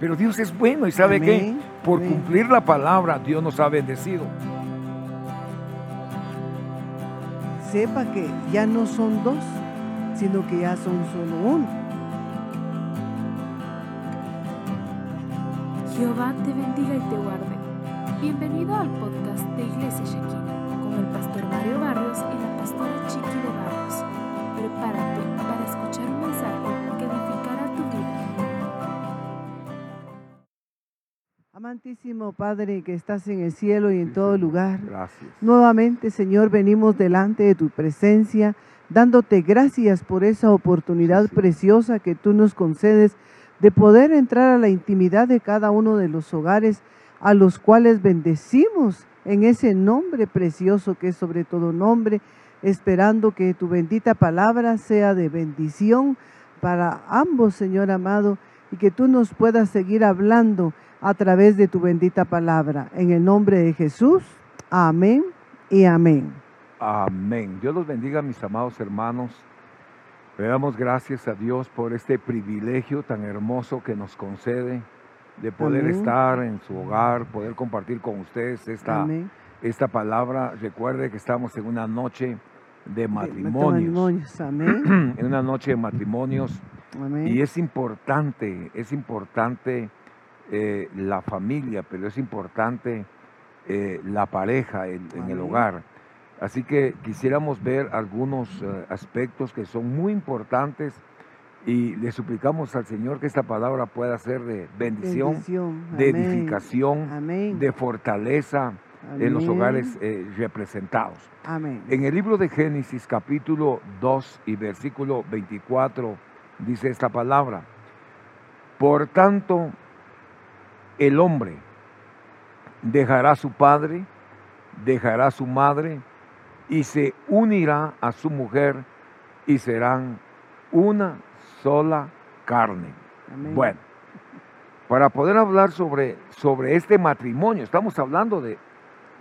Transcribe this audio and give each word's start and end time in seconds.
Pero 0.00 0.14
Dios 0.14 0.38
es 0.38 0.56
bueno 0.56 0.86
y 0.86 0.92
sabe 0.92 1.20
que 1.20 1.56
por 1.84 1.98
amén. 1.98 2.12
cumplir 2.12 2.48
la 2.48 2.60
palabra 2.60 3.18
Dios 3.18 3.42
nos 3.42 3.58
ha 3.58 3.68
bendecido. 3.68 4.24
Sepa 7.70 8.04
que 8.12 8.26
ya 8.52 8.64
no 8.66 8.86
son 8.86 9.22
dos, 9.24 9.44
sino 10.14 10.46
que 10.46 10.60
ya 10.60 10.76
son 10.76 11.04
solo 11.12 11.36
uno. 11.36 11.66
Jehová 15.96 16.32
te 16.44 16.52
bendiga 16.52 16.94
y 16.94 17.10
te 17.10 17.16
guarde. 17.16 17.58
Bienvenido 18.20 18.74
al 18.74 18.88
podcast 18.88 19.44
de 19.56 19.62
Iglesia 19.64 20.04
Shekina 20.04 20.78
con 20.80 20.94
el 20.94 21.06
pastor 21.06 21.44
Mario 21.50 21.80
Barrios 21.80 22.18
y 22.18 22.42
la 22.42 22.56
pastora 22.56 23.06
Chiqui 23.08 23.26
de 23.26 23.48
Barrios. 23.48 24.04
Prepárate 24.56 25.37
Amantísimo 31.68 32.32
Padre 32.32 32.80
que 32.80 32.94
estás 32.94 33.28
en 33.28 33.40
el 33.40 33.52
cielo 33.52 33.92
y 33.92 33.98
en 34.00 34.08
Sí, 34.08 34.14
todo 34.14 34.32
Señor. 34.36 34.40
lugar. 34.40 34.80
Gracias. 34.88 35.30
Nuevamente, 35.42 36.10
Señor, 36.10 36.48
venimos 36.48 36.96
delante 36.96 37.42
de 37.42 37.54
tu 37.54 37.68
presencia, 37.68 38.56
dándote 38.88 39.42
gracias 39.42 40.02
por 40.02 40.24
esa 40.24 40.50
oportunidad 40.50 41.24
Sí, 41.24 41.28
sí. 41.28 41.34
preciosa 41.34 41.98
que 41.98 42.14
tú 42.14 42.32
nos 42.32 42.54
concedes 42.54 43.18
de 43.60 43.70
poder 43.70 44.12
entrar 44.12 44.54
a 44.54 44.56
la 44.56 44.70
intimidad 44.70 45.28
de 45.28 45.40
cada 45.40 45.70
uno 45.70 45.98
de 45.98 46.08
los 46.08 46.32
hogares 46.32 46.80
a 47.20 47.34
los 47.34 47.58
cuales 47.58 48.00
bendecimos 48.00 49.04
en 49.26 49.44
ese 49.44 49.74
nombre 49.74 50.26
precioso 50.26 50.94
que 50.94 51.08
es 51.08 51.16
sobre 51.18 51.44
todo 51.44 51.74
nombre, 51.74 52.22
esperando 52.62 53.32
que 53.32 53.52
tu 53.52 53.68
bendita 53.68 54.14
palabra 54.14 54.78
sea 54.78 55.12
de 55.12 55.28
bendición 55.28 56.16
para 56.62 57.02
ambos, 57.10 57.54
Señor 57.54 57.90
amado, 57.90 58.38
y 58.72 58.78
que 58.78 58.90
tú 58.90 59.06
nos 59.06 59.34
puedas 59.34 59.68
seguir 59.68 60.02
hablando 60.02 60.72
a 61.00 61.14
través 61.14 61.56
de 61.56 61.68
tu 61.68 61.80
bendita 61.80 62.24
palabra. 62.24 62.88
En 62.94 63.10
el 63.12 63.24
nombre 63.24 63.58
de 63.58 63.72
Jesús, 63.72 64.22
amén 64.70 65.24
y 65.70 65.84
amén. 65.84 66.32
Amén. 66.80 67.58
Dios 67.60 67.74
los 67.74 67.86
bendiga, 67.86 68.22
mis 68.22 68.42
amados 68.42 68.78
hermanos. 68.80 69.32
Le 70.38 70.46
damos 70.46 70.76
gracias 70.76 71.26
a 71.26 71.34
Dios 71.34 71.68
por 71.68 71.92
este 71.92 72.18
privilegio 72.18 73.02
tan 73.02 73.24
hermoso 73.24 73.82
que 73.82 73.96
nos 73.96 74.14
concede 74.14 74.82
de 75.42 75.52
poder 75.52 75.82
Amén. 75.82 75.96
estar 75.96 76.38
en 76.42 76.60
su 76.60 76.76
hogar, 76.76 77.24
poder 77.26 77.54
compartir 77.54 78.00
con 78.00 78.20
ustedes 78.20 78.66
esta, 78.68 79.02
Amén. 79.02 79.30
esta 79.62 79.88
palabra. 79.88 80.54
Recuerde 80.60 81.10
que 81.10 81.16
estamos 81.16 81.56
en 81.56 81.66
una 81.66 81.88
noche 81.88 82.38
de 82.84 83.08
matrimonios. 83.08 84.40
Amén. 84.40 85.14
en 85.18 85.26
una 85.26 85.42
noche 85.42 85.72
de 85.72 85.76
matrimonios. 85.76 86.60
Y 87.26 87.42
es 87.42 87.58
importante, 87.58 88.70
es 88.74 88.92
importante 88.92 89.90
eh, 90.50 90.88
la 90.96 91.20
familia, 91.22 91.82
pero 91.82 92.06
es 92.06 92.18
importante 92.18 93.04
eh, 93.66 94.00
la 94.04 94.26
pareja 94.26 94.88
en, 94.88 95.08
en 95.14 95.24
el 95.24 95.32
Amén. 95.32 95.40
hogar. 95.40 95.82
Así 96.40 96.62
que 96.62 96.94
quisiéramos 97.02 97.62
ver 97.62 97.88
algunos 97.92 98.62
eh, 98.62 98.86
aspectos 98.88 99.52
que 99.52 99.64
son 99.64 99.94
muy 99.96 100.12
importantes 100.12 100.94
y 101.66 101.96
le 101.96 102.12
suplicamos 102.12 102.74
al 102.76 102.86
Señor 102.86 103.18
que 103.18 103.26
esta 103.26 103.42
palabra 103.42 103.86
pueda 103.86 104.16
ser 104.18 104.40
de 104.42 104.68
bendición, 104.78 105.32
Bendición. 105.32 105.96
de 105.96 106.10
Amén. 106.10 106.24
edificación, 106.24 107.12
Amén. 107.12 107.58
de 107.58 107.72
fortaleza 107.72 108.72
en 109.18 109.34
los 109.34 109.44
Amén. 109.44 109.56
hogares 109.58 109.98
eh, 110.00 110.24
representados. 110.36 111.18
Amén. 111.44 111.82
En 111.88 112.04
el 112.04 112.14
libro 112.14 112.36
de 112.38 112.48
Génesis 112.48 113.06
capítulo 113.06 113.80
2 114.00 114.40
y 114.46 114.54
versículo 114.56 115.24
24 115.30 116.16
dice 116.60 116.88
esta 116.88 117.08
palabra. 117.08 117.62
Por 118.78 119.08
tanto, 119.08 119.70
el 120.98 121.20
hombre 121.20 121.56
dejará 122.82 123.32
a 123.32 123.36
su 123.36 123.50
padre, 123.50 124.04
dejará 124.84 125.28
a 125.28 125.30
su 125.30 125.46
madre 125.46 126.00
y 126.68 126.84
se 126.84 127.14
unirá 127.28 127.94
a 128.00 128.12
su 128.12 128.30
mujer 128.30 128.76
y 129.46 129.58
serán 129.58 130.18
una 130.70 131.16
sola 131.62 132.08
carne. 132.44 132.88
Amén. 133.32 133.54
Bueno, 133.54 133.78
para 134.88 135.08
poder 135.08 135.36
hablar 135.36 135.70
sobre, 135.70 136.16
sobre 136.30 136.76
este 136.76 136.98
matrimonio, 136.98 137.64
estamos 137.64 137.98
hablando 137.98 138.40
de, 138.40 138.58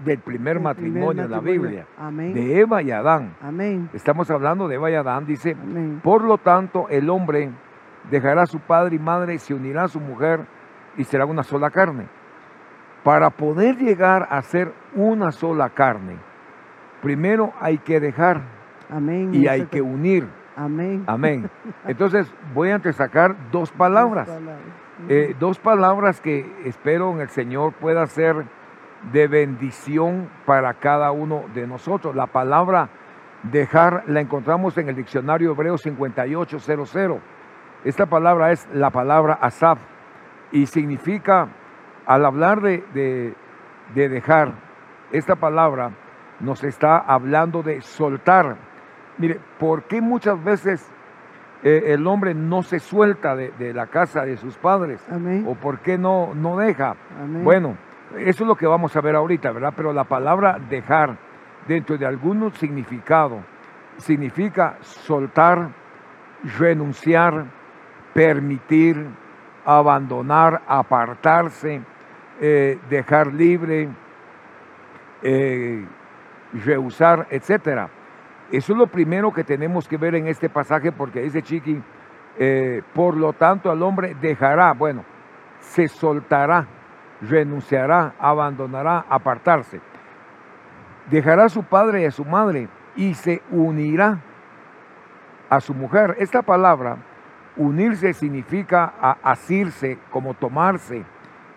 del 0.04 0.20
primer 0.20 0.60
matrimonio 0.60 1.24
en 1.24 1.32
la. 1.32 1.40
Biblia 1.40 1.86
Amén. 1.98 2.34
de 2.34 2.60
Eva 2.60 2.82
y 2.82 2.92
Adán. 2.92 3.36
Amén. 3.42 3.90
Estamos 3.94 4.30
hablando 4.30 4.68
de 4.68 4.76
Eva 4.76 4.92
y 4.92 4.96
Adán. 4.96 5.26
Dice, 5.26 5.56
por 6.04 6.24
lo 6.24 6.38
tanto, 6.38 6.88
el 6.90 7.10
hombre 7.10 7.50
dejará 8.12 8.44
a 8.44 8.48
su 8.48 8.60
padre 8.60 8.96
y 8.96 9.00
madre, 9.00 9.40
se 9.40 9.54
unirá 9.54 9.86
a 9.86 9.88
su 9.88 10.00
mujer 10.00 10.42
y 10.98 11.04
será 11.04 11.26
una 11.26 11.44
sola 11.44 11.70
carne. 11.70 12.08
Para 13.04 13.30
poder 13.30 13.78
llegar 13.78 14.28
a 14.30 14.42
ser 14.42 14.74
una 14.96 15.32
sola 15.32 15.70
carne, 15.70 16.18
primero 17.02 17.54
hay 17.62 17.78
que 17.78 18.00
dejar 18.00 18.42
Amén. 18.90 19.34
y 19.34 19.48
hay 19.48 19.68
que 19.68 19.82
unir. 19.82 20.28
Amén. 20.56 21.04
Amén. 21.08 21.50
Entonces 21.88 22.30
voy 22.54 22.70
a 22.70 22.76
entresacar 22.76 23.36
dos 23.52 23.72
palabras. 23.72 24.30
Eh, 25.08 25.36
dos 25.40 25.60
palabras 25.60 26.20
que 26.20 26.52
espero 26.66 27.12
en 27.12 27.22
el 27.22 27.30
Señor 27.30 27.74
pueda 27.74 28.06
ser 28.08 28.46
de 29.12 29.28
bendición 29.28 30.28
para 30.46 30.74
cada 30.74 31.12
uno 31.12 31.46
de 31.54 31.68
nosotros. 31.68 32.16
La 32.16 32.26
palabra 32.26 32.90
dejar 33.44 34.04
la 34.08 34.22
encontramos 34.22 34.76
en 34.80 34.90
el 34.90 34.96
diccionario 34.96 35.52
hebreo 35.52 35.78
5800. 35.78 37.20
Esta 37.86 38.08
palabra 38.08 38.52
es 38.52 38.68
la 38.74 38.90
palabra 38.90 39.36
asaf 39.36 39.80
y 40.52 40.66
significa, 40.68 41.48
al 42.06 42.26
hablar 42.26 42.62
de, 42.62 42.84
de- 42.94 43.34
de 43.96 44.10
dejar, 44.10 44.52
esta 45.12 45.36
palabra 45.36 45.92
nos 46.40 46.64
está 46.64 46.98
hablando 46.98 47.64
de 47.64 47.82
soltar. 47.82 48.58
Mire, 49.18 49.40
¿por 49.60 49.84
qué 49.84 50.02
muchas 50.02 50.44
veces 50.44 50.92
eh, 51.64 51.84
el 51.88 52.06
hombre 52.06 52.34
no 52.34 52.64
se 52.64 52.80
suelta 52.80 53.36
de, 53.36 53.52
de 53.58 53.74
la 53.74 53.88
casa 53.88 54.24
de 54.26 54.38
sus 54.38 54.58
padres? 54.58 55.02
Amén. 55.12 55.46
¿O 55.48 55.56
por 55.56 55.80
qué 55.80 55.98
no, 55.98 56.34
no 56.36 56.58
deja? 56.58 56.96
Amén. 57.22 57.44
Bueno, 57.44 57.78
eso 58.18 58.44
es 58.44 58.48
lo 58.48 58.56
que 58.56 58.68
vamos 58.68 58.96
a 58.96 59.02
ver 59.02 59.16
ahorita, 59.16 59.52
¿verdad? 59.52 59.74
Pero 59.76 59.94
la 59.94 60.04
palabra 60.04 60.60
dejar, 60.70 61.18
dentro 61.68 61.98
de 61.98 62.06
algún 62.06 62.52
significado, 62.54 63.40
significa 63.98 64.78
soltar, 64.82 65.70
renunciar, 66.60 67.46
permitir, 68.14 69.06
abandonar, 69.68 70.62
apartarse, 70.66 71.82
eh, 72.40 72.80
dejar 72.90 73.34
libre, 73.34 73.90
eh, 75.22 75.86
rehusar, 76.54 77.28
etcétera. 77.30 77.90
Eso 78.50 78.72
es 78.72 78.80
lo 78.80 78.88
primero 78.88 79.34
que 79.34 79.44
tenemos 79.44 79.86
que 79.86 79.98
ver 79.98 80.16
en 80.16 80.28
este 80.28 80.48
pasaje 80.48 80.94
porque 80.94 81.22
dice 81.22 81.42
Chiqui, 81.42 81.84
eh, 82.40 82.82
por 82.94 83.18
lo 83.18 83.34
tanto 83.34 83.70
al 83.70 83.84
hombre 83.84 84.16
dejará, 84.22 84.72
bueno, 84.72 85.04
se 85.60 85.90
soltará, 85.90 86.66
renunciará, 87.22 88.14
abandonará, 88.20 89.04
apartarse. 89.10 89.82
Dejará 91.10 91.46
a 91.46 91.50
su 91.50 91.64
padre 91.64 92.04
y 92.04 92.06
a 92.06 92.12
su 92.12 92.24
madre 92.24 92.70
y 92.96 93.16
se 93.16 93.42
unirá 93.52 94.20
a 95.50 95.60
su 95.60 95.74
mujer. 95.74 96.16
Esta 96.20 96.42
palabra, 96.42 96.98
unirse, 97.58 98.14
significa 98.14 98.86
asirse, 99.24 99.98
como 100.12 100.34
tomarse, 100.34 101.04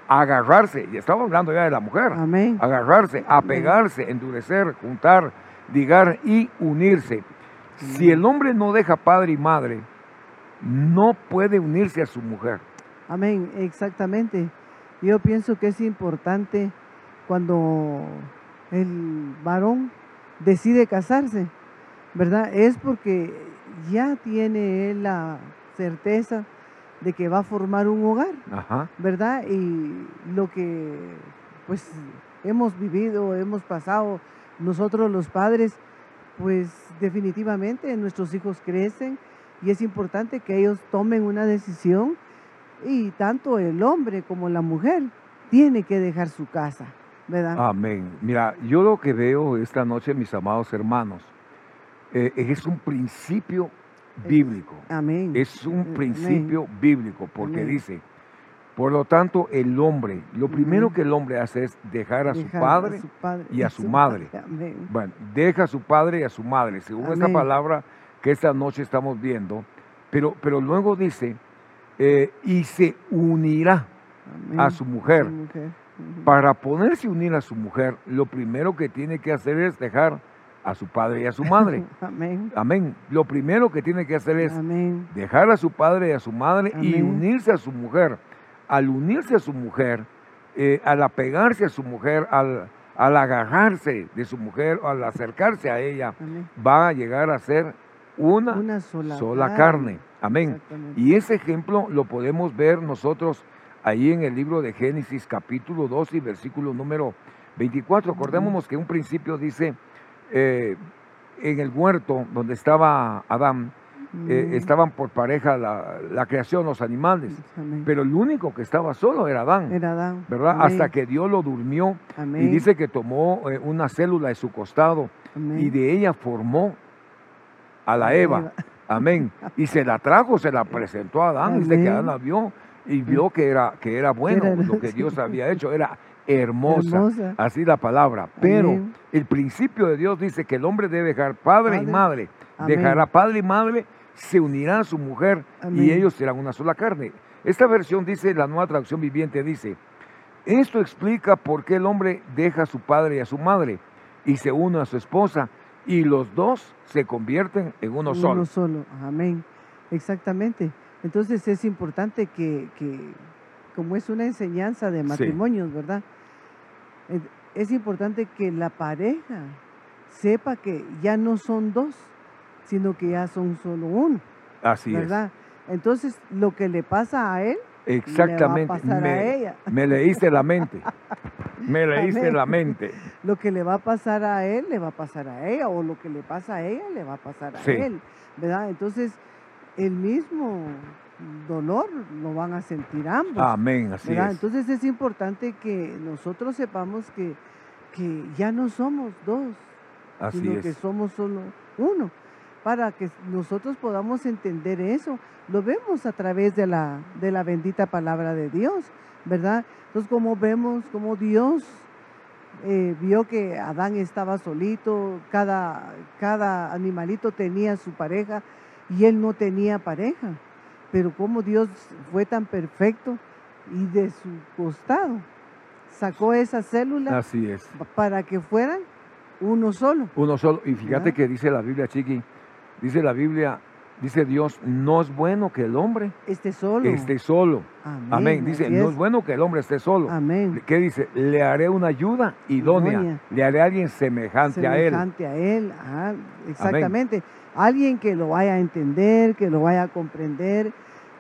agarrarse. 0.09 0.87
Y 0.93 0.97
estamos 0.97 1.25
hablando 1.25 1.53
ya 1.53 1.65
de 1.65 1.71
la 1.71 1.81
mujer. 1.81 2.12
Amén. 2.16 2.59
Agarrarse, 2.61 3.25
apegarse, 3.28 4.11
endurecer, 4.11 4.72
juntar, 4.81 5.33
ligar 5.72 6.19
y 6.25 6.50
unirse. 6.59 7.22
Si 7.77 8.11
el 8.11 8.25
hombre 8.25 8.52
no 8.55 8.73
deja 8.73 8.97
padre 8.97 9.32
y 9.32 9.37
madre, 9.37 9.81
no 10.61 11.12
puede 11.29 11.58
unirse 11.58 12.02
a 12.02 12.06
su 12.06 12.20
mujer. 12.20 12.61
Amén, 13.08 13.50
exactamente. 13.56 14.50
Yo 15.00 15.19
pienso 15.19 15.56
que 15.56 15.69
es 15.69 15.81
importante 15.81 16.70
cuando 17.26 18.06
el 18.70 19.35
varón 19.43 19.91
decide 20.41 20.87
casarse, 20.87 21.49
¿verdad? 22.14 22.52
Es 22.52 22.76
porque 22.79 23.32
ya 23.91 24.17
tiene 24.17 24.91
él 24.91 25.02
la 25.05 25.38
certeza 25.76 26.44
de 27.00 27.12
que 27.12 27.28
va 27.28 27.38
a 27.38 27.43
formar 27.43 27.88
un 27.88 28.05
hogar, 28.05 28.34
Ajá. 28.52 28.88
¿verdad? 28.99 29.44
Y 29.49 30.06
lo 30.34 30.50
que 30.50 30.96
pues 31.67 31.90
hemos 32.44 32.78
vivido, 32.78 33.34
hemos 33.34 33.62
pasado 33.62 34.20
nosotros 34.58 35.11
los 35.11 35.28
padres, 35.28 35.76
pues 36.38 36.69
definitivamente 37.00 37.96
nuestros 37.96 38.34
hijos 38.34 38.61
crecen 38.64 39.19
y 39.62 39.70
es 39.70 39.81
importante 39.82 40.40
que 40.40 40.58
ellos 40.58 40.78
tomen 40.90 41.22
una 41.22 41.44
decisión 41.46 42.16
y 42.84 43.11
tanto 43.12 43.58
el 43.58 43.82
hombre 43.82 44.23
como 44.23 44.49
la 44.49 44.62
mujer 44.62 45.05
tiene 45.50 45.82
que 45.82 45.99
dejar 45.99 46.28
su 46.28 46.46
casa, 46.46 46.87
¿verdad? 47.28 47.56
Amén. 47.58 48.19
Mira, 48.23 48.55
yo 48.66 48.82
lo 48.82 48.99
que 48.99 49.12
veo 49.12 49.56
esta 49.56 49.84
noche, 49.84 50.14
mis 50.14 50.32
amados 50.32 50.73
hermanos, 50.73 51.23
eh, 52.12 52.32
es 52.37 52.66
un 52.66 52.78
principio 52.78 53.70
bíblico. 54.28 54.75
Amén. 54.88 55.32
Es 55.34 55.67
un 55.67 55.81
Amén. 55.81 55.94
principio 55.94 56.67
bíblico, 56.81 57.28
porque 57.32 57.61
Amén. 57.62 57.69
dice, 57.69 58.00
Por 58.76 58.93
lo 58.93 59.05
tanto, 59.05 59.49
el 59.52 59.78
hombre, 59.78 60.22
lo 60.32 60.49
primero 60.49 60.90
que 60.93 61.02
el 61.02 61.12
hombre 61.12 61.38
hace 61.38 61.64
es 61.64 61.76
dejar 61.93 62.28
a 62.28 62.34
su 62.34 62.46
padre 62.46 62.99
su 63.00 63.08
padre 63.08 63.44
y 63.50 63.62
a 63.62 63.69
su 63.69 63.87
madre. 63.87 64.28
Bueno, 64.90 65.12
deja 65.34 65.64
a 65.64 65.67
su 65.67 65.81
padre 65.81 66.20
y 66.20 66.22
a 66.22 66.31
su 66.31 66.43
madre, 66.43 66.81
según 66.81 67.12
esta 67.12 67.28
palabra 67.28 67.84
que 68.22 68.31
esta 68.31 68.55
noche 68.55 68.82
estamos 68.82 69.20
viendo. 69.20 69.64
Pero, 70.11 70.34
pero 70.40 70.61
luego 70.61 70.96
dice, 70.96 71.37
eh, 71.99 72.32
y 72.44 72.64
se 72.64 72.94
unirá 73.11 73.87
a 74.56 74.70
su 74.70 74.84
mujer. 74.87 75.26
Su 75.26 75.31
mujer. 75.32 75.66
Ujú. 75.66 76.25
Para 76.25 76.55
poderse 76.55 77.06
unir 77.08 77.34
a 77.34 77.43
su 77.43 77.55
mujer, 77.55 77.96
lo 78.06 78.25
primero 78.25 78.75
que 78.76 78.88
tiene 78.88 79.19
que 79.19 79.32
hacer 79.32 79.58
es 79.58 79.78
dejar 79.78 80.20
a 80.65 80.75
su 80.75 80.87
padre 80.87 81.23
y 81.23 81.27
a 81.27 81.33
su 81.33 81.45
madre. 81.45 81.85
Amén. 82.01 82.53
Amén. 82.55 82.95
Lo 83.11 83.25
primero 83.25 83.71
que 83.71 83.83
tiene 83.83 84.07
que 84.07 84.17
hacer 84.17 84.39
es 84.39 84.53
Amén. 84.53 85.09
dejar 85.15 85.51
a 85.51 85.57
su 85.57 85.71
padre 85.71 86.09
y 86.11 86.12
a 86.12 86.21
su 86.21 86.33
madre 86.33 86.73
y 86.81 87.01
unirse 87.01 87.53
a 87.53 87.57
su 87.57 87.73
mujer. 87.73 88.19
Al 88.69 88.89
unirse 88.89 89.35
a 89.35 89.39
su 89.39 89.53
mujer, 89.53 90.05
eh, 90.57 90.81
al 90.85 91.03
apegarse 91.03 91.65
a 91.65 91.69
su 91.69 91.83
mujer, 91.83 92.29
al, 92.31 92.69
al 92.97 93.17
agarrarse 93.17 94.07
de 94.15 94.25
su 94.25 94.37
mujer, 94.37 94.79
al 94.85 95.03
acercarse 95.03 95.71
a 95.71 95.81
ella, 95.81 96.15
va 96.65 96.89
a 96.89 96.93
llegar 96.93 97.31
a 97.31 97.39
ser 97.39 97.75
una, 98.17 98.53
Una 98.53 98.81
sola, 98.81 99.17
sola 99.17 99.55
carne. 99.57 99.99
Amén. 100.21 100.61
Y 100.97 101.15
ese 101.15 101.35
ejemplo 101.35 101.87
lo 101.89 102.05
podemos 102.05 102.55
ver 102.55 102.83
nosotros 102.83 103.43
ahí 103.83 104.12
en 104.12 104.23
el 104.23 104.35
libro 104.35 104.61
de 104.61 104.75
Génesis 104.75 105.27
capítulo 105.27 105.89
2 105.89 106.12
y 106.15 106.21
versículo 106.21 106.75
número 106.75 107.15
24. 107.57 108.12
Acordémonos 108.12 108.69
que 108.69 108.77
un 108.77 108.85
principio 108.85 109.39
dice, 109.39 109.75
eh, 110.32 110.77
en 111.43 111.61
el 111.61 111.71
huerto 111.75 112.27
donde 112.32 112.55
estaba 112.55 113.25
Adán, 113.29 113.73
eh, 114.29 114.43
Amén. 114.44 114.55
estaban 114.55 114.91
por 114.91 115.09
pareja 115.11 115.56
la, 115.56 115.99
la 116.11 116.27
creación, 116.27 116.65
los 116.65 116.82
animales, 116.82 117.32
Amén. 117.56 117.82
pero 117.87 118.03
el 118.03 118.12
único 118.12 118.53
que 118.53 118.62
estaba 118.62 118.93
solo 118.94 119.29
era 119.29 119.43
Adán, 119.43 119.73
Era 119.73 119.93
Adán. 119.93 120.27
¿verdad? 120.29 120.50
Amén. 120.53 120.67
Hasta 120.67 120.88
que 120.88 121.06
Dios 121.06 121.31
lo 121.31 121.43
durmió 121.43 121.97
Amén. 122.17 122.43
y 122.43 122.47
dice 122.49 122.75
que 122.75 122.88
tomó 122.88 123.49
eh, 123.50 123.59
una 123.62 123.88
célula 123.88 124.29
de 124.29 124.35
su 124.35 124.50
costado 124.50 125.09
y 125.37 125.71
de 125.71 125.93
ella 125.93 126.12
formó 126.12 126.75
a 127.87 127.97
la 127.97 128.15
Eva. 128.15 128.53
Amén. 128.88 129.31
Y 129.56 129.67
se 129.69 129.85
la 129.85 129.99
trajo, 130.00 130.38
se 130.38 130.50
la 130.50 130.65
presentó 130.65 131.23
a 131.23 131.29
Adán. 131.31 131.61
Dice 131.61 131.81
que. 131.81 131.88
Adán 131.88 132.06
la 132.06 132.17
vio 132.19 132.53
y 132.87 133.03
vio 133.03 133.31
que 133.31 133.47
era, 133.49 133.75
que 133.81 133.97
era 133.97 134.11
bueno 134.11 134.44
Era- 134.47 134.56
lo 134.65 134.81
que 134.81 134.91
Dios 134.93 135.17
había 135.19 135.49
hecho. 135.50 135.73
Era 135.73 135.97
hermosa. 136.26 136.96
Hermosa. 136.96 137.34
Así 137.37 137.64
la 137.64 137.76
palabra. 137.76 138.28
Pero 138.40 138.70
Amén. 138.70 138.94
el 139.12 139.25
principio 139.26 139.87
de 139.87 139.96
Dios 139.96 140.20
dice 140.20 140.44
que 140.44 140.56
el 140.56 140.64
hombre 140.64 140.88
debe 140.88 141.08
dejar 141.08 141.34
padre, 141.34 141.78
y 141.78 141.87
madre. 141.87 142.28
Amén. 142.58 142.76
Dejará 142.76 143.06
padre 143.06 143.38
y 143.38 143.43
madre, 143.43 143.87
se 144.14 144.40
unirá 144.40 144.81
a 144.81 144.84
su 144.84 144.99
mujer 144.99 145.44
Amén. 145.62 145.84
y 145.84 145.90
ellos 145.90 146.14
serán 146.14 146.38
una 146.38 146.52
sola 146.52 146.75
carne. 146.75 147.12
Esta 147.44 147.67
versión 147.67 148.05
dice, 148.05 148.34
la 148.34 148.46
nueva 148.46 148.67
traducción 148.67 149.00
viviente 149.00 149.43
dice, 149.43 149.76
esto 150.46 150.81
explica 150.81 151.37
por 151.37 151.64
qué 151.64 151.76
el 151.76 151.87
hombre 151.87 152.23
deja 152.34 152.62
a 152.62 152.66
su 152.66 152.81
padre 152.81 153.16
y 153.16 153.20
a 153.20 153.25
su 153.25 153.38
madre 153.38 153.78
y 154.25 154.37
se 154.37 154.52
une 154.52 154.81
a 154.81 154.84
su 154.84 154.96
esposa 154.96 155.49
y 155.87 156.05
los 156.05 156.34
dos 156.34 156.75
se 156.87 157.05
convierten 157.05 157.75
en 157.81 157.93
uno, 157.93 158.14
solo. 158.14 158.32
Uno 158.32 158.44
solo. 158.46 158.84
Amén. 159.02 159.44
Exactamente. 159.90 160.70
Entonces 161.02 161.46
es 161.49 161.64
importante 161.64 162.26
que, 162.26 162.69
que, 162.78 162.99
como 163.76 163.96
es 163.96 164.08
una 164.11 164.25
enseñanza 164.25 164.90
de 164.90 165.02
matrimonios, 165.02 165.72
¿verdad? 165.72 166.02
Eh, 167.08 167.20
Es 167.55 167.70
importante 167.72 168.26
que 168.26 168.52
la 168.52 168.70
pareja 168.70 169.43
sepa 170.11 170.55
que 170.56 170.84
ya 171.02 171.17
no 171.17 171.37
son 171.37 171.72
dos, 171.72 171.94
sino 172.64 172.96
que 172.96 173.11
ya 173.11 173.26
son 173.26 173.56
solo 173.62 173.87
uno, 173.87 174.20
Así 174.62 174.93
¿verdad? 174.93 175.31
Entonces 175.69 176.17
lo 176.31 176.55
que 176.55 176.69
le 176.69 176.82
pasa 176.82 177.34
a 177.34 177.43
él, 177.43 177.56
es. 177.87 177.96
Exactamente. 177.96 178.61
le 178.61 178.67
va 178.67 178.75
a 178.75 178.78
pasar 178.78 178.96
a 178.99 179.00
Me, 179.00 179.34
ella. 179.37 179.55
me 179.70 179.87
leíste 179.87 180.31
la 180.31 180.43
mente. 180.43 180.81
Me 181.66 181.87
leíste 181.87 182.20
Amén. 182.20 182.34
la 182.37 182.46
mente. 182.46 182.90
Lo 183.25 183.37
que 183.37 183.50
le 183.50 183.62
va 183.62 183.75
a 183.75 183.78
pasar 183.78 184.23
a 184.25 184.44
él, 184.46 184.66
le 184.70 184.78
va 184.78 184.88
a 184.88 184.93
pasar 184.93 185.26
a 185.28 185.49
ella, 185.49 185.69
o 185.69 185.82
lo 185.82 185.99
que 185.99 186.08
le 186.08 186.23
pasa 186.23 186.56
a 186.56 186.62
ella, 186.62 186.84
le 186.94 187.02
va 187.05 187.14
a 187.14 187.16
pasar 187.16 187.56
a 187.56 187.58
Sí. 187.61 187.73
él, 187.73 188.00
¿verdad? 188.37 188.69
Entonces, 188.70 189.12
el 189.76 189.93
mismo 189.93 190.66
dolor 191.49 191.87
lo 192.22 192.34
van 192.34 192.52
a 192.55 192.62
sentir 192.62 193.08
ambos, 193.08 193.43
Amén, 193.43 193.93
así 193.93 194.11
¿verdad? 194.11 194.28
es. 194.28 194.32
Entonces 194.34 194.69
es 194.69 194.84
importante 194.84 195.55
que 195.62 195.96
nosotros 196.02 196.56
sepamos 196.56 197.11
que, 197.12 197.34
que 197.93 198.25
ya 198.37 198.52
no 198.52 198.69
somos 198.69 199.12
dos, 199.26 199.55
Así 200.19 200.40
sino 200.40 200.61
que 200.61 200.72
somos 200.75 201.12
solo 201.12 201.40
uno. 201.78 202.11
Para 202.62 202.93
que 202.93 203.11
nosotros 203.32 203.76
podamos 203.78 204.26
entender 204.26 204.81
eso, 204.81 205.19
lo 205.49 205.62
vemos 205.62 206.05
a 206.05 206.12
través 206.12 206.55
de 206.55 206.67
la, 206.67 206.99
de 207.20 207.31
la 207.32 207.43
bendita 207.43 207.87
palabra 207.87 208.34
de 208.34 208.50
Dios, 208.50 208.84
¿verdad? 209.25 209.64
Entonces, 209.87 210.11
como 210.11 210.37
vemos, 210.37 210.84
como 210.93 211.16
Dios 211.16 211.64
eh, 212.64 212.94
vio 213.00 213.25
que 213.25 213.58
Adán 213.58 213.96
estaba 213.96 214.37
solito, 214.38 215.20
cada, 215.31 215.94
cada 216.19 216.73
animalito 216.73 217.32
tenía 217.32 217.76
su 217.76 217.93
pareja 217.93 218.43
y 218.90 219.06
él 219.06 219.20
no 219.20 219.32
tenía 219.32 219.78
pareja. 219.78 220.34
Pero 220.92 221.12
como 221.16 221.42
Dios 221.42 221.69
fue 222.12 222.25
tan 222.26 222.44
perfecto 222.46 223.16
y 223.72 223.84
de 223.87 224.10
su 224.10 224.28
costado 224.56 225.19
sacó 225.90 226.32
esa 226.32 226.62
célula 226.62 227.19
Así 227.19 227.50
es. 227.50 227.69
para 227.94 228.22
que 228.22 228.40
fueran 228.40 228.81
uno 229.40 229.72
solo. 229.72 230.08
Uno 230.16 230.37
solo. 230.37 230.60
Y 230.64 230.75
fíjate 230.75 231.04
¿Verdad? 231.04 231.14
que 231.14 231.28
dice 231.28 231.50
la 231.50 231.60
Biblia, 231.62 231.87
Chiqui, 231.88 232.22
dice 232.81 233.02
la 233.02 233.12
Biblia, 233.12 233.58
dice 234.00 234.25
Dios, 234.25 234.58
no 234.64 235.00
es 235.00 235.14
bueno 235.14 235.52
que 235.52 235.64
el 235.64 235.76
hombre 235.76 236.12
Esté 236.26 236.52
solo. 236.52 236.88
esté 236.88 237.19
solo. 237.19 237.62
Amén. 237.84 238.08
Amén. 238.10 238.44
Dice, 238.44 238.69
no 238.70 238.88
es. 238.90 238.96
bueno 238.96 239.25
que 239.25 239.34
el 239.34 239.40
hombre 239.40 239.60
esté 239.60 239.78
solo. 239.78 240.10
Amén. 240.10 240.62
¿Qué 240.66 240.76
dice? 240.76 241.08
Le 241.14 241.42
haré 241.42 241.69
una 241.69 241.88
ayuda 241.88 242.34
idónea. 242.48 242.92
Idónea. 242.92 243.20
Le 243.31 243.44
haré 243.44 243.60
a 243.60 243.64
alguien 243.64 243.88
semejante, 243.88 244.66
a 244.66 244.76
él. 244.78 244.90
Semejante 244.92 245.26
a 245.26 245.37
él. 245.37 245.72
ah, 245.78 246.12
exactamente. 246.48 247.22
Alguien 247.55 247.99
que 247.99 248.14
lo 248.14 248.29
vaya 248.29 248.55
a 248.55 248.58
entender, 248.58 249.35
que 249.35 249.50
lo 249.50 249.62
vaya 249.62 249.82
a 249.82 249.88
comprender, 249.88 250.73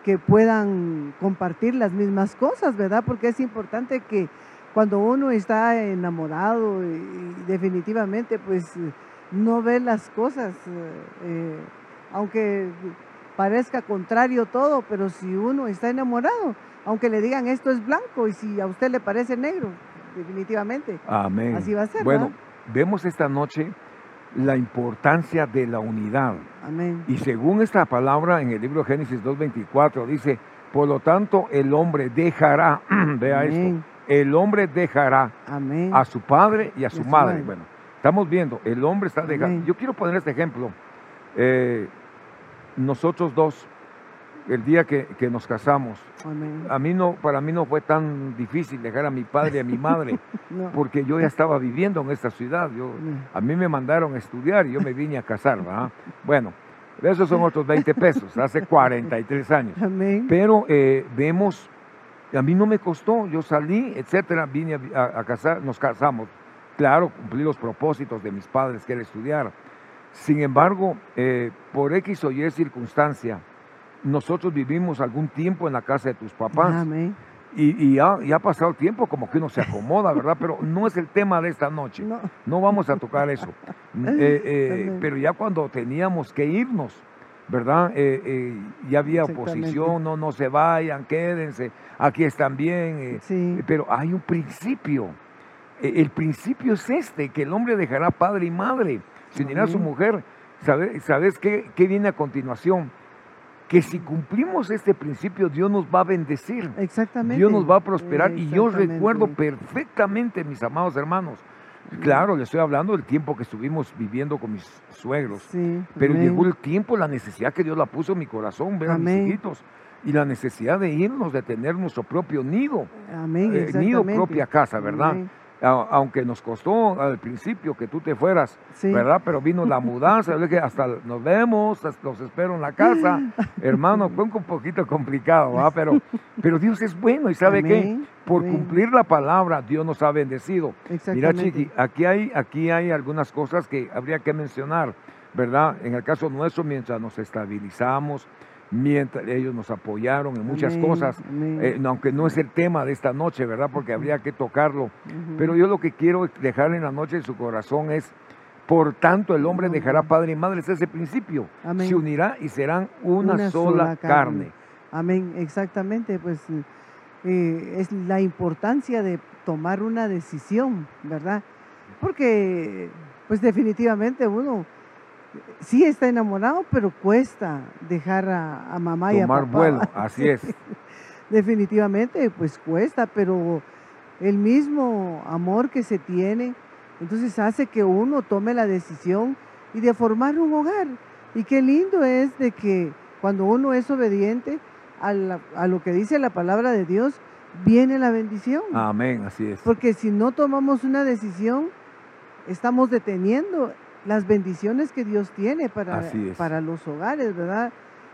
que 0.04 0.18
puedan 0.18 1.12
compartir 1.20 1.74
las 1.74 1.92
mismas 1.92 2.36
cosas, 2.36 2.76
¿verdad? 2.76 3.02
Porque 3.04 3.28
es 3.28 3.40
importante 3.40 4.00
que 4.00 4.28
cuando 4.74 4.98
uno 4.98 5.30
está 5.30 5.82
enamorado 5.82 6.84
y, 6.84 7.34
definitivamente 7.46 8.38
pues 8.38 8.72
no 9.32 9.62
ve 9.62 9.80
las 9.80 10.10
cosas, 10.10 10.54
eh, 11.24 11.58
aunque 12.12 12.68
parezca 13.36 13.82
contrario 13.82 14.46
todo, 14.46 14.82
pero 14.88 15.08
si 15.08 15.34
uno 15.34 15.66
está 15.66 15.90
enamorado, 15.90 16.54
aunque 16.84 17.08
le 17.08 17.20
digan 17.20 17.46
esto 17.46 17.70
es 17.70 17.84
blanco 17.84 18.28
y 18.28 18.32
si 18.32 18.60
a 18.60 18.66
usted 18.66 18.90
le 18.90 19.00
parece 19.00 19.36
negro, 19.36 19.70
definitivamente, 20.16 20.98
Amén. 21.06 21.56
así 21.56 21.74
va 21.74 21.82
a 21.82 21.86
ser. 21.86 22.04
Bueno, 22.04 22.32
vemos 22.72 23.04
esta 23.04 23.28
noche 23.28 23.72
la 24.36 24.56
importancia 24.56 25.46
de 25.46 25.66
la 25.66 25.80
unidad. 25.80 26.34
Amén. 26.64 27.04
Y 27.08 27.18
según 27.18 27.62
esta 27.62 27.84
palabra 27.84 28.40
en 28.40 28.50
el 28.50 28.60
libro 28.60 28.84
Génesis 28.84 29.22
2.24 29.22 30.06
dice, 30.06 30.38
por 30.72 30.86
lo 30.88 31.00
tanto 31.00 31.46
el 31.50 31.74
hombre 31.74 32.10
dejará, 32.10 32.80
vea 33.18 33.44
esto, 33.44 33.82
el 34.06 34.34
hombre 34.34 34.66
dejará 34.66 35.30
Amén. 35.46 35.90
a 35.94 36.04
su 36.04 36.20
padre 36.20 36.72
y 36.76 36.84
a 36.84 36.90
su 36.90 37.04
madre. 37.04 37.34
madre. 37.34 37.42
Bueno, 37.42 37.62
estamos 37.96 38.28
viendo, 38.28 38.60
el 38.64 38.84
hombre 38.84 39.08
está 39.08 39.22
dejando. 39.22 39.64
Yo 39.66 39.74
quiero 39.74 39.92
poner 39.92 40.16
este 40.16 40.30
ejemplo. 40.30 40.70
Eh, 41.36 41.88
nosotros 42.76 43.34
dos, 43.34 43.66
el 44.48 44.64
día 44.64 44.84
que, 44.84 45.06
que 45.18 45.28
nos 45.30 45.46
casamos, 45.46 46.00
Amén. 46.24 46.66
a 46.68 46.78
mí 46.78 46.92
no, 46.94 47.12
para 47.14 47.40
mí 47.40 47.52
no 47.52 47.64
fue 47.66 47.80
tan 47.80 48.36
difícil 48.36 48.82
dejar 48.82 49.06
a 49.06 49.10
mi 49.10 49.22
padre 49.22 49.56
y 49.56 49.58
a 49.60 49.64
mi 49.64 49.76
madre, 49.78 50.18
No. 50.50 50.70
porque 50.72 51.04
yo 51.04 51.20
ya 51.20 51.26
estaba 51.28 51.58
viviendo 51.58 52.00
en 52.00 52.10
esta 52.10 52.30
ciudad. 52.30 52.70
Yo, 52.76 52.90
a 53.32 53.40
mí 53.40 53.54
me 53.54 53.68
mandaron 53.68 54.14
a 54.14 54.18
estudiar 54.18 54.66
y 54.66 54.72
yo 54.72 54.80
me 54.80 54.92
vine 54.92 55.18
a 55.18 55.22
casar, 55.22 55.58
¿verdad? 55.58 55.90
Bueno, 56.24 56.52
esos 57.02 57.28
son 57.28 57.42
otros 57.42 57.66
20 57.66 57.94
pesos, 57.94 58.36
hace 58.36 58.62
43 58.62 59.50
años. 59.52 59.74
Amén. 59.80 60.26
Pero 60.28 60.64
eh, 60.68 61.06
vemos, 61.16 61.70
a 62.34 62.42
mí 62.42 62.54
no 62.54 62.66
me 62.66 62.78
costó, 62.80 63.26
yo 63.28 63.42
salí, 63.42 63.92
etcétera, 63.96 64.46
vine 64.46 64.74
a, 64.94 64.98
a- 65.00 65.20
a 65.20 65.24
casar, 65.24 65.62
nos 65.62 65.78
casamos. 65.78 66.28
Claro, 66.76 67.10
cumplí 67.10 67.42
los 67.44 67.56
propósitos 67.56 68.22
de 68.22 68.32
mis 68.32 68.46
padres, 68.48 68.84
que 68.84 68.94
era 68.94 69.02
estudiar. 69.02 69.52
Sin 70.12 70.40
embargo, 70.42 70.96
eh, 71.14 71.50
por 71.72 71.92
X 71.94 72.24
o 72.24 72.30
Y 72.32 72.50
circunstancia, 72.50 73.38
nosotros 74.04 74.52
vivimos 74.52 75.00
algún 75.00 75.28
tiempo 75.28 75.66
en 75.66 75.72
la 75.74 75.82
casa 75.82 76.08
de 76.10 76.14
tus 76.14 76.32
papás 76.32 76.74
Amén. 76.74 77.14
y, 77.54 77.84
y 77.94 77.98
ha, 77.98 78.18
y 78.22 78.32
ha 78.32 78.38
pasado 78.38 78.70
el 78.70 78.76
tiempo 78.76 79.06
como 79.06 79.30
que 79.30 79.38
uno 79.38 79.48
se 79.48 79.60
acomoda, 79.60 80.12
¿verdad? 80.12 80.36
Pero 80.40 80.58
no 80.62 80.86
es 80.86 80.96
el 80.96 81.06
tema 81.08 81.40
de 81.40 81.50
esta 81.50 81.68
noche. 81.70 82.02
No. 82.04 82.20
No 82.46 82.60
vamos 82.60 82.88
a 82.90 82.96
tocar 82.96 83.28
eso. 83.30 83.52
Eh, 84.06 84.42
eh, 84.44 84.82
Amén. 84.86 84.98
pero 85.00 85.16
ya 85.16 85.32
cuando 85.32 85.68
teníamos 85.68 86.32
que 86.32 86.46
irnos, 86.46 86.94
¿verdad? 87.48 87.90
Eh, 87.96 88.22
eh, 88.24 88.56
ya 88.88 89.00
había 89.00 89.24
oposición, 89.24 90.04
no, 90.04 90.16
no 90.16 90.30
se 90.30 90.46
vayan, 90.46 91.04
quédense, 91.06 91.72
aquí 91.98 92.22
están 92.22 92.56
bien. 92.56 92.98
eh, 93.00 93.18
Sí. 93.22 93.58
pero 93.66 93.86
hay 93.92 94.12
un 94.12 94.20
principio. 94.20 95.08
Eh, 95.82 95.94
el 95.96 96.10
principio 96.10 96.74
es 96.74 96.88
este, 96.88 97.30
que 97.30 97.42
el 97.42 97.52
hombre 97.52 97.74
dejará 97.74 98.12
padre 98.12 98.46
y 98.46 98.50
madre, 98.52 99.00
se 99.30 99.42
unirá 99.42 99.64
a 99.64 99.66
su 99.66 99.80
mujer. 99.80 100.22
¿Sabes, 100.60 101.02
¿Sabes 101.02 101.38
qué, 101.40 101.68
qué 101.74 101.88
viene 101.88 102.06
a 102.08 102.12
continuación? 102.12 102.92
Que 103.70 103.82
si 103.82 104.00
cumplimos 104.00 104.68
este 104.72 104.94
principio, 104.94 105.48
Dios 105.48 105.70
nos 105.70 105.86
va 105.86 106.00
a 106.00 106.04
bendecir. 106.04 106.68
Exactamente. 106.76 107.36
Dios 107.36 107.52
nos 107.52 107.70
va 107.70 107.76
a 107.76 107.80
prosperar. 107.80 108.32
Y 108.36 108.50
yo 108.50 108.68
recuerdo 108.68 109.28
perfectamente, 109.28 110.42
mis 110.42 110.60
amados 110.64 110.96
hermanos, 110.96 111.38
claro, 112.00 112.34
le 112.34 112.42
estoy 112.42 112.58
hablando 112.58 112.96
del 112.96 113.04
tiempo 113.04 113.36
que 113.36 113.44
estuvimos 113.44 113.94
viviendo 113.96 114.38
con 114.38 114.54
mis 114.54 114.64
suegros. 114.90 115.42
Sí, 115.52 115.84
Pero 115.96 116.14
amén. 116.14 116.24
llegó 116.30 116.46
el 116.46 116.56
tiempo, 116.56 116.96
la 116.96 117.06
necesidad 117.06 117.54
que 117.54 117.62
Dios 117.62 117.78
la 117.78 117.86
puso 117.86 118.14
en 118.14 118.18
mi 118.18 118.26
corazón, 118.26 118.76
ver 118.76 118.90
a 118.90 118.98
mis 118.98 119.28
hijitos. 119.28 119.62
Y 120.04 120.10
la 120.10 120.24
necesidad 120.24 120.80
de 120.80 120.90
irnos, 120.90 121.32
de 121.32 121.42
tener 121.42 121.76
nuestro 121.76 122.02
propio 122.02 122.42
nido, 122.42 122.88
Amén, 123.14 123.52
eh, 123.54 123.70
nido 123.78 124.02
propia 124.02 124.48
casa, 124.48 124.80
¿verdad? 124.80 125.10
Amén. 125.10 125.30
Aunque 125.62 126.24
nos 126.24 126.40
costó 126.40 126.98
al 127.00 127.18
principio 127.18 127.74
que 127.74 127.86
tú 127.86 128.00
te 128.00 128.14
fueras, 128.14 128.58
Sí. 128.72 128.90
¿verdad? 128.92 129.20
Pero 129.24 129.40
vino 129.40 129.66
la 129.66 129.78
mudanza, 129.80 130.36
dije, 130.36 130.58
hasta 130.58 130.86
nos 131.04 131.22
vemos, 131.22 131.84
hasta 131.84 132.02
los 132.08 132.20
espero 132.20 132.54
en 132.54 132.62
la 132.62 132.72
casa. 132.72 133.20
Hermano, 133.62 134.08
fue 134.08 134.24
un 134.24 134.30
poquito 134.30 134.86
complicado, 134.86 135.52
¿verdad? 135.54 135.72
Pero, 135.74 135.98
pero 136.40 136.58
Dios 136.58 136.80
es 136.80 136.98
bueno 136.98 137.28
y 137.30 137.34
¿sabe? 137.34 137.58
Amén, 137.58 138.06
Por 138.24 138.42
amén. 138.42 138.54
cumplir 138.56 138.90
la 138.92 139.04
palabra, 139.04 139.60
Dios 139.60 139.84
nos 139.84 140.02
ha 140.02 140.10
bendecido. 140.12 140.72
Mira. 141.12 141.34
Chiqui, 141.34 141.70
aquí 141.76 142.04
hay, 142.06 142.32
aquí 142.34 142.70
hay 142.70 142.90
algunas 142.90 143.30
cosas 143.30 143.68
que 143.68 143.90
habría 143.94 144.20
que 144.20 144.32
mencionar, 144.32 144.94
¿verdad? 145.34 145.76
En 145.84 145.94
el 145.94 146.02
caso 146.02 146.30
nuestro, 146.30 146.64
mientras 146.64 146.98
nos 147.00 147.18
estabilizamos, 147.18 148.26
mientras 148.70 149.26
ellos 149.28 149.54
nos 149.54 149.70
apoyaron 149.70 150.36
en 150.36 150.46
muchas 150.46 150.74
Amén, 150.74 150.88
cosas, 150.88 151.20
amén. 151.28 151.58
eh, 151.62 151.80
aunque 151.84 152.12
no 152.12 152.26
es 152.26 152.36
el 152.38 152.50
tema 152.50 152.84
de 152.84 152.92
esta 152.92 153.12
noche, 153.12 153.44
¿verdad? 153.46 153.68
Porque 153.72 153.92
habría 153.92 154.18
que 154.20 154.32
tocarlo. 154.32 154.90
Pero 155.38 155.56
yo 155.56 155.66
lo 155.66 155.78
que 155.78 155.92
quiero 155.92 156.26
dejar 156.40 156.74
en 156.74 156.82
la 156.82 156.92
noche 156.92 157.16
en 157.16 157.22
su 157.22 157.36
corazón 157.36 157.90
es, 157.90 158.12
por 158.66 158.94
tanto 158.94 159.34
el 159.34 159.44
hombre 159.46 159.68
dejará 159.68 160.02
padre 160.04 160.32
y 160.32 160.36
madre, 160.36 160.60
ese 160.60 160.72
es 160.74 160.82
el 160.82 160.88
principio, 160.88 161.48
Amén. 161.64 161.88
se 161.88 161.94
unirá 161.96 162.36
y 162.40 162.48
serán 162.48 162.88
una, 163.02 163.34
Una 163.34 163.50
sola, 163.50 163.70
sola 163.70 163.96
carne. 163.96 163.98
carne. 163.98 164.52
Amén, 164.92 165.32
exactamente, 165.36 166.18
pues 166.20 166.40
eh, 167.24 167.74
es 167.78 167.90
la 167.92 168.20
importancia 168.20 169.02
de 169.02 169.18
tomar 169.44 169.82
una 169.82 170.06
decisión, 170.08 170.86
¿verdad? 171.02 171.42
Porque, 172.00 172.88
pues 173.28 173.40
definitivamente 173.40 174.26
uno 174.26 174.64
sí 175.60 175.84
está 175.84 176.08
enamorado, 176.08 176.64
pero 176.70 176.90
cuesta 177.02 177.60
dejar 177.88 178.28
a, 178.28 178.72
a 178.74 178.78
mamá 178.78 179.12
y 179.14 179.18
a 179.18 179.22
Tomar 179.22 179.44
papá. 179.44 179.58
vuelo, 179.58 179.80
así 179.94 180.28
es. 180.28 180.40
Definitivamente, 181.28 182.28
pues 182.30 182.58
cuesta, 182.58 183.06
pero 183.06 183.62
el 184.20 184.36
mismo 184.36 185.22
amor 185.26 185.70
que 185.70 185.82
se 185.82 185.98
tiene, 185.98 186.54
entonces 187.00 187.38
hace 187.38 187.66
que 187.66 187.84
uno 187.84 188.22
tome 188.22 188.52
la 188.54 188.66
decisión 188.66 189.36
y 189.72 189.80
de 189.80 189.94
formar 189.94 190.38
un 190.38 190.52
hogar. 190.52 190.88
Y 191.34 191.44
qué 191.44 191.62
lindo 191.62 192.02
es 192.04 192.36
de 192.38 192.50
que 192.50 192.92
cuando 193.20 193.44
uno 193.44 193.72
es 193.72 193.88
obediente 193.90 194.58
a, 195.00 195.12
la- 195.12 195.38
a 195.54 195.68
lo 195.68 195.82
que 195.82 195.92
dice 195.92 196.18
la 196.18 196.30
palabra 196.30 196.72
de 196.72 196.84
Dios, 196.84 197.14
viene 197.64 197.98
la 198.00 198.10
bendición. 198.10 198.62
Amén, 198.74 199.22
así 199.24 199.46
es. 199.46 199.60
Porque 199.60 199.92
si 199.94 200.10
no 200.10 200.32
tomamos 200.32 200.82
una 200.82 201.04
decisión, 201.04 201.68
estamos 202.48 202.90
deteniendo 202.90 203.72
las 204.06 204.26
bendiciones 204.26 204.92
que 204.92 205.04
Dios 205.04 205.30
tiene 205.32 205.68
para, 205.68 206.02
para 206.36 206.60
los 206.60 206.86
hogares, 206.88 207.36
¿verdad? 207.36 207.72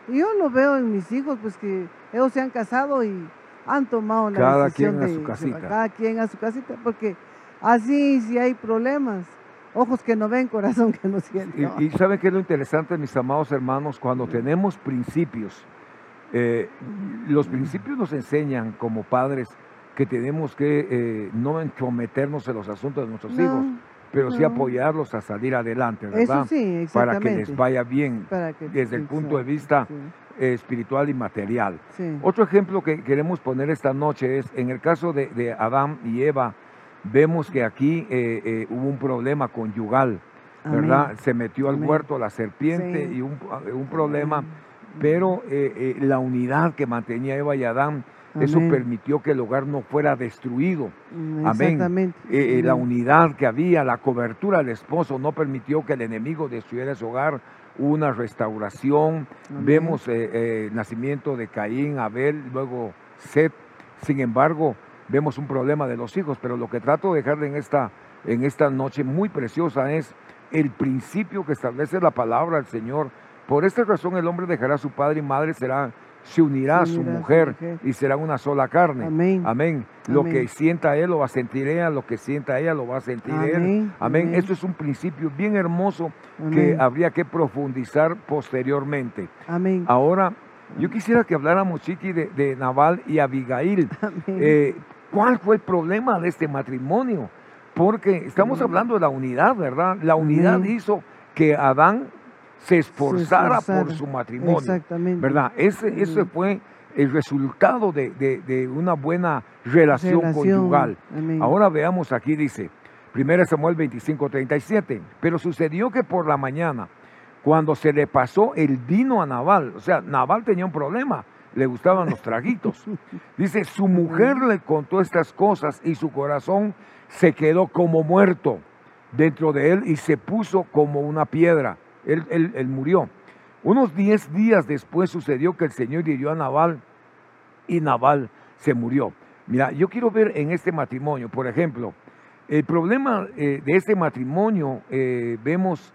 Y 0.09 0.19
yo 0.19 0.27
lo 0.39 0.51
veo 0.51 0.77
en 0.77 0.93
mis 0.93 1.11
hijos, 1.13 1.39
pues 1.41 1.57
que 1.57 1.87
ellos 2.13 2.33
se 2.33 2.41
han 2.41 2.51
casado 2.51 3.03
y 3.05 3.29
han 3.67 3.87
tomado 3.87 4.31
la 4.31 4.39
Cada 4.39 4.65
decisión 4.65 4.93
quien 4.93 5.03
a 5.03 5.07
de 5.07 5.15
su 5.15 5.23
casita. 5.25 5.61
cada 5.61 5.89
quien 5.89 6.19
a 6.21 6.27
su 6.29 6.39
casita, 6.39 6.75
porque 6.85 7.17
así 7.61 8.21
si 8.21 8.39
hay 8.39 8.55
problemas, 8.55 9.27
ojos 9.75 10.03
que 10.03 10.15
no 10.17 10.29
ven, 10.29 10.49
corazón 10.49 10.93
que 10.93 11.09
no 11.09 11.21
siente. 11.21 11.69
Y, 11.79 11.85
y 11.85 11.91
¿saben 11.91 12.19
qué 12.19 12.29
es 12.29 12.33
lo 12.33 12.39
interesante, 12.41 12.97
mis 12.97 13.17
amados 13.17 13.51
hermanos? 13.53 13.99
Cuando 13.99 14.27
tenemos 14.27 14.77
principios, 14.79 15.65
eh, 16.33 16.69
los 17.29 17.47
principios 17.49 17.97
nos 17.99 18.13
enseñan 18.13 18.73
como 18.73 19.03
padres 19.03 19.49
que 19.95 20.07
tenemos 20.07 20.55
que 20.55 20.87
eh, 20.91 21.31
no 21.33 21.61
entrometernos 21.61 22.47
en 22.49 22.55
los 22.55 22.69
asuntos 22.69 23.05
de 23.05 23.09
nuestros 23.09 23.33
No, 23.35 23.43
hijos, 23.43 23.65
pero 24.13 24.31
sí 24.31 24.41
no. 24.41 24.49
apoyarlos 24.49 25.15
a 25.15 25.21
salir 25.21 25.55
adelante, 25.55 26.07
Eso 26.07 26.17
¿verdad? 26.17 26.47
sí, 26.49 26.87
Para 26.93 27.13
que 27.13 27.19
exactamente. 27.19 27.39
les 27.51 27.57
vaya 27.57 27.83
bien 27.83 28.27
Para 28.31 28.53
que- 28.53 28.69
desde 28.69 28.97
el 28.97 29.03
punto 29.03 29.37
de 29.39 29.45
vista 29.45 29.87
sí, 29.89 29.95
espiritual 30.39 31.09
y 31.09 31.15
material. 31.15 31.79
sí. 31.91 32.19
Otro 32.23 32.45
ejemplo 32.45 32.83
que 32.83 33.03
queremos 33.03 33.41
poner 33.41 33.71
esta 33.71 33.93
noche 33.95 34.39
es, 34.39 34.51
en 34.57 34.71
el 34.71 34.81
caso 34.81 35.13
de, 35.13 35.27
de 35.29 35.53
Adán 35.53 35.99
y 36.05 36.23
Eva, 36.23 36.55
vemos 37.05 37.51
que 37.51 37.65
aquí 37.65 38.07
eh, 38.11 38.43
eh, 38.45 38.67
hubo 38.71 38.89
un 38.89 38.99
problema 38.99 39.49
conyugal, 39.49 40.21
¿verdad? 40.65 41.05
Amén. 41.07 41.17
Se 41.19 41.35
metió 41.35 41.69
al 41.69 41.77
Amén. 41.77 41.89
huerto 41.89 42.19
la 42.19 42.31
serpiente 42.31 43.07
Sí. 43.09 43.15
y 43.17 43.21
un, 43.23 43.39
un 43.73 43.87
problema, 43.87 44.39
Amén. 44.39 44.51
pero 45.01 45.43
eh, 45.49 45.97
la 46.01 46.19
unidad 46.19 46.75
que 46.75 46.87
mantenía 46.87 47.37
Eva 47.37 47.55
y 47.57 47.65
Adán, 47.65 48.05
eso 48.41 48.59
Amén. 48.59 48.71
permitió 48.71 49.23
que 49.23 49.33
el 49.33 49.41
hogar 49.41 49.67
no 49.67 49.83
fuera 49.83 50.17
destruido. 50.17 50.91
Mm, 51.13 51.47
Amén. 51.47 51.73
Exactamente. 51.73 52.19
Eh, 52.31 52.59
eh, 52.59 52.63
la 52.63 52.73
Amén. 52.73 52.85
unidad 52.85 53.37
que 53.37 53.47
había, 53.47 53.85
la 53.85 53.99
cobertura 53.99 54.59
del 54.59 54.71
esposo 54.71 55.19
no 55.19 55.33
permitió 55.33 55.85
que 55.85 55.95
el 55.95 56.03
enemigo 56.03 56.49
destruyera 56.49 56.93
ese 56.93 57.05
hogar. 57.05 57.41
Una 57.79 58.13
restauración. 58.13 59.27
Amén. 59.51 59.65
Vemos 59.67 60.09
eh, 60.09 60.31
eh, 60.33 60.67
el 60.69 60.75
nacimiento 60.75 61.37
de 61.37 61.49
Caín, 61.49 61.99
Abel, 61.99 62.51
luego 62.53 62.93
Set. 63.19 63.53
Sin 64.03 64.21
embargo, 64.21 64.77
vemos 65.09 65.39
un 65.39 65.47
problema 65.47 65.87
de 65.87 65.97
los 65.97 66.17
hijos. 66.17 66.39
Pero 66.41 66.57
lo 66.57 66.69
que 66.71 66.81
trato 66.81 67.13
de 67.13 67.23
dejarle 67.23 67.49
en 67.49 67.57
esta, 67.57 67.91
en 68.25 68.45
esta 68.45 68.71
noche 68.71 69.05
muy 69.05 69.29
preciosa 69.29 69.93
es 69.93 70.15
el 70.53 70.71
principio 70.71 71.45
que 71.45 71.53
establece 71.53 72.01
la 72.01 72.11
palabra 72.13 72.57
del 72.57 72.67
Señor. 72.67 73.11
Por 73.47 73.65
esta 73.65 73.85
razón 73.85 74.17
el 74.17 74.27
hombre 74.27 74.47
dejará 74.47 74.75
a 74.75 74.79
su 74.79 74.91
padre 74.91 75.21
y 75.21 75.23
madre, 75.23 75.55
será, 75.55 75.93
se 76.27 76.43
unirá 76.43 76.81
a 76.81 76.87
su 76.87 77.03
mujer 77.03 77.55
y 77.85 77.93
serán 77.93 78.21
una 78.21 78.37
sola 78.37 78.69
carne. 78.69 79.07
Amén. 79.07 79.43
Amén. 79.47 79.87
Lo 80.09 80.21
Amén. 80.21 80.33
que 80.33 80.49
sienta 80.49 80.97
él 80.97 81.11
lo 81.11 81.19
va 81.19 81.27
a 81.27 81.29
sentir 81.29 81.69
ella, 81.69 81.89
lo 81.89 82.05
que 82.05 82.17
sienta 82.17 82.59
ella 82.59 82.75
lo 82.75 82.87
va 82.87 82.99
a 82.99 83.01
sentir 83.01 83.35
él. 83.35 83.57
Amén, 83.57 83.93
Amén. 84.01 84.35
Esto 84.35 84.53
es 84.53 84.63
un 84.63 84.75
principio 84.75 85.31
bien 85.37 85.57
hermoso 85.57 86.13
que 86.53 86.77
habría 86.79 87.11
que 87.11 87.25
profundizar 87.25 88.17
posteriormente. 88.17 89.29
Amén. 89.47 89.85
Ahora, 89.87 90.33
yo 90.79 90.91
quisiera 90.91 91.25
que 91.25 91.35
habláramos, 91.35 91.81
Chiqui, 91.81 92.13
de, 92.13 92.27
de 92.37 92.57
Naval 92.57 93.03
y 93.07 93.21
Abigail. 93.21 93.89
Amén. 94.01 94.23
Eh, 94.29 94.75
¿Cuál 95.13 95.39
fue 95.39 95.57
el 95.57 95.63
problema 95.63 96.19
de 96.19 96.29
este 96.29 96.49
matrimonio? 96.49 97.31
Porque 97.75 98.17
estamos 98.17 98.61
hablando 98.61 98.95
de 98.95 99.01
la 99.01 99.09
unidad, 99.09 99.55
¿verdad? 99.55 99.99
La 100.03 100.17
unidad 100.17 100.63
hizo 100.65 101.03
que 101.35 101.55
Adán 101.55 102.09
se 102.59 102.79
esforzara, 102.79 103.49
por 103.49 103.59
esforzara. 103.59 103.95
su 103.97 104.07
matrimonio. 104.07 104.59
Exactamente. 104.59 105.21
¿verdad? 105.21 105.53
Ese, 105.57 106.01
ese 106.03 106.25
fue 106.25 106.61
el 106.97 107.13
resultado 107.13 107.93
de, 107.93 108.11
de- 108.11 108.39
de 108.41 108.67
una 108.69 108.95
buena 108.95 109.43
relación, 109.65 110.21
Relación. 110.21 110.35
conyugal. 110.35 110.97
Amén. 111.17 111.43
Ahora 111.43 111.69
veamos 111.69 112.13
aquí, 112.13 112.35
dice, 112.37 112.71
1 113.15 113.45
Samuel 113.47 113.75
25, 113.77 114.29
37, 114.31 115.01
pero 115.21 115.39
sucedió 115.39 115.91
que 115.91 116.03
por 116.05 116.27
la 116.27 116.37
mañana, 116.37 116.89
cuando 117.43 117.75
se 117.75 117.93
le 117.93 118.07
pasó 118.07 118.55
el 118.55 118.77
vino 118.79 119.23
a 119.23 119.27
Naval, 119.27 119.75
o 119.77 119.81
sea, 119.81 120.01
Naval 120.01 120.45
tenía 120.45 120.65
un 120.67 120.73
problema, 120.73 121.25
le 121.55 121.67
gustaban 121.67 122.11
los 122.11 122.21
traguitos. 122.21 122.85
Dice, 123.37 123.65
su 123.65 123.87
mujer 123.89 124.37
le 124.39 124.59
contó 124.61 125.01
estas 125.01 125.33
cosas 125.33 125.81
y 125.85 125.95
su 125.95 126.11
corazón 126.11 126.75
se 127.09 127.33
quedó 127.33 127.69
como 127.69 128.03
muerto 128.03 128.59
dentro 129.13 129.53
de 129.53 129.71
él 129.73 129.83
y 129.87 129.97
se 129.97 130.17
puso 130.17 130.65
como 130.65 131.01
una 131.01 131.25
piedra. 131.27 131.77
Él, 132.07 132.25
él- 132.31 132.53
él 132.55 132.69
murió. 132.69 133.09
Unos 133.63 133.95
10 133.95 134.33
días 134.33 134.67
después 134.67 135.11
sucedió 135.11 135.57
que 135.57 135.65
el 135.67 135.73
Señor 135.73 136.09
hirió 136.09 136.31
a 136.31 136.35
Naval 136.35 136.81
y 137.67 137.81
Naval 137.81 138.31
se 138.57 138.75
murió. 138.75 139.13
Mira, 139.49 139.73
yo 139.73 139.89
quiero 139.89 140.11
ver 140.11 140.33
en 140.37 140.51
este 140.53 140.73
matrimonio, 140.73 141.29
por 141.29 141.47
ejemplo, 141.47 141.93
el 142.49 142.65
problema 142.65 143.27
eh, 143.37 143.61
de 143.65 143.73
este 143.77 143.97
matrimonio, 143.97 144.83
eh, 144.89 145.37
vemos 145.43 145.93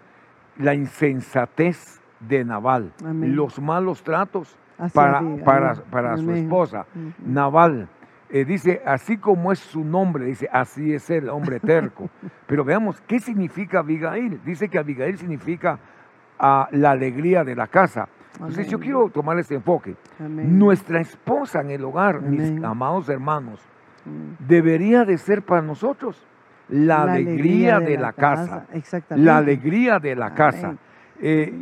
la 0.58 0.74
insensatez 0.74 2.00
de 2.20 2.44
Naval, 2.44 2.92
Amén. 3.04 3.34
los 3.34 3.58
malos 3.60 4.02
tratos 4.02 4.56
para, 4.92 5.22
para, 5.44 5.74
para 5.90 6.16
su 6.18 6.30
esposa. 6.32 6.86
Naval, 7.24 7.88
eh, 8.30 8.44
dice, 8.44 8.82
así 8.84 9.16
como 9.16 9.50
es 9.52 9.58
su 9.58 9.82
nombre, 9.84 10.26
dice, 10.26 10.48
así 10.52 10.92
es 10.92 11.08
el 11.10 11.28
hombre 11.30 11.58
terco. 11.60 12.10
Pero 12.46 12.64
veamos, 12.64 13.00
¿qué 13.02 13.18
significa 13.18 13.78
Abigail? 13.80 14.40
Dice 14.44 14.68
que 14.68 14.78
Abigail 14.78 15.16
significa 15.18 15.78
ah, 16.42 16.68
la 16.72 16.90
alegría 16.90 17.42
de 17.44 17.54
la 17.56 17.68
casa. 17.68 18.08
Entonces 18.34 18.66
yo 18.68 18.78
quiero 18.80 19.08
tomar 19.08 19.38
este 19.38 19.54
enfoque. 19.54 19.94
Amén. 20.18 20.58
Nuestra 20.58 21.00
esposa 21.00 21.60
en 21.60 21.70
el 21.70 21.84
hogar, 21.84 22.20
mis 22.20 22.62
amados 22.62 23.08
hermanos, 23.08 23.60
Mm. 24.04 24.44
debería 24.48 25.04
de 25.04 25.16
ser 25.16 25.42
para 25.42 25.62
nosotros 25.62 26.26
la, 26.68 27.02
alegría, 27.04 27.78
de, 27.78 27.96
la, 27.96 28.12
casa. 28.12 28.66
Exactamente. 28.72 29.24
La 29.24 29.36
alegría 29.36 30.00
de 30.00 30.16
la 30.16 30.34
casa. 30.34 30.74
Eh, 31.20 31.54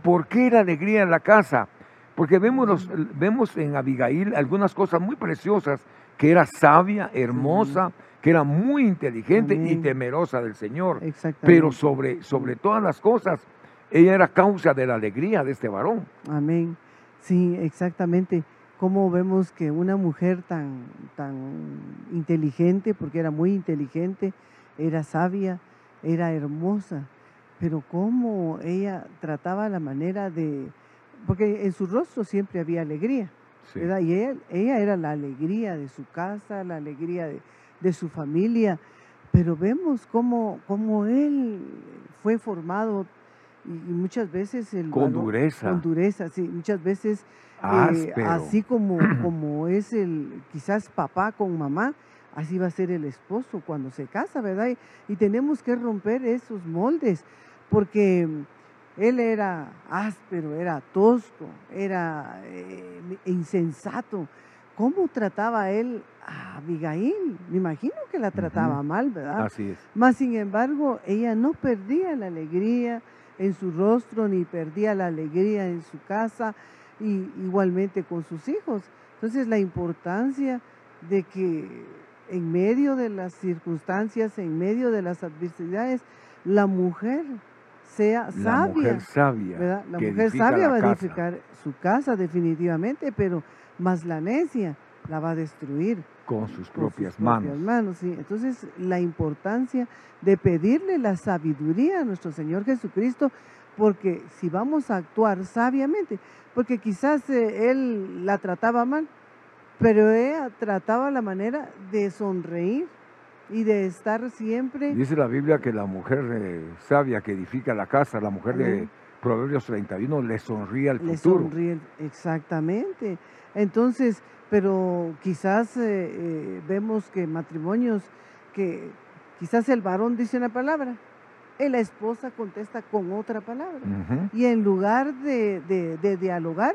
¿Por 0.00 0.28
qué 0.28 0.48
la 0.48 0.60
alegría 0.60 1.00
de 1.04 1.10
la 1.10 1.18
casa? 1.18 1.66
Porque 2.14 2.38
vemos, 2.38 2.68
los- 2.68 2.88
vemos 3.18 3.56
en 3.56 3.74
Abigail 3.74 4.32
algunas 4.36 4.74
cosas 4.74 5.00
muy 5.00 5.16
preciosas, 5.16 5.84
que 6.16 6.30
era 6.30 6.46
sabia, 6.46 7.10
hermosa, 7.14 7.90
que 8.20 8.30
era 8.30 8.44
muy 8.44 8.84
inteligente 8.86 9.54
y 9.56 9.74
temerosa 9.76 10.40
del 10.40 10.54
Señor. 10.54 10.98
Exactamente. 11.02 11.46
Pero 11.46 11.72
sobre, 11.72 12.22
sobre 12.22 12.54
todas 12.54 12.80
las 12.80 13.00
cosas, 13.00 13.44
ella 13.92 14.14
era 14.14 14.28
causa 14.28 14.74
de 14.74 14.86
la 14.86 14.94
alegría 14.94 15.44
de 15.44 15.52
este 15.52 15.68
varón. 15.68 16.06
Amén. 16.28 16.76
Sí, 17.20 17.56
exactamente. 17.60 18.42
Cómo 18.78 19.10
vemos 19.10 19.52
que 19.52 19.70
una 19.70 19.96
mujer 19.96 20.42
tan, 20.42 20.86
tan 21.14 21.78
inteligente, 22.12 22.94
porque 22.94 23.20
era 23.20 23.30
muy 23.30 23.52
inteligente, 23.54 24.32
era 24.76 25.04
sabia, 25.04 25.60
era 26.02 26.32
hermosa, 26.32 27.04
pero 27.60 27.82
cómo 27.90 28.58
ella 28.64 29.06
trataba 29.20 29.68
la 29.68 29.78
manera 29.78 30.30
de, 30.30 30.66
porque 31.26 31.64
en 31.64 31.72
su 31.72 31.86
rostro 31.86 32.24
siempre 32.24 32.58
había 32.60 32.82
alegría, 32.82 33.30
Sí. 33.72 33.78
¿verdad? 33.78 34.00
Y 34.00 34.12
ella, 34.12 34.34
ella 34.50 34.78
era 34.80 34.96
la 34.96 35.12
alegría 35.12 35.76
de 35.76 35.88
su 35.88 36.04
casa, 36.12 36.64
la 36.64 36.76
alegría 36.76 37.26
de, 37.28 37.40
de 37.80 37.92
su 37.92 38.08
familia, 38.08 38.80
pero 39.30 39.56
vemos 39.56 40.04
cómo, 40.10 40.58
cómo 40.66 41.06
él 41.06 41.60
fue 42.24 42.38
formado 42.38 43.06
y, 43.64 43.92
muchas 43.92 44.30
veces 44.30 44.72
el 44.74 44.90
Con 44.90 45.12
dureza. 45.12 45.70
con 45.70 45.80
dureza, 45.80 46.28
sí, 46.28 46.42
muchas 46.42 46.82
veces 46.82 47.24
eh, 47.62 48.12
así 48.26 48.62
como, 48.62 48.98
como 49.22 49.68
es 49.68 49.92
el 49.92 50.42
quizás 50.52 50.88
papá 50.88 51.32
con 51.32 51.56
mamá, 51.56 51.94
así 52.34 52.58
va 52.58 52.66
a 52.66 52.70
ser 52.70 52.90
el 52.90 53.04
esposo 53.04 53.62
cuando 53.64 53.90
se 53.90 54.06
casa, 54.06 54.40
¿verdad? 54.40 54.68
Y, 54.68 55.12
y 55.12 55.16
tenemos 55.16 55.62
que 55.62 55.76
romper 55.76 56.24
esos 56.24 56.64
moldes, 56.66 57.24
porque 57.70 58.28
él 58.96 59.20
era 59.20 59.68
áspero, 59.90 60.54
era 60.54 60.80
tosco, 60.92 61.46
era 61.72 62.40
eh, 62.44 63.00
insensato. 63.26 64.28
¿Cómo 64.76 65.08
trataba 65.08 65.70
él 65.70 66.02
a 66.26 66.58
Abigail? 66.58 67.38
Me 67.50 67.58
imagino 67.58 67.94
que 68.10 68.18
la 68.18 68.30
trataba 68.30 68.82
mal, 68.82 69.10
¿verdad? 69.10 69.46
Así 69.46 69.70
es. 69.70 69.78
Mas 69.94 70.16
sin 70.16 70.34
embargo, 70.36 71.00
ella 71.06 71.34
no 71.34 71.52
perdía 71.52 72.16
la 72.16 72.26
alegría 72.26 73.02
en 73.38 73.54
su 73.54 73.70
rostro, 73.70 74.28
ni 74.28 74.44
perdía 74.44 74.94
la 74.94 75.06
alegría 75.06 75.66
en 75.68 75.82
su 75.82 75.98
casa, 76.06 76.54
y 77.00 77.28
igualmente 77.44 78.02
con 78.04 78.22
sus 78.24 78.48
hijos. 78.48 78.82
Entonces 79.14 79.48
la 79.48 79.58
importancia 79.58 80.60
de 81.08 81.22
que 81.24 81.68
en 82.30 82.52
medio 82.52 82.96
de 82.96 83.08
las 83.08 83.34
circunstancias, 83.34 84.38
en 84.38 84.58
medio 84.58 84.90
de 84.90 85.02
las 85.02 85.22
adversidades, 85.24 86.02
la 86.44 86.66
mujer 86.66 87.24
sea 87.96 88.26
La 88.26 88.32
sabia. 88.32 88.74
mujer 88.74 89.00
sabia. 89.00 89.58
¿verdad? 89.58 89.84
La 89.90 89.98
mujer 89.98 90.30
sabia 90.30 90.68
la 90.68 90.68
va 90.68 90.76
a 90.76 90.92
edificar 90.92 91.38
su 91.62 91.74
casa 91.80 92.16
definitivamente, 92.16 93.12
pero 93.12 93.42
más 93.78 94.04
la 94.04 94.20
necia 94.20 94.76
la 95.08 95.20
va 95.20 95.30
a 95.30 95.34
destruir 95.34 96.02
con 96.24 96.48
sus 96.48 96.68
con 96.70 96.82
propias 96.88 97.14
sus 97.14 97.24
manos. 97.24 97.42
propias 97.42 97.58
manos, 97.64 97.96
sí. 97.98 98.14
Entonces, 98.16 98.66
la 98.78 99.00
importancia 99.00 99.86
de 100.20 100.36
pedirle 100.36 100.98
la 100.98 101.16
sabiduría 101.16 102.00
a 102.00 102.04
nuestro 102.04 102.32
Señor 102.32 102.64
Jesucristo, 102.64 103.30
porque 103.76 104.22
si 104.38 104.48
vamos 104.48 104.90
a 104.90 104.96
actuar 104.96 105.44
sabiamente, 105.44 106.18
porque 106.54 106.78
quizás 106.78 107.28
eh, 107.30 107.70
Él 107.70 108.24
la 108.26 108.38
trataba 108.38 108.84
mal, 108.84 109.08
pero 109.78 110.10
ella 110.10 110.50
trataba 110.58 111.10
la 111.10 111.22
manera 111.22 111.70
de 111.90 112.10
sonreír 112.10 112.86
y 113.50 113.64
de 113.64 113.86
estar 113.86 114.30
siempre 114.30 114.94
Dice 114.94 115.16
la 115.16 115.26
Biblia 115.26 115.58
que 115.58 115.72
la 115.72 115.86
mujer 115.86 116.24
eh, 116.30 116.64
sabia 116.78 117.20
que 117.20 117.32
edifica 117.32 117.74
la 117.74 117.86
casa, 117.86 118.20
la 118.20 118.30
mujer 118.30 118.56
de. 118.56 118.88
Proverbios 119.22 119.64
31, 119.66 120.20
le 120.22 120.36
sonríe 120.40 120.90
al 120.90 120.96
le 121.06 121.16
futuro. 121.16 121.44
sonríe. 121.44 121.78
Exactamente. 122.00 123.18
Entonces, 123.54 124.20
pero 124.52 125.14
quizás 125.22 125.78
eh, 125.78 125.80
eh, 126.12 126.60
vemos 126.68 127.08
que 127.08 127.26
matrimonios 127.26 128.02
que 128.52 128.90
quizás 129.40 129.66
el 129.70 129.80
varón 129.80 130.14
dice 130.14 130.36
una 130.36 130.50
palabra 130.50 130.94
y 131.58 131.70
la 131.70 131.78
esposa 131.78 132.30
contesta 132.30 132.82
con 132.82 133.10
otra 133.12 133.40
palabra. 133.40 133.80
Y 134.34 134.44
en 134.44 134.62
lugar 134.62 135.14
de, 135.14 135.60
de- 135.62 135.96
de 135.96 136.16
dialogar, 136.18 136.74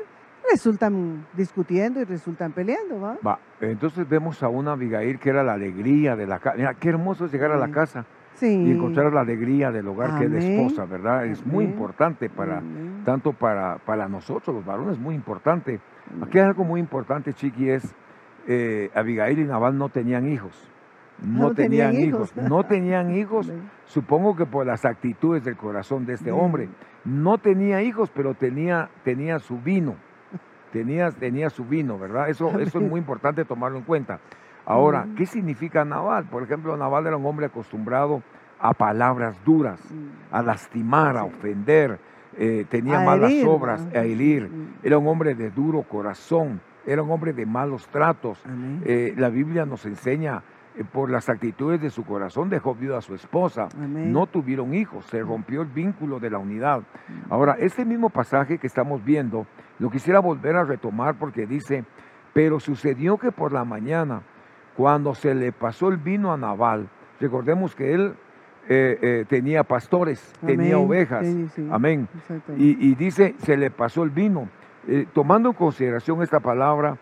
resultan 0.50 1.24
discutiendo 1.36 2.00
y 2.00 2.04
resultan 2.04 2.50
peleando, 2.52 3.00
¿va? 3.00 3.16
Va, 3.24 3.38
entonces 3.60 4.08
vemos 4.08 4.42
a 4.42 4.48
una 4.48 4.72
Abigail 4.72 5.20
que 5.20 5.30
era 5.30 5.44
la 5.44 5.52
alegría 5.52 6.16
de 6.16 6.26
la 6.26 6.40
casa. 6.40 6.56
Mira, 6.56 6.74
qué 6.74 6.88
hermoso 6.88 7.26
es 7.26 7.32
llegar 7.32 7.52
a 7.52 7.58
la 7.58 7.70
casa 7.70 8.04
Sí. 8.38 8.46
y 8.46 8.70
encontrar 8.70 9.12
la 9.12 9.22
alegría 9.22 9.72
del 9.72 9.88
hogar 9.88 10.18
que 10.18 10.26
es 10.26 10.30
la 10.30 10.38
esposa, 10.38 10.84
¿verdad? 10.84 11.26
Es 11.26 11.44
muy 11.44 11.64
importante 11.64 12.30
para, 12.30 12.58
Amén. 12.58 13.02
tanto 13.04 13.32
para, 13.32 13.78
para 13.78 14.08
nosotros, 14.08 14.54
los 14.54 14.64
varones, 14.64 14.96
muy 14.98 15.16
importante. 15.16 15.80
Aquí 16.22 16.38
hay 16.38 16.44
algo 16.44 16.62
muy 16.62 16.78
importante, 16.78 17.32
Chiqui, 17.32 17.68
es 17.68 17.94
eh, 18.46 18.90
Abigail 18.94 19.40
y 19.40 19.44
Nabal 19.44 19.76
no 19.76 19.88
tenían 19.88 20.28
hijos. 20.28 20.70
No, 21.20 21.48
No 21.48 21.54
tenían, 21.54 21.90
tenían 21.92 22.08
hijos. 22.08 22.36
No 22.36 22.62
tenían 22.68 23.10
hijos, 23.16 23.52
supongo 23.86 24.36
que 24.36 24.46
por 24.46 24.64
las 24.66 24.84
actitudes 24.84 25.42
del 25.44 25.56
corazón 25.56 26.06
de 26.06 26.14
este 26.14 26.30
hombre. 26.30 26.68
No 27.04 27.38
tenía 27.38 27.82
hijos, 27.82 28.10
pero 28.14 28.34
tenía, 28.34 28.88
tenía 29.02 29.38
su 29.38 29.58
vino. 29.58 29.96
Tenía, 30.72 31.10
tenía 31.10 31.48
su 31.48 31.64
vino, 31.64 31.98
¿verdad? 31.98 32.28
Eso, 32.28 32.58
eso 32.58 32.78
es 32.78 32.86
muy 32.90 33.00
importante 33.00 33.46
tomarlo 33.46 33.78
en 33.78 33.84
cuenta. 33.84 34.20
Ahora. 34.68 35.06
¿qué 35.16 35.26
significa 35.26 35.84
Nabal? 35.84 36.24
Por 36.26 36.42
ejemplo, 36.42 36.76
Nabal 36.76 37.06
era 37.06 37.16
un 37.16 37.24
hombre 37.26 37.46
acostumbrado 37.46 38.22
a 38.60 38.74
palabras 38.74 39.42
duras, 39.44 39.80
a 40.30 40.42
lastimar, 40.42 41.16
a 41.16 41.24
ofender, 41.24 41.98
eh, 42.36 42.66
tenía 42.68 43.00
A 43.00 43.04
malas 43.04 43.30
herir, 43.30 43.46
obras, 43.46 43.86
a 43.94 44.04
herir. 44.04 44.50
Era 44.82 44.98
un 44.98 45.06
hombre 45.06 45.34
de 45.34 45.50
duro 45.50 45.82
corazón, 45.82 46.60
era 46.86 47.02
un 47.02 47.10
hombre 47.10 47.32
de 47.32 47.46
malos 47.46 47.88
tratos. 47.88 48.42
Eh, 48.84 49.14
la 49.16 49.28
Biblia 49.28 49.64
nos 49.64 49.86
enseña, 49.86 50.42
eh, 50.76 50.84
por 50.84 51.10
las 51.10 51.28
actitudes 51.28 51.80
de 51.80 51.90
su 51.90 52.04
corazón, 52.04 52.50
dejó 52.50 52.74
viuda 52.74 52.98
a 52.98 53.02
su 53.02 53.14
esposa. 53.14 53.68
Amén. 53.74 54.12
No 54.12 54.26
tuvieron 54.26 54.74
hijos, 54.74 55.06
se 55.06 55.20
rompió 55.22 55.62
el 55.62 55.68
vínculo 55.68 56.20
de 56.20 56.30
la 56.30 56.38
unidad. 56.38 56.82
Ahora, 57.30 57.56
este 57.58 57.84
mismo 57.84 58.10
pasaje 58.10 58.58
que 58.58 58.66
estamos 58.66 59.04
viendo, 59.04 59.46
lo 59.78 59.90
quisiera 59.90 60.20
volver 60.20 60.56
a 60.56 60.64
retomar 60.64 61.14
porque 61.14 61.46
dice, 61.46 61.84
pero 62.34 62.60
sucedió 62.60 63.16
que 63.18 63.32
por 63.32 63.52
la 63.52 63.64
mañana, 63.64 64.22
cuando 64.78 65.12
se 65.16 65.34
le 65.34 65.50
pasó 65.50 65.88
el 65.88 65.96
vino 65.96 66.32
a 66.32 66.36
Nabal, 66.36 66.88
recordemos 67.20 67.74
que 67.74 67.94
él 67.94 68.14
eh, 68.68 68.96
eh, 69.02 69.24
tenía 69.28 69.64
pastores, 69.64 70.32
tenía 70.46 70.78
ovejas, 70.78 71.26
Sí, 71.26 71.48
sí. 71.56 71.68
amén. 71.68 72.06
Y, 72.56 72.88
y 72.88 72.94
dice, 72.94 73.34
se 73.38 73.56
le 73.56 73.72
pasó 73.72 74.04
el 74.04 74.10
vino. 74.10 74.48
Eh, 74.86 75.04
tomando 75.12 75.48
en 75.48 75.56
consideración 75.56 76.22
esta 76.22 76.38
palabra, 76.38 76.96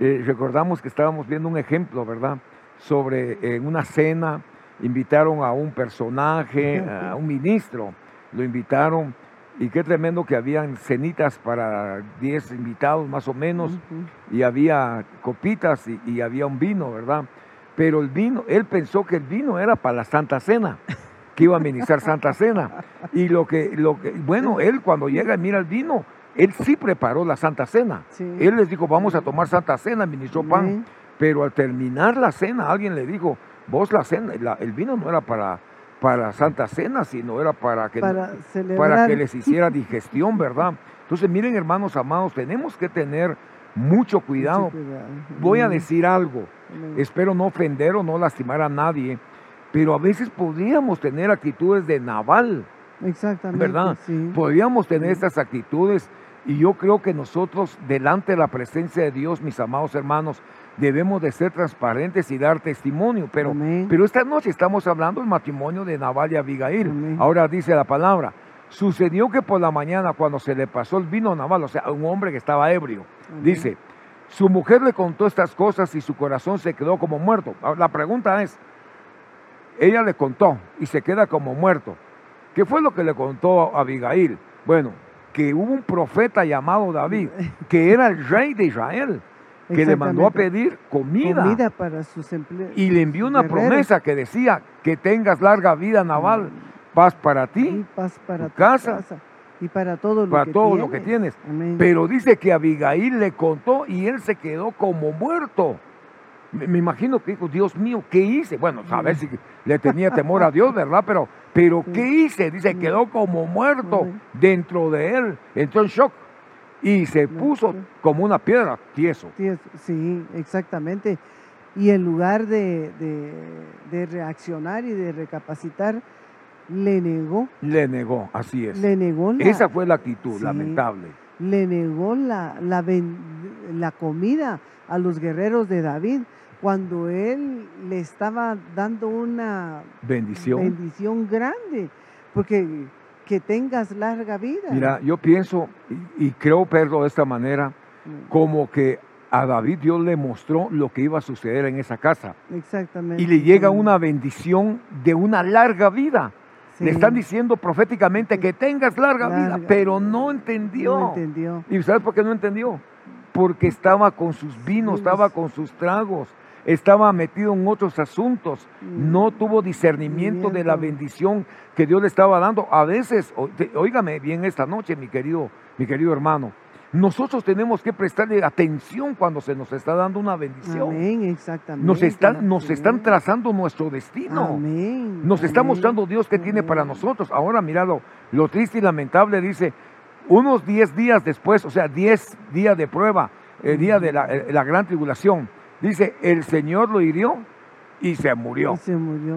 recordamos 0.00 0.82
que 0.82 0.88
estábamos 0.88 1.28
viendo 1.28 1.48
un 1.48 1.56
ejemplo, 1.56 2.04
¿verdad? 2.04 2.38
Sobre 2.78 3.60
una 3.60 3.84
cena, 3.84 4.40
invitaron 4.80 5.44
a 5.44 5.52
un 5.52 5.70
personaje, 5.70 6.80
a 6.80 7.14
un 7.14 7.28
ministro, 7.28 7.94
lo 8.32 8.42
invitaron, 8.42 9.14
y 9.58 9.68
qué 9.68 9.84
tremendo 9.84 10.24
que 10.24 10.36
habían 10.36 10.76
cenitas 10.76 11.38
para 11.38 12.02
10 12.20 12.52
invitados 12.52 13.08
más 13.08 13.28
o 13.28 13.34
menos, 13.34 13.72
Ujú. 13.72 14.36
y 14.36 14.42
había 14.42 15.04
copitas 15.20 15.86
y, 15.88 16.00
y 16.06 16.20
había 16.20 16.46
un 16.46 16.58
vino, 16.58 16.92
¿verdad? 16.92 17.24
Pero 17.76 18.00
el 18.00 18.08
vino, 18.08 18.44
él 18.48 18.64
pensó 18.64 19.04
que 19.04 19.16
el 19.16 19.22
vino 19.22 19.58
era 19.58 19.76
para 19.76 19.96
la 19.96 20.04
Santa 20.04 20.40
Cena, 20.40 20.78
que 21.34 21.44
iba 21.44 21.56
a 21.56 21.60
ministrar 21.60 22.00
Santa 22.00 22.32
Cena. 22.34 22.70
Y 23.12 23.28
lo 23.28 23.46
que, 23.46 23.70
lo 23.76 24.00
que, 24.00 24.10
bueno, 24.10 24.60
él 24.60 24.80
cuando 24.82 25.08
llega 25.08 25.34
y 25.34 25.38
mira 25.38 25.58
el 25.58 25.64
vino, 25.64 26.04
él 26.36 26.52
sí 26.52 26.76
preparó 26.76 27.24
la 27.24 27.36
Santa 27.36 27.64
Cena. 27.66 28.02
Sí. 28.10 28.24
Él 28.40 28.56
les 28.56 28.68
dijo, 28.68 28.86
vamos 28.88 29.14
a 29.14 29.20
tomar 29.22 29.48
Santa 29.48 29.76
Cena, 29.78 30.04
ministró 30.06 30.42
pan. 30.42 30.60
Amén. 30.60 30.84
Pero 31.18 31.44
al 31.44 31.52
terminar 31.52 32.16
la 32.16 32.32
cena, 32.32 32.70
alguien 32.70 32.94
le 32.94 33.06
dijo, 33.06 33.36
vos 33.68 33.92
la 33.92 34.02
cena, 34.02 34.32
la- 34.40 34.54
el 34.54 34.72
vino 34.72 34.96
no 34.96 35.08
era 35.08 35.20
para, 35.20 35.58
para 36.02 36.32
Santa 36.32 36.66
Cena, 36.66 37.04
sino 37.04 37.40
era 37.40 37.52
para 37.52 37.88
que, 37.88 38.00
para 38.00 39.06
que 39.06 39.16
les 39.16 39.32
hiciera 39.34 39.70
digestión, 39.70 40.36
¿verdad? 40.36 40.74
Entonces, 41.02 41.30
miren, 41.30 41.54
hermanos 41.54 41.96
amados, 41.96 42.34
tenemos 42.34 42.76
que 42.76 42.88
tener 42.88 43.36
mucho 43.76 44.18
cuidado. 44.20 44.64
Mucho 44.64 44.76
cuidado. 44.76 45.06
Voy 45.40 45.60
a 45.60 45.68
decir 45.68 46.04
algo, 46.04 46.44
Amén. 46.74 46.94
espero 46.98 47.34
no 47.34 47.46
ofender 47.46 47.94
o 47.94 48.02
no 48.02 48.18
lastimar 48.18 48.60
a 48.60 48.68
nadie, 48.68 49.16
pero 49.70 49.94
a 49.94 49.98
veces 49.98 50.28
podríamos 50.28 50.98
tener 50.98 51.30
actitudes 51.30 51.86
de 51.86 52.00
Naval, 52.00 52.64
Exactamente. 53.04 53.64
¿verdad? 53.64 53.96
Sí. 54.04 54.32
podríamos 54.34 54.88
tener 54.88 55.08
Sí. 55.10 55.12
estas 55.12 55.38
actitudes 55.38 56.10
y 56.44 56.58
yo 56.58 56.74
creo 56.74 57.00
que 57.00 57.14
nosotros, 57.14 57.78
delante 57.86 58.32
de 58.32 58.38
la 58.38 58.48
presencia 58.48 59.04
de 59.04 59.12
Dios, 59.12 59.40
mis 59.40 59.60
amados 59.60 59.94
hermanos, 59.94 60.42
debemos 60.76 61.20
de 61.20 61.32
ser 61.32 61.52
transparentes 61.52 62.30
y 62.30 62.38
dar 62.38 62.60
testimonio, 62.60 63.28
pero 63.32 63.50
Amén. 63.50 63.86
pero 63.88 64.04
esta 64.04 64.24
noche 64.24 64.50
estamos 64.50 64.86
hablando 64.86 65.20
del 65.20 65.28
matrimonio 65.28 65.84
de 65.84 65.98
Nabal 65.98 66.32
y 66.32 66.36
Abigail. 66.36 66.88
Amén. 66.90 67.16
Ahora 67.18 67.46
dice 67.48 67.74
la 67.74 67.84
palabra, 67.84 68.32
sucedió 68.68 69.28
que 69.28 69.42
por 69.42 69.60
la 69.60 69.70
mañana 69.70 70.12
cuando 70.12 70.38
se 70.38 70.54
le 70.54 70.66
pasó 70.66 70.98
el 70.98 71.06
vino 71.06 71.32
a 71.32 71.36
Nabal, 71.36 71.64
o 71.64 71.68
sea, 71.68 71.90
un 71.90 72.04
hombre 72.04 72.30
que 72.30 72.38
estaba 72.38 72.72
ebrio, 72.72 73.04
Amén. 73.30 73.44
dice, 73.44 73.76
su 74.28 74.48
mujer 74.48 74.80
le 74.82 74.92
contó 74.94 75.26
estas 75.26 75.54
cosas 75.54 75.94
y 75.94 76.00
su 76.00 76.16
corazón 76.16 76.58
se 76.58 76.72
quedó 76.72 76.96
como 76.96 77.18
muerto. 77.18 77.54
La 77.76 77.88
pregunta 77.88 78.42
es, 78.42 78.58
ella 79.78 80.02
le 80.02 80.14
contó 80.14 80.58
y 80.80 80.86
se 80.86 81.02
queda 81.02 81.26
como 81.26 81.54
muerto. 81.54 81.96
¿Qué 82.54 82.64
fue 82.64 82.80
lo 82.80 82.92
que 82.94 83.04
le 83.04 83.14
contó 83.14 83.76
a 83.76 83.80
Abigail? 83.80 84.38
Bueno, 84.64 84.92
que 85.32 85.52
hubo 85.54 85.72
un 85.72 85.82
profeta 85.82 86.44
llamado 86.44 86.92
David, 86.92 87.28
que 87.68 87.92
era 87.92 88.06
el 88.06 88.26
rey 88.26 88.54
de 88.54 88.64
Israel, 88.64 89.20
que 89.74 89.86
le 89.86 89.96
mandó 89.96 90.26
a 90.26 90.30
pedir 90.30 90.78
comida 90.90 91.42
comida 91.42 91.70
para 91.70 92.02
sus 92.02 92.32
empleados. 92.32 92.76
y 92.76 92.90
le 92.90 93.02
envió 93.02 93.26
una 93.26 93.42
promesa 93.42 94.00
que 94.00 94.14
decía 94.14 94.62
que 94.82 94.96
tengas 94.96 95.40
larga 95.40 95.74
vida 95.74 96.04
naval, 96.04 96.50
paz 96.94 97.14
para 97.14 97.44
y 97.44 97.48
ti. 97.48 97.84
paz 97.94 98.18
para 98.26 98.48
tu 98.48 98.54
casa. 98.54 98.96
casa. 98.96 99.16
Y 99.60 99.68
para 99.68 99.96
todo 99.96 100.26
lo 100.26 100.32
para 100.32 100.46
que 100.46 100.52
todo 100.52 100.70
tienes. 100.70 100.80
lo 100.84 100.90
que 100.90 101.00
tienes. 101.00 101.38
Amén. 101.48 101.76
Pero 101.78 102.08
dice 102.08 102.36
que 102.36 102.52
Abigail 102.52 103.20
le 103.20 103.30
contó 103.32 103.86
y 103.86 104.06
él 104.06 104.20
se 104.20 104.34
quedó 104.34 104.72
como 104.72 105.12
muerto. 105.12 105.78
Me, 106.50 106.66
me 106.66 106.78
imagino 106.78 107.20
que 107.20 107.30
dijo, 107.30 107.46
Dios 107.48 107.76
mío, 107.76 108.02
¿qué 108.10 108.18
hice? 108.18 108.56
Bueno, 108.56 108.82
a 108.90 109.00
ver 109.02 109.16
si 109.16 109.28
le 109.64 109.78
tenía 109.78 110.10
temor 110.10 110.42
a 110.42 110.50
Dios, 110.50 110.74
¿verdad? 110.74 111.04
Pero, 111.06 111.28
pero 111.52 111.84
¿qué 111.94 112.06
hice? 112.06 112.50
Dice, 112.50 112.76
quedó 112.76 113.06
como 113.08 113.46
muerto 113.46 114.08
dentro 114.34 114.90
de 114.90 115.16
él. 115.16 115.38
Entró 115.54 115.82
en 115.82 115.86
shock 115.88 116.12
y 116.82 117.06
se 117.06 117.28
puso 117.28 117.74
como 118.00 118.24
una 118.24 118.38
piedra, 118.38 118.78
tieso. 118.94 119.30
Sí, 119.84 120.22
exactamente. 120.34 121.18
Y 121.76 121.90
en 121.90 122.04
lugar 122.04 122.46
de, 122.46 122.90
de- 122.98 123.32
de 123.90 124.06
reaccionar 124.06 124.84
y 124.84 124.90
de 124.92 125.12
recapacitar, 125.12 126.02
le 126.68 127.00
negó, 127.00 127.48
Le 127.60 127.88
negó, 127.88 128.28
así 128.32 128.66
es. 128.66 128.78
le 128.78 128.96
negó 128.96 129.32
la, 129.32 129.44
Esa 129.44 129.68
fue 129.68 129.86
la 129.86 129.94
actitud, 129.94 130.38
Sí. 130.38 130.44
lamentable. 130.44 131.08
le 131.38 131.66
negó 131.66 132.14
la, 132.14 132.56
la, 132.60 132.82
ben- 132.82 133.16
la 133.74 133.90
comida 133.90 134.60
a 134.88 134.98
los 134.98 135.18
guerreros 135.18 135.68
de 135.68 135.82
David 135.82 136.20
cuando 136.60 137.08
él 137.08 137.66
le 137.88 137.98
estaba 137.98 138.56
dando 138.76 139.08
una 139.08 139.82
Bendición. 140.02 140.60
bendición 140.60 141.26
grande, 141.28 141.88
porque 142.34 142.66
que 143.32 143.40
tengas 143.40 143.90
larga 143.92 144.36
vida. 144.36 144.68
Mira, 144.70 145.00
yo 145.00 145.16
pienso 145.16 145.68
y, 146.18 146.26
y 146.26 146.30
creo 146.32 146.66
verlo 146.66 147.00
de 147.00 147.08
esta 147.08 147.24
manera, 147.24 147.72
Mm, 148.04 148.28
como 148.28 148.70
que 148.70 148.98
a 149.30 149.46
David 149.46 149.78
Dios 149.78 150.00
le 150.00 150.16
mostró 150.16 150.68
lo 150.70 150.92
que 150.92 151.02
iba 151.02 151.18
a 151.18 151.20
suceder 151.20 151.66
en 151.66 151.78
esa 151.78 151.96
casa. 151.96 152.34
Exactamente. 152.54 153.22
Y 153.22 153.26
le 153.26 153.40
llega 153.40 153.70
una 153.70 153.96
bendición 153.96 154.80
de 155.04 155.14
una 155.14 155.42
larga 155.42 155.88
vida. 155.88 156.32
sí, 156.76 156.84
Le 156.84 156.90
están 156.90 157.14
diciendo 157.14 157.56
proféticamente 157.56 158.38
que 158.38 158.52
tengas 158.52 158.98
larga, 158.98 159.28
vida, 159.28 159.60
pero 159.66 160.00
no 160.00 160.30
entendió. 160.30 160.98
No 160.98 161.08
entendió. 161.10 161.64
¿Y 161.70 161.82
sabes 161.82 162.02
por 162.02 162.12
qué 162.12 162.22
no 162.22 162.32
entendió? 162.32 162.80
Porque 163.32 163.68
estaba 163.68 164.10
con 164.10 164.32
sus 164.32 164.62
vinos, 164.64 164.94
Sí, 164.96 165.00
estaba 165.00 165.30
con 165.30 165.48
sus 165.48 165.70
tragos, 165.72 166.28
estaba 166.66 167.12
metido 167.12 167.54
en 167.54 167.66
otros 167.66 167.98
asuntos. 167.98 168.66
Mm. 168.80 169.12
No 169.12 169.30
tuvo 169.30 169.62
discernimiento 169.62 170.50
de 170.50 170.64
la 170.64 170.76
bendición 170.76 171.46
que 171.74 171.86
Dios 171.86 172.00
le 172.00 172.08
estaba 172.08 172.38
dando. 172.38 172.66
A 172.70 172.84
veces, 172.84 173.32
o- 173.36 173.48
te- 173.48 173.70
óigame 173.74 174.18
bien 174.20 174.44
esta 174.44 174.66
noche, 174.66 174.96
mi 174.96 175.08
querido, 175.08 175.50
mi 175.78 175.86
querido 175.86 176.12
hermano, 176.12 176.52
nosotros 176.92 177.42
tenemos 177.42 177.82
que 177.82 177.94
prestarle 177.94 178.44
atención 178.44 179.14
cuando 179.14 179.40
se 179.40 179.54
nos 179.54 179.72
está 179.72 179.94
dando 179.94 180.20
una 180.20 180.36
bendición. 180.36 180.90
Amén, 180.90 181.24
exactamente. 181.24 181.86
Nos 181.86 182.02
están, 182.02 182.46
nos 182.46 182.68
están 182.68 183.02
trazando 183.02 183.50
nuestro 183.54 183.88
destino. 183.88 184.44
Amén. 184.44 185.26
Nos 185.26 185.42
está 185.42 185.62
mostrando 185.62 186.04
Dios 186.04 186.28
que 186.28 186.38
tiene 186.38 186.62
para 186.62 186.84
nosotros. 186.84 187.30
Ahora, 187.32 187.62
mira 187.62 187.86
lo, 187.86 188.02
triste 188.48 188.76
y 188.76 188.80
lamentable, 188.82 189.40
dice, 189.40 189.72
unos 190.28 190.66
10 190.66 190.94
días 190.94 191.24
después, 191.24 191.64
o 191.64 191.70
sea, 191.70 191.88
10 191.88 192.36
días 192.52 192.76
de 192.76 192.86
prueba, 192.86 193.30
el 193.62 193.78
día 193.78 193.98
de 193.98 194.12
la, 194.12 194.26
eh, 194.26 194.52
la 194.52 194.62
gran 194.62 194.84
tribulación, 194.86 195.48
dice, 195.80 196.14
el 196.20 196.44
Señor 196.44 196.90
lo 196.90 197.00
hirió 197.00 197.38
y 198.02 198.16
se 198.16 198.34
murió. 198.34 198.74
Y 198.74 198.76
se 198.76 198.94
murió. 198.94 199.36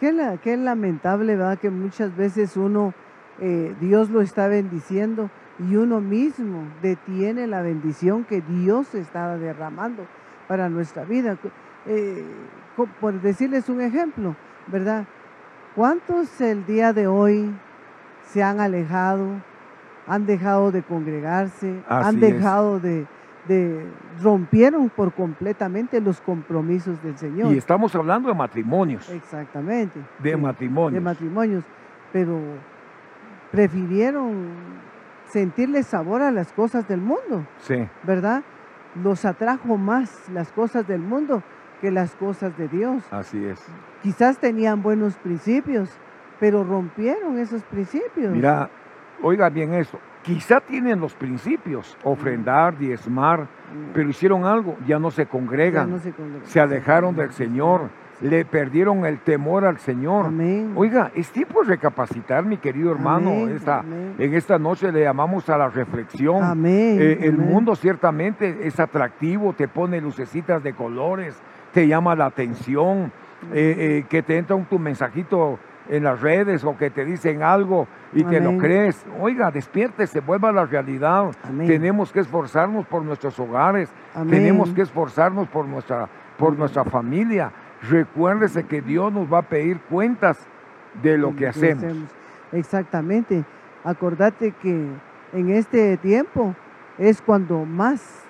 Qué, 0.00 0.12
la- 0.12 0.38
qué 0.38 0.56
lamentable, 0.56 1.36
¿verdad? 1.36 1.58
Que 1.58 1.68
muchas 1.70 2.16
veces 2.16 2.56
uno, 2.56 2.94
eh, 3.38 3.74
Dios 3.80 4.08
lo 4.08 4.22
está 4.22 4.48
bendiciendo 4.48 5.28
y 5.58 5.76
uno 5.76 6.00
mismo 6.00 6.64
detiene 6.80 7.46
la 7.46 7.60
bendición 7.60 8.24
que 8.24 8.40
Dios 8.40 8.94
está 8.94 9.36
derramando 9.36 10.06
para 10.48 10.70
nuestra 10.70 11.04
vida. 11.04 11.36
Eh, 11.86 12.24
por 12.98 13.20
decirles 13.20 13.68
un 13.68 13.82
ejemplo, 13.82 14.34
¿verdad? 14.68 15.04
¿Cuántos 15.76 16.40
el 16.40 16.64
día 16.64 16.94
de 16.94 17.06
hoy 17.06 17.54
se 18.24 18.42
han 18.42 18.58
alejado, 18.58 19.26
han 20.06 20.24
dejado 20.24 20.72
de 20.72 20.82
congregarse, 20.82 21.82
han 21.88 22.14
es. 22.16 22.20
dejado 22.22 22.80
de, 22.80 23.06
de- 23.48 23.86
rompieron 24.22 24.88
por 24.90 25.12
completamente 25.12 26.00
los 26.00 26.20
compromisos 26.20 27.02
del 27.02 27.16
Señor? 27.16 27.52
Y 27.52 27.58
estamos 27.58 27.94
hablando 27.94 28.28
de 28.28 28.34
matrimonios, 28.34 29.08
Exactamente. 29.10 29.98
de 30.18 30.36
matrimonios. 30.36 30.94
de 30.94 31.00
matrimonios, 31.00 31.64
pero 32.12 32.38
prefirieron 33.50 34.48
sentirle 35.28 35.82
sabor 35.82 36.22
a 36.22 36.30
las 36.30 36.52
cosas 36.52 36.86
del 36.88 37.00
mundo, 37.00 37.46
Sí, 37.58 37.86
¿verdad? 38.02 38.42
Los 39.02 39.24
atrajo 39.24 39.76
más 39.76 40.28
las 40.32 40.50
cosas 40.52 40.86
del 40.86 41.00
mundo 41.00 41.42
que 41.80 41.90
las 41.90 42.14
cosas 42.16 42.56
de 42.58 42.68
Dios. 42.68 43.02
así 43.10 43.44
es. 43.44 43.64
Quizás 44.02 44.38
tenían 44.38 44.82
buenos 44.82 45.16
principios, 45.16 45.90
pero 46.40 46.64
rompieron 46.64 47.38
esos 47.38 47.62
principios. 47.64 48.32
Mira, 48.32 48.68
oiga 49.22 49.48
bien 49.48 49.72
esto. 49.74 49.98
Quizá 50.22 50.60
tienen 50.60 51.00
los 51.00 51.14
principios, 51.14 51.96
ofrendar, 52.04 52.76
diezmar, 52.76 53.46
pero 53.94 54.08
hicieron 54.10 54.44
algo, 54.44 54.76
ya 54.86 54.98
no 54.98 55.10
se 55.10 55.26
congregan, 55.26 55.90
no 55.90 55.98
se 55.98 56.12
congregan. 56.12 56.46
se 56.46 56.60
alejaron 56.60 57.16
del 57.16 57.32
Señor, 57.32 57.88
le 58.20 58.44
perdieron 58.44 59.06
el 59.06 59.18
temor 59.20 59.64
al 59.64 59.78
Señor. 59.78 60.26
Amén. 60.26 60.72
Oiga, 60.76 61.10
es 61.14 61.30
tiempo 61.30 61.62
de 61.62 61.68
recapacitar, 61.70 62.44
mi 62.44 62.58
querido 62.58 62.92
hermano. 62.92 63.30
Amén, 63.30 63.56
Esta- 63.56 63.78
amén. 63.80 64.14
en 64.18 64.34
esta 64.34 64.58
noche 64.58 64.92
le 64.92 65.00
llamamos 65.04 65.48
a 65.48 65.56
la 65.56 65.70
reflexión. 65.70 66.42
Amén. 66.44 66.98
Eh, 67.00 67.18
el 67.22 67.38
mundo 67.38 67.74
ciertamente 67.74 68.66
es 68.66 68.78
atractivo, 68.78 69.54
te 69.54 69.68
pone 69.68 70.02
lucecitas 70.02 70.62
de 70.62 70.74
colores, 70.74 71.40
te 71.72 71.88
llama 71.88 72.14
la 72.14 72.26
atención, 72.26 73.10
eh, 73.54 74.02
eh, 74.02 74.04
que 74.10 74.22
te 74.22 74.36
entra 74.36 74.54
un 74.54 74.66
tu 74.66 74.78
mensajito 74.78 75.58
en 75.90 76.04
las 76.04 76.20
redes 76.20 76.64
o 76.64 76.76
que 76.76 76.88
te 76.88 77.04
dicen 77.04 77.42
algo 77.42 77.86
y 78.12 78.22
te 78.24 78.40
lo 78.40 78.56
crees. 78.56 79.04
Oiga, 79.20 79.50
despiértese, 79.50 80.20
vuelva 80.20 80.48
a 80.48 80.52
la 80.52 80.64
realidad. 80.64 81.32
Amén. 81.42 81.66
Tenemos 81.66 82.12
que 82.12 82.20
esforzarnos 82.20 82.86
por 82.86 83.02
nuestros 83.02 83.38
hogares, 83.38 83.90
Amén. 84.14 84.30
tenemos 84.30 84.70
que 84.70 84.82
esforzarnos 84.82 85.48
por 85.48 85.66
nuestra, 85.66 86.08
por 86.38 86.56
nuestra 86.56 86.84
familia. 86.84 87.50
Recuérdese 87.90 88.64
que 88.64 88.80
Dios 88.80 89.12
nos 89.12 89.30
va 89.30 89.38
a 89.38 89.42
pedir 89.42 89.80
cuentas 89.80 90.38
de 91.02 91.18
lo 91.18 91.34
que 91.34 91.48
hacemos. 91.48 91.84
Exactamente. 92.52 93.44
Acordate 93.84 94.52
que 94.52 94.86
en 95.32 95.50
este 95.50 95.96
tiempo 95.96 96.54
es 96.98 97.20
cuando 97.20 97.64
más 97.64 98.20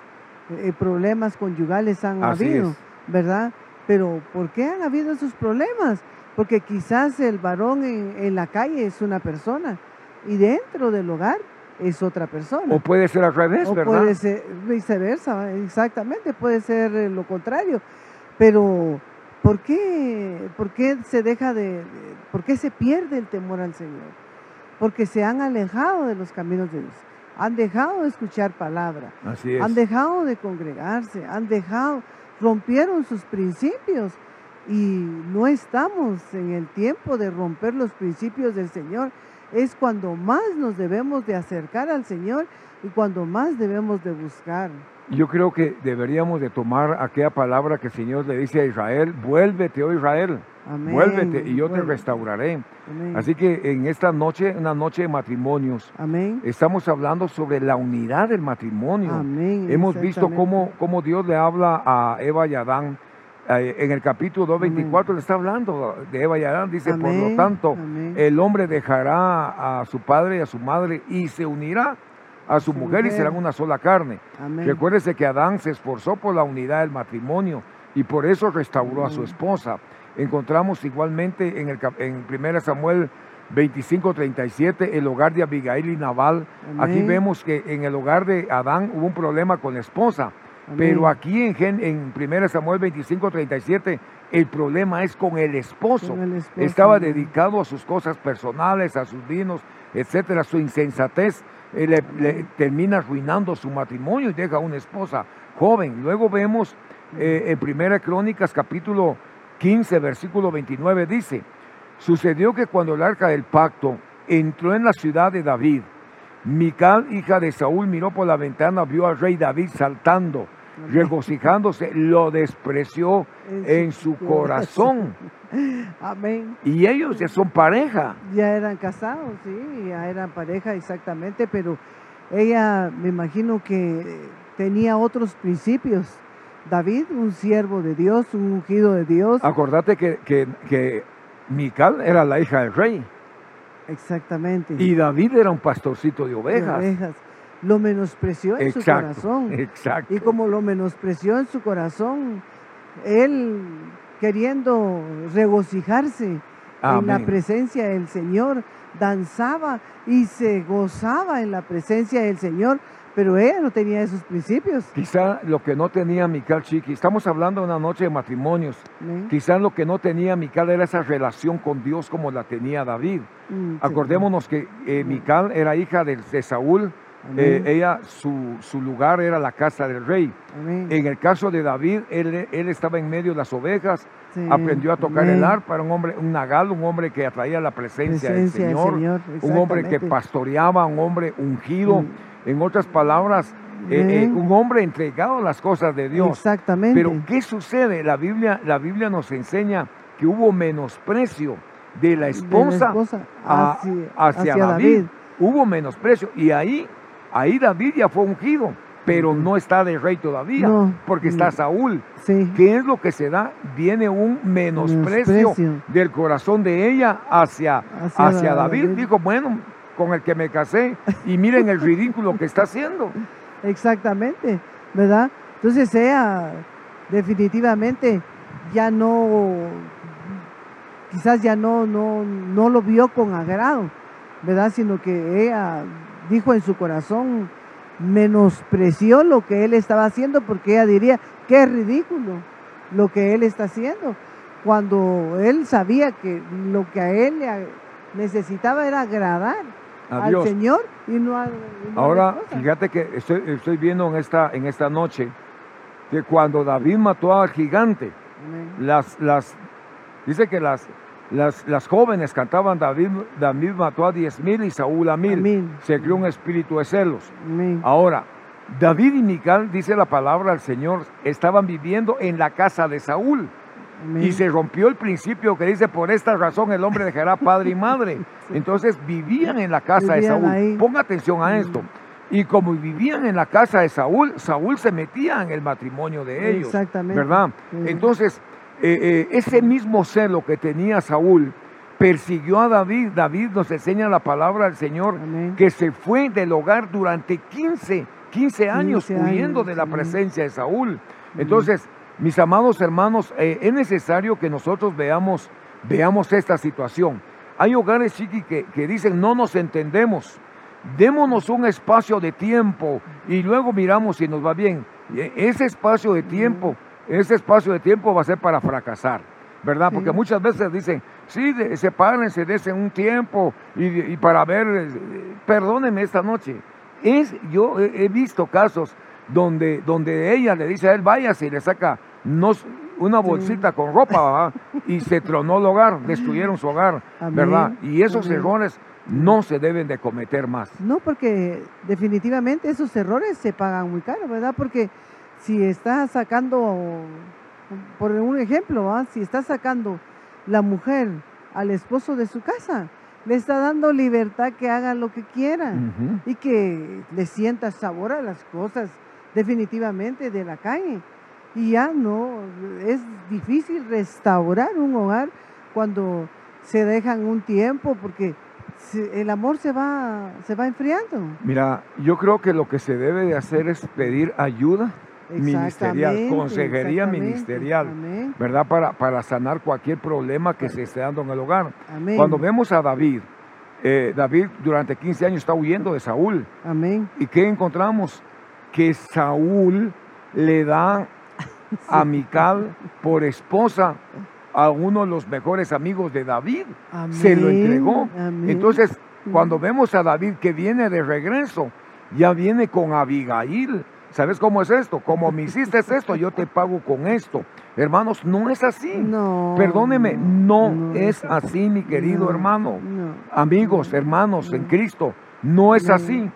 eh, 0.49 0.73
problemas 0.77 1.37
conyugales 1.37 2.03
han 2.03 2.23
Así 2.23 2.45
habido, 2.45 2.69
es. 2.71 2.77
¿verdad? 3.07 3.51
Pero 3.87 4.21
¿por 4.33 4.49
qué 4.49 4.65
han 4.65 4.81
habido 4.81 5.11
esos 5.11 5.33
problemas? 5.33 6.01
Porque 6.41 6.59
quizás 6.61 7.19
el 7.19 7.37
varón 7.37 7.83
en, 7.83 8.15
en 8.17 8.33
la 8.33 8.47
calle 8.47 8.83
es 8.87 8.99
una 9.03 9.19
persona 9.19 9.77
y 10.25 10.37
dentro 10.37 10.89
del 10.89 11.07
hogar 11.07 11.37
es 11.79 12.01
otra 12.01 12.25
persona. 12.25 12.73
O 12.73 12.79
puede 12.79 13.07
ser 13.07 13.23
al 13.23 13.35
revés, 13.35 13.67
O 13.69 13.75
¿verdad? 13.75 13.99
puede 13.99 14.15
ser 14.15 14.43
viceversa, 14.67 15.51
exactamente, 15.53 16.33
puede 16.33 16.59
ser 16.61 16.95
eh, 16.95 17.09
lo 17.11 17.27
contrario. 17.27 17.79
Pero, 18.39 18.99
¿por 19.43 19.59
qué, 19.59 20.49
por 20.57 20.71
qué 20.71 20.97
se 21.05 21.21
deja 21.21 21.53
de, 21.53 21.73
de- 21.73 21.83
por 22.31 22.43
qué 22.43 22.57
se 22.57 22.71
pierde 22.71 23.19
el 23.19 23.27
temor 23.27 23.59
al 23.59 23.75
Señor? 23.75 24.09
Porque 24.79 25.05
se 25.05 25.23
han 25.23 25.41
alejado 25.41 26.07
de 26.07 26.15
los 26.15 26.31
caminos 26.31 26.71
de 26.71 26.79
Dios, 26.79 26.93
han 27.37 27.55
dejado 27.55 28.01
de 28.01 28.07
escuchar 28.07 28.49
palabra, 28.49 29.11
Así 29.27 29.57
es. 29.57 29.61
han 29.61 29.75
dejado 29.75 30.25
de 30.25 30.37
congregarse, 30.37 31.23
han 31.23 31.47
dejado, 31.47 32.01
rompieron 32.39 33.03
sus 33.05 33.21
principios 33.25 34.11
y 34.67 35.07
no 35.33 35.47
estamos 35.47 36.21
en 36.33 36.51
el 36.51 36.67
tiempo 36.67 37.17
de 37.17 37.29
romper 37.29 37.73
los 37.73 37.91
principios 37.93 38.55
del 38.55 38.69
Señor. 38.69 39.11
Es 39.53 39.75
cuando 39.75 40.15
más 40.15 40.41
nos 40.57 40.77
debemos 40.77 41.25
de 41.25 41.35
acercar 41.35 41.89
al 41.89 42.05
Señor 42.05 42.45
y 42.83 42.87
cuando 42.87 43.25
más 43.25 43.57
debemos 43.59 44.03
de 44.03 44.11
buscar. 44.11 44.71
Yo 45.09 45.27
creo 45.27 45.51
que 45.51 45.75
deberíamos 45.83 46.39
de 46.39 46.49
tomar 46.49 47.01
aquella 47.01 47.31
palabra 47.31 47.77
que 47.77 47.87
el 47.87 47.93
Señor 47.93 48.25
le 48.27 48.37
dice 48.37 48.61
a 48.61 48.65
Israel, 48.65 49.11
vuélvete, 49.11 49.83
oh 49.83 49.91
Israel, 49.91 50.39
Amén. 50.65 50.93
vuélvete 50.93 51.49
y 51.49 51.55
yo 51.55 51.69
te 51.69 51.81
restauraré. 51.81 52.63
Amén. 52.89 53.17
Así 53.17 53.35
que 53.35 53.59
en 53.71 53.87
esta 53.87 54.13
noche, 54.13 54.55
una 54.57 54.73
noche 54.73 55.01
de 55.01 55.07
matrimonios, 55.09 55.91
Amén. 55.97 56.39
estamos 56.45 56.87
hablando 56.87 57.27
sobre 57.27 57.59
la 57.59 57.75
unidad 57.75 58.29
del 58.29 58.41
matrimonio. 58.41 59.11
Amén. 59.13 59.67
Hemos 59.69 59.99
visto 59.99 60.29
cómo, 60.29 60.71
cómo 60.79 61.01
Dios 61.01 61.27
le 61.27 61.35
habla 61.35 61.83
a 61.85 62.17
Eva 62.21 62.47
y 62.47 62.55
Adán. 62.55 62.97
En 63.47 63.91
el 63.91 64.01
capítulo 64.01 64.59
2.24 64.59 65.13
le 65.13 65.19
está 65.19 65.33
hablando 65.33 65.97
de 66.11 66.21
Eva 66.21 66.39
y 66.39 66.43
Adán. 66.43 66.71
Dice, 66.71 66.93
por 66.93 67.13
lo 67.13 67.35
tanto, 67.35 67.71
amén. 67.73 68.13
el 68.15 68.39
hombre 68.39 68.67
dejará 68.67 69.79
a 69.79 69.85
su 69.85 69.99
padre 69.99 70.37
y 70.37 70.39
a 70.41 70.45
su 70.45 70.59
madre 70.59 71.01
y 71.09 71.27
se 71.27 71.45
unirá 71.45 71.97
a 72.47 72.59
su 72.59 72.71
Su 72.71 72.79
mujer 72.79 73.05
y 73.05 73.11
serán 73.11 73.35
una 73.35 73.51
sola 73.51 73.77
carne. 73.77 74.19
Amén. 74.43 74.65
Recuérdese 74.65 75.15
que 75.15 75.25
Adán 75.25 75.59
se 75.59 75.71
esforzó 75.71 76.15
por 76.15 76.35
la 76.35 76.43
unidad 76.43 76.81
del 76.81 76.91
matrimonio 76.91 77.63
y 77.95 78.03
por 78.03 78.25
eso 78.25 78.51
restauró 78.51 79.05
a 79.05 79.09
su 79.09 79.23
esposa. 79.23 79.77
Encontramos 80.17 80.83
igualmente 80.83 81.61
en, 81.61 81.69
el, 81.69 81.79
en 81.97 82.25
1 82.29 82.61
Samuel 82.61 83.09
25, 83.53 84.13
37 84.13 84.97
el 84.97 85.07
hogar 85.07 85.33
de 85.33 85.43
Abigail 85.43 85.89
y 85.89 85.97
Nabal. 85.97 86.45
Aquí 86.79 87.01
vemos 87.01 87.43
que 87.43 87.63
en 87.67 87.83
el 87.83 87.95
hogar 87.95 88.25
de 88.25 88.47
Adán 88.49 88.91
hubo 88.93 89.07
un 89.07 89.13
problema 89.13 89.57
con 89.57 89.73
la 89.73 89.79
esposa, 89.79 90.31
Amén. 90.67 90.77
pero 90.77 91.07
aquí 91.07 91.43
en, 91.43 91.83
en 91.83 92.13
1 92.15 92.47
Samuel 92.49 92.79
25, 92.79 93.31
37 93.31 93.99
el 94.31 94.45
problema 94.47 95.03
es 95.03 95.15
con 95.15 95.37
el 95.37 95.55
esposo. 95.55 96.09
Con 96.09 96.21
el 96.23 96.33
esposo, 96.37 96.61
Estaba 96.61 96.95
amén. 96.97 97.13
dedicado 97.13 97.59
a 97.59 97.65
sus 97.65 97.83
cosas 97.83 98.17
personales, 98.17 98.95
a 98.95 99.05
sus 99.05 99.27
vinos, 99.27 99.61
etcétera, 99.93 100.43
su 100.43 100.57
insensatez 100.57 101.43
eh, 101.73 101.87
le, 101.87 102.03
le 102.19 102.45
termina 102.57 102.97
arruinando 102.97 103.55
su 103.55 103.69
matrimonio 103.69 104.29
y 104.29 104.33
deja 104.33 104.57
una 104.59 104.77
esposa 104.77 105.25
joven. 105.57 106.01
Luego 106.01 106.29
vemos 106.29 106.75
eh, 107.17 107.43
en 107.47 107.57
Primera 107.59 107.99
Crónicas 107.99 108.53
capítulo 108.53 109.17
15, 109.59 109.99
versículo 109.99 110.49
29, 110.51 111.05
dice, 111.05 111.43
sucedió 111.97 112.53
que 112.53 112.67
cuando 112.67 112.95
el 112.95 113.03
arca 113.03 113.27
del 113.27 113.43
pacto 113.43 113.97
entró 114.27 114.73
en 114.73 114.83
la 114.85 114.93
ciudad 114.93 115.31
de 115.31 115.43
David, 115.43 115.81
Mical, 116.43 117.13
hija 117.13 117.39
de 117.39 117.51
Saúl, 117.51 117.87
miró 117.87 118.11
por 118.11 118.25
la 118.25 118.35
ventana, 118.35 118.83
vio 118.85 119.05
al 119.05 119.19
rey 119.19 119.37
David 119.37 119.69
saltando, 119.75 120.47
regocijándose, 120.89 121.91
lo 121.93 122.31
despreció 122.31 123.27
en 123.65 123.91
su 123.91 124.17
corazón. 124.17 125.15
Amén. 126.01 126.57
Y 126.63 126.87
ellos 126.87 127.19
ya 127.19 127.27
son 127.27 127.49
pareja. 127.49 128.15
Ya 128.33 128.55
eran 128.55 128.77
casados, 128.77 129.33
sí, 129.43 129.89
ya 129.89 130.09
eran 130.09 130.31
pareja 130.31 130.73
exactamente, 130.73 131.47
pero 131.47 131.77
ella 132.31 132.89
me 132.89 133.09
imagino 133.09 133.61
que 133.63 134.21
tenía 134.57 134.97
otros 134.97 135.35
principios. 135.35 136.07
David, 136.69 137.05
un 137.11 137.31
siervo 137.31 137.81
de 137.81 137.95
Dios, 137.95 138.33
un 138.33 138.51
ungido 138.53 138.93
de 138.93 139.05
Dios. 139.05 139.43
Acordate 139.43 139.95
que, 139.95 140.19
que, 140.25 140.47
que 140.69 141.03
Mical 141.49 142.01
era 142.01 142.23
la 142.23 142.39
hija 142.39 142.61
del 142.61 142.73
rey 142.73 143.03
Exactamente. 143.91 144.75
y 144.77 144.95
David 144.95 145.35
era 145.35 145.51
un 145.51 145.59
pastorcito 145.59 146.23
de 146.23 146.29
de 146.29 146.35
ovejas. 146.35 146.77
ovejas. 146.77 147.15
Lo 147.61 147.77
menospreció 147.77 148.57
en 148.57 148.71
su 148.71 148.83
corazón. 148.83 149.53
exacto. 149.53 150.13
Y 150.13 150.19
como 150.19 150.47
lo 150.47 150.61
menospreció 150.61 151.37
en 151.37 151.45
su 151.45 151.61
corazón, 151.61 152.41
él 153.05 153.61
queriendo 154.19 155.01
regocijarse 155.33 156.39
en 156.83 157.07
la 157.07 157.19
presencia 157.19 157.87
del 157.89 158.07
Señor, 158.07 158.63
danzaba 158.99 159.79
y 160.07 160.25
se 160.25 160.61
gozaba 160.61 161.41
en 161.41 161.51
la 161.51 161.61
presencia 161.61 162.21
del 162.21 162.37
Señor, 162.37 162.79
pero 163.15 163.37
ella 163.37 163.59
no 163.61 163.71
tenía 163.71 164.01
esos 164.01 164.23
principios. 164.23 164.85
Quizá 164.93 165.39
lo 165.43 165.61
que 165.61 165.75
no 165.75 165.89
tenía 165.89 166.27
Mical 166.27 166.61
Chiqui, 166.63 166.93
estamos 166.93 167.27
hablando 167.27 167.61
de 167.61 167.67
una 167.67 167.79
noche 167.79 168.05
de 168.05 168.09
matrimonios, 168.09 168.77
Amén. 169.01 169.27
quizá 169.29 169.57
lo 169.57 169.73
que 169.73 169.85
no 169.85 169.99
tenía 169.99 170.35
Mical 170.35 170.69
era 170.69 170.83
esa 170.83 171.03
relación 171.03 171.57
con 171.57 171.83
Dios 171.83 172.09
como 172.09 172.31
la 172.31 172.43
tenía 172.43 172.85
David. 172.85 173.21
Mm, 173.49 173.73
sí. 173.73 173.79
Acordémonos 173.81 174.47
que 174.47 174.67
eh, 174.87 175.03
Mical 175.03 175.51
era 175.51 175.75
hija 175.75 176.03
de, 176.03 176.17
de 176.31 176.41
Saúl, 176.41 176.91
eh, 177.37 177.61
ella, 177.67 177.99
su, 178.01 178.57
su 178.61 178.81
lugar 178.81 179.21
era 179.21 179.37
la 179.37 179.51
casa 179.51 179.87
del 179.87 180.03
rey. 180.07 180.33
Amén. 180.59 180.87
En 180.89 181.05
el 181.05 181.19
caso 181.19 181.51
de 181.51 181.61
David, 181.61 182.01
él, 182.09 182.47
él 182.51 182.67
estaba 182.69 182.97
en 182.97 183.09
medio 183.09 183.33
de 183.33 183.37
las 183.37 183.53
ovejas, 183.53 184.07
Sí, 184.33 184.47
aprendió 184.49 184.93
a 184.93 184.97
tocar 184.97 185.27
el 185.27 185.43
arpa, 185.43 185.73
era 185.73 185.83
un 185.83 185.91
hombre, 185.91 186.15
un 186.17 186.31
nagal, 186.31 186.71
un 186.71 186.81
hombre 186.85 187.11
que 187.11 187.25
atraía 187.25 187.59
la 187.59 187.71
presencia, 187.71 188.29
Presencia 188.29 188.65
del 188.65 188.75
del 188.75 188.77
Señor, 188.77 189.21
un 189.41 189.57
hombre 189.57 189.83
que 189.89 189.99
pastoreaba, 189.99 190.85
un 190.85 190.99
hombre 190.99 191.33
ungido, 191.37 192.01
Mm. 192.03 192.07
En 192.45 192.61
otras 192.61 192.87
palabras, 192.87 193.53
eh, 193.89 194.23
eh, 194.23 194.31
un 194.33 194.51
hombre 194.51 194.83
entregado 194.83 195.37
a 195.37 195.41
las 195.41 195.61
cosas 195.61 195.95
de 195.95 196.09
Dios. 196.09 196.29
Exactamente. 196.29 196.99
Pero 196.99 197.13
¿qué 197.25 197.41
sucede? 197.41 198.03
La 198.03 198.15
Biblia, 198.17 198.59
la 198.65 198.77
Biblia 198.77 199.09
nos 199.09 199.31
enseña 199.31 199.87
que 200.17 200.25
hubo 200.27 200.51
menosprecio 200.51 201.55
de 201.99 202.09
la 202.15 202.15
De 202.15 202.17
la 202.17 202.27
esposa, 202.29 202.93
a- 203.45 203.77
hacia, 204.17 204.55
David. 204.55 205.05
Hubo 205.39 205.65
menosprecio 205.65 206.29
y 206.35 206.51
ahí, 206.51 206.87
ahí 207.33 207.57
David 207.57 207.95
ya 207.97 208.07
fue 208.07 208.23
ungido, 208.23 208.71
pero 209.03 209.33
no 209.33 209.57
está 209.57 209.83
de 209.83 209.97
rey 209.97 210.17
todavía, 210.17 210.67
No, 210.67 210.93
porque 211.07 211.29
está. 211.29 211.49
Saúl. 211.49 212.03
Sí. 212.17 212.51
¿Qué 212.55 212.75
es 212.77 212.85
lo 212.85 213.01
que 213.01 213.11
se 213.11 213.31
da? 213.31 213.51
Viene 213.75 214.07
un 214.07 214.39
menosprecio, 214.43 215.33
Menosprecio. 215.33 215.81
del 215.87 216.11
corazón 216.11 216.61
de 216.63 216.91
ella 216.91 217.21
hacia, 217.29 217.79
Hacia 217.79 218.27
hacia 218.27 218.53
David. 218.53 218.83
David. 218.83 218.95
Dijo, 218.97 219.17
bueno, 219.17 219.57
con 220.01 220.15
el 220.15 220.23
que 220.23 220.33
me 220.33 220.49
casé 220.49 220.97
y 221.25 221.37
miren 221.37 221.69
el 221.69 221.79
ridículo 221.79 222.35
que 222.35 222.45
está 222.45 222.63
haciendo. 222.63 223.11
Exactamente, 223.61 224.59
¿verdad? 224.95 225.29
Entonces 225.57 225.93
ella 225.93 226.53
definitivamente 227.09 228.19
ya 228.73 228.89
no, 228.89 229.67
quizás 231.11 231.43
ya 231.43 231.55
no, 231.55 231.85
no, 231.85 232.23
no 232.23 232.69
lo 232.69 232.81
vio 232.81 233.09
con 233.09 233.35
agrado, 233.35 233.91
¿verdad? 234.41 234.71
Sino 234.73 234.99
que 234.99 235.43
ella 235.43 235.83
dijo 236.31 236.55
en 236.55 236.61
su 236.61 236.75
corazón, 236.75 237.47
menospreció 237.99 239.23
lo 239.23 239.45
que 239.45 239.65
él 239.65 239.75
estaba 239.75 240.05
haciendo 240.05 240.41
porque 240.41 240.71
ella 240.71 240.87
diría, 240.87 241.19
qué 241.47 241.67
ridículo 241.67 242.41
lo 242.95 243.09
que 243.09 243.35
él 243.35 243.43
está 243.43 243.65
haciendo, 243.65 244.15
cuando 244.63 245.39
él 245.39 245.67
sabía 245.67 246.11
que 246.11 246.41
lo 246.71 246.89
que 246.91 247.01
a 247.01 247.11
él 247.11 247.35
necesitaba 248.15 248.87
era 248.87 249.01
agradar 249.01 249.70
A 250.11 250.25
al. 250.25 250.43
Señor 250.43 250.81
y 251.07 251.11
no 251.11 251.31
y 251.31 251.35
a 251.35 251.45
la 251.45 251.51
Ahora, 251.95 252.35
fíjate 252.49 252.89
que 252.89 253.09
estoy, 253.15 253.43
estoy 253.47 253.77
viendo 253.77 254.07
en 254.09 254.17
esta, 254.17 254.51
en 254.53 254.67
esta 254.67 254.89
noche 254.89 255.29
que 256.11 256.21
cuando 256.23 256.63
David 256.63 256.97
mató 256.97 257.33
al 257.33 257.49
gigante, 257.49 258.11
Amén. 258.45 258.87
las, 258.87 259.19
las, 259.19 259.55
dice 260.25 260.47
que 260.47 260.59
las, 260.59 260.87
las, 261.31 261.65
las 261.67 261.87
jóvenes 261.87 262.33
cantaban 262.33 262.77
David, 262.77 263.07
David 263.39 263.71
mató 263.71 264.05
a 264.05 264.11
diez 264.11 264.39
mil 264.39 264.63
y 264.63 264.69
Saúl 264.69 265.09
a 265.09 265.17
mil. 265.17 265.39
Amén. 265.39 265.71
Se 265.83 265.99
creó 266.01 266.17
un 266.17 266.25
espíritu 266.25 266.77
de 266.77 266.85
celos. 266.85 267.31
Amén. 267.45 267.81
Ahora, 267.83 268.25
David 268.79 269.15
y 269.15 269.21
Mical, 269.21 269.71
dice 269.71 269.95
la 269.95 270.05
palabra 270.05 270.51
del 270.51 270.59
Señor, 270.59 271.05
estaban 271.23 271.65
viviendo 271.67 272.17
en 272.19 272.37
la 272.37 272.51
casa 272.51 272.87
de 272.87 272.99
Saúl. 272.99 273.49
Amén. 274.01 274.23
Y 274.23 274.31
se 274.31 274.49
rompió 274.49 274.87
el 274.87 274.95
principio 274.95 275.57
que 275.57 275.65
dice, 275.65 275.87
por 275.87 276.11
esta 276.11 276.35
razón 276.35 276.71
el 276.71 276.83
hombre 276.83 277.05
dejará 277.05 277.35
padre 277.35 277.71
y 277.71 277.75
madre. 277.75 278.19
Entonces 278.53 278.97
vivían 279.05 279.59
en 279.59 279.71
la 279.71 279.81
casa 279.81 280.15
de 280.15 280.23
Saúl. 280.23 280.45
ahí. 280.45 280.75
Ponga 280.77 281.01
atención 281.01 281.41
a 281.41 281.57
esto. 281.57 281.81
Y 282.29 282.45
como 282.45 282.73
vivían 282.73 283.25
en 283.25 283.35
la 283.35 283.45
casa 283.45 283.81
de 283.81 283.89
Saúl, 283.89 284.33
Saúl 284.37 284.77
se 284.77 284.91
metía 284.91 285.41
en 285.41 285.51
el 285.51 285.61
matrimonio 285.61 286.23
de 286.23 286.51
ellos. 286.51 286.67
Exactamente. 286.67 287.21
¿Verdad? 287.21 287.49
Entonces, 287.85 288.41
eh, 288.81 288.97
eh, 289.01 289.27
ese 289.31 289.61
mismo 289.61 290.05
celo 290.05 290.43
que 290.43 290.55
tenía 290.57 291.01
Saúl 291.01 291.53
persiguió 291.97 292.59
a 292.59 292.67
David. 292.67 293.09
David 293.13 293.49
nos 293.53 293.69
enseña 293.69 294.09
la 294.09 294.19
palabra 294.19 294.65
del 294.65 294.75
Señor 294.75 295.19
Amén. 295.21 295.55
que 295.55 295.69
se 295.69 295.91
fue 295.91 296.29
del 296.29 296.51
hogar 296.51 296.89
durante 296.89 297.37
15, 297.37 298.07
15 298.31 298.69
años 298.69 299.05
15 299.05 299.23
huyendo 299.23 299.59
años, 299.59 299.67
de 299.67 299.75
la 299.75 299.85
presencia 299.85 300.43
de 300.43 300.49
Saúl. 300.49 300.99
Entonces, 301.37 301.87
mis 302.21 302.39
amados 302.39 302.79
hermanos, 302.79 303.33
eh, 303.37 303.57
es 303.61 303.73
necesario 303.73 304.37
que 304.39 304.49
nosotros 304.49 304.95
veamos, 304.95 305.49
veamos 305.83 306.31
esta 306.31 306.57
situación. 306.57 307.21
Hay 307.57 307.75
hogares, 307.75 308.13
chiqui, 308.15 308.43
que, 308.43 308.63
que 308.73 308.87
dicen 308.87 309.19
no 309.19 309.35
nos 309.35 309.55
entendemos. 309.55 310.39
Démonos 310.97 311.49
un 311.49 311.65
espacio 311.65 312.19
de 312.19 312.31
tiempo 312.31 313.01
y 313.27 313.43
luego 313.43 313.71
miramos 313.73 314.17
si 314.17 314.27
nos 314.27 314.43
va 314.43 314.53
bien. 314.53 314.85
E- 315.15 315.31
ese 315.35 315.65
espacio 315.65 316.13
de 316.13 316.23
tiempo, 316.23 316.75
ese 317.07 317.35
espacio 317.35 317.73
de 317.73 317.79
tiempo 317.79 318.13
va 318.13 318.21
a 318.21 318.23
ser 318.23 318.37
para 318.39 318.59
fracasar, 318.61 319.21
¿verdad? 319.63 319.91
Porque 319.93 320.09
Sí. 320.09 320.15
muchas 320.15 320.41
veces 320.41 320.71
dicen, 320.71 321.03
sí, 321.27 321.53
sepárense, 321.75 322.45
desen 322.45 322.75
un 322.75 322.89
tiempo 322.89 323.53
y, 323.75 323.85
y 324.13 324.17
para 324.17 324.43
ver, 324.45 324.65
eh, 324.67 324.87
perdónenme 325.45 326.01
esta 326.01 326.21
noche. 326.23 326.55
Es, 327.03 327.35
yo 327.51 327.79
he, 327.79 328.05
he 328.05 328.09
visto 328.09 328.45
casos 328.47 328.95
donde, 329.27 329.81
donde 329.85 330.33
ella 330.33 330.55
le 330.55 330.67
dice 330.67 330.89
a 330.89 330.93
él, 330.93 331.01
váyase 331.01 331.45
y 331.45 331.49
le 331.51 331.61
saca 331.61 331.99
no, 332.23 332.51
una 332.99 333.19
bolsita 333.19 333.71
con 333.71 333.93
ropa, 333.93 334.51
¿verdad? 334.51 334.61
y 334.87 334.99
se 334.99 335.21
tronó 335.21 335.57
el 335.57 335.65
hogar, 335.65 336.01
destruyeron 336.01 336.57
su 336.57 336.67
hogar, 336.67 337.01
Amén, 337.19 337.35
¿verdad? 337.35 337.73
Y 337.81 338.01
esos 338.01 338.25
amén. 338.25 338.39
errores 338.39 338.79
no 339.07 339.41
se 339.41 339.59
deben 339.59 339.87
de 339.87 339.97
cometer 339.97 340.47
más. 340.47 340.71
No, 340.79 340.99
porque 340.99 341.63
definitivamente 341.87 342.69
esos 342.69 342.95
errores 342.95 343.37
se 343.37 343.53
pagan 343.53 343.91
muy 343.91 344.01
caro, 344.01 344.27
¿verdad? 344.27 344.53
Porque 344.55 344.89
si 345.39 345.63
estás 345.63 346.11
sacando, 346.11 347.01
por 347.97 348.11
un 348.11 348.39
ejemplo, 348.39 348.93
si 349.09 349.21
está 349.21 349.41
sacando 349.41 349.99
la 350.45 350.61
mujer 350.61 351.09
al 351.53 351.71
esposo 351.71 352.15
de 352.15 352.27
su 352.27 352.41
casa, 352.41 352.87
le 353.25 353.35
está 353.35 353.59
dando 353.59 353.91
libertad 353.93 354.53
que 354.53 354.69
haga 354.69 354.93
lo 354.93 355.11
que 355.11 355.23
quiera 355.23 355.73
y 356.25 356.35
que 356.35 357.03
le 357.15 357.25
sienta 357.25 357.71
sabor 357.71 358.11
a 358.11 358.21
las 358.21 358.43
cosas 358.45 358.89
definitivamente 359.35 360.31
de 360.31 360.43
la 360.43 360.57
calle. 360.57 360.99
Y 361.55 361.71
ya 361.71 361.91
no, 361.93 362.39
es 362.85 363.01
difícil 363.29 363.85
restaurar 363.89 364.69
un 364.77 364.95
hogar 364.95 365.29
cuando 365.73 366.29
se 366.63 366.85
dejan 366.85 367.25
un 367.25 367.41
tiempo 367.41 367.95
porque 368.01 368.35
el 369.13 369.29
amor 369.29 369.57
se 369.57 369.71
va, 369.71 370.31
se 370.43 370.55
va 370.55 370.67
enfriando. 370.67 371.37
Mira, 371.43 371.83
yo 371.99 372.17
creo 372.17 372.39
que 372.39 372.53
lo 372.53 372.67
que 372.67 372.79
se 372.79 372.97
debe 372.97 373.25
de 373.25 373.35
hacer 373.35 373.67
es 373.67 373.85
pedir 373.95 374.33
ayuda 374.37 374.93
ministerial, 375.29 376.27
consejería 376.29 377.05
ministerial, 377.05 377.87
Amén, 377.87 378.35
¿verdad? 378.37 378.67
Para, 378.67 378.91
para 378.93 379.23
sanar 379.23 379.61
cualquier 379.61 379.97
problema 379.97 380.55
que 380.55 380.69
se 380.69 380.83
esté 380.83 380.99
dando 380.99 381.21
en 381.21 381.29
el 381.29 381.39
hogar. 381.39 381.73
amén, 381.89 382.17
Cuando 382.17 382.37
vemos 382.37 382.71
a 382.71 382.81
David, 382.81 383.21
eh, 383.83 384.13
David 384.15 384.47
durante 384.63 384.95
15 384.95 385.25
años 385.25 385.37
está 385.37 385.53
huyendo 385.53 385.93
de 385.93 385.99
Saúl. 385.99 386.45
amén. 386.65 387.09
¿Y 387.19 387.27
qué 387.27 387.47
encontramos? 387.47 388.21
Que 388.71 388.93
Saúl 388.93 389.93
le 390.33 390.65
da 390.65 391.07
a 391.87 392.03
Mical 392.05 392.75
por 393.01 393.23
esposa 393.23 393.95
a 394.53 394.69
uno 394.69 395.01
de 395.01 395.07
los 395.07 395.27
mejores 395.27 395.71
amigos 395.71 396.11
de 396.13 396.23
David. 396.25 396.65
Se 397.11 397.35
lo 397.35 397.49
entregó. 397.49 398.09
amén. 398.17 398.49
Entonces, 398.49 398.97
Cuando 399.31 399.59
vemos 399.59 399.93
a 399.93 400.01
David 400.01 400.33
que 400.41 400.51
viene 400.51 400.89
de 400.89 401.03
regreso, 401.03 401.69
ya 402.17 402.33
viene 402.33 402.67
con 402.69 402.91
Abigail. 402.91 403.85
¿Sabes 404.09 404.39
cómo 404.39 404.63
es 404.63 404.71
esto? 404.71 404.99
Como 404.99 405.31
me 405.31 405.43
hiciste 405.43 405.77
esto, 405.77 406.15
yo 406.15 406.31
te 406.31 406.47
pago 406.47 406.79
con 406.79 407.05
esto. 407.07 407.45
Hermanos, 407.77 408.25
no 408.25 408.49
es 408.49 408.63
así. 408.63 408.91
No. 408.97 409.53
Perdóneme, 409.57 410.17
no, 410.17 410.71
no 410.71 410.95
es 410.95 411.23
así, 411.23 411.69
mi 411.69 411.83
querido 411.83 412.25
No, 412.25 412.29
hermano. 412.31 412.79
no, 412.83 413.13
Amigos, 413.31 413.93
hermanos 413.93 414.51
en 414.51 414.63
Cristo, 414.63 415.13
no 415.43 415.75
es 415.75 415.87
así. 415.89 416.29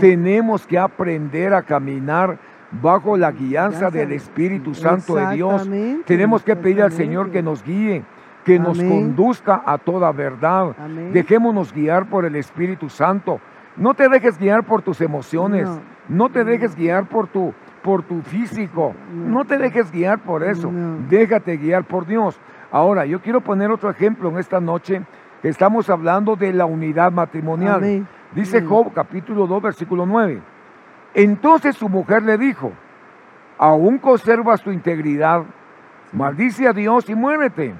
Tenemos 0.00 0.66
que 0.66 0.78
aprender 0.78 1.54
a 1.54 1.62
caminar 1.62 2.38
bajo 2.80 3.16
la 3.16 3.32
guianza 3.32 3.90
del 3.90 4.12
Espíritu 4.12 4.74
Santo 4.74 5.16
de 5.16 5.34
Dios. 5.34 5.68
Tenemos 6.06 6.42
que 6.42 6.56
pedir 6.56 6.82
al 6.82 6.92
Señor 6.92 7.30
que 7.30 7.42
nos 7.42 7.62
guíe, 7.62 8.04
que 8.44 8.58
nos 8.58 8.78
conduzca 8.78 9.62
a 9.64 9.78
toda 9.78 10.10
verdad. 10.12 10.74
Amén. 10.78 11.12
Dejémonos 11.12 11.72
guiar 11.72 12.08
por 12.08 12.24
el 12.24 12.36
Espíritu 12.36 12.88
Santo. 12.88 13.40
No 13.76 13.94
te 13.94 14.08
dejes 14.08 14.38
guiar 14.38 14.64
por 14.64 14.82
tus 14.82 15.00
emociones. 15.00 15.68
No. 15.68 15.92
No 16.08 16.28
te 16.30 16.44
dejes 16.44 16.74
guiar 16.74 17.06
por 17.08 17.28
tu, 17.28 17.54
por 17.82 18.02
tu 18.02 18.20
físico. 18.22 18.94
No. 19.12 19.38
No 19.38 19.44
te 19.44 19.56
dejes 19.56 19.90
guiar 19.90 20.18
por 20.18 20.42
eso. 20.42 20.70
No. 20.70 21.06
Déjate 21.08 21.56
guiar 21.56 21.84
por 21.84 22.06
Dios. 22.06 22.38
Ahora, 22.70 23.06
yo 23.06 23.20
quiero 23.20 23.40
poner 23.40 23.70
otro 23.70 23.90
ejemplo 23.90 24.28
en 24.30 24.38
esta 24.38 24.60
noche. 24.60 25.02
Estamos 25.42 25.88
hablando 25.90 26.36
de 26.36 26.52
la 26.52 26.66
unidad 26.66 27.12
matrimonial. 27.12 27.76
Amén. 27.76 28.08
Dice. 28.34 28.62
Job 28.62 28.92
capítulo 28.94 29.46
2 29.46 29.62
versículo 29.62 30.06
9. 30.06 30.40
Entonces 31.14 31.76
su 31.76 31.88
mujer 31.88 32.22
le 32.22 32.38
dijo, 32.38 32.72
aún 33.58 33.98
conservas 33.98 34.62
tu 34.62 34.70
integridad, 34.70 35.42
maldice 36.12 36.66
a 36.68 36.72
Dios 36.72 37.08
y 37.08 37.14
muérete. 37.14 37.74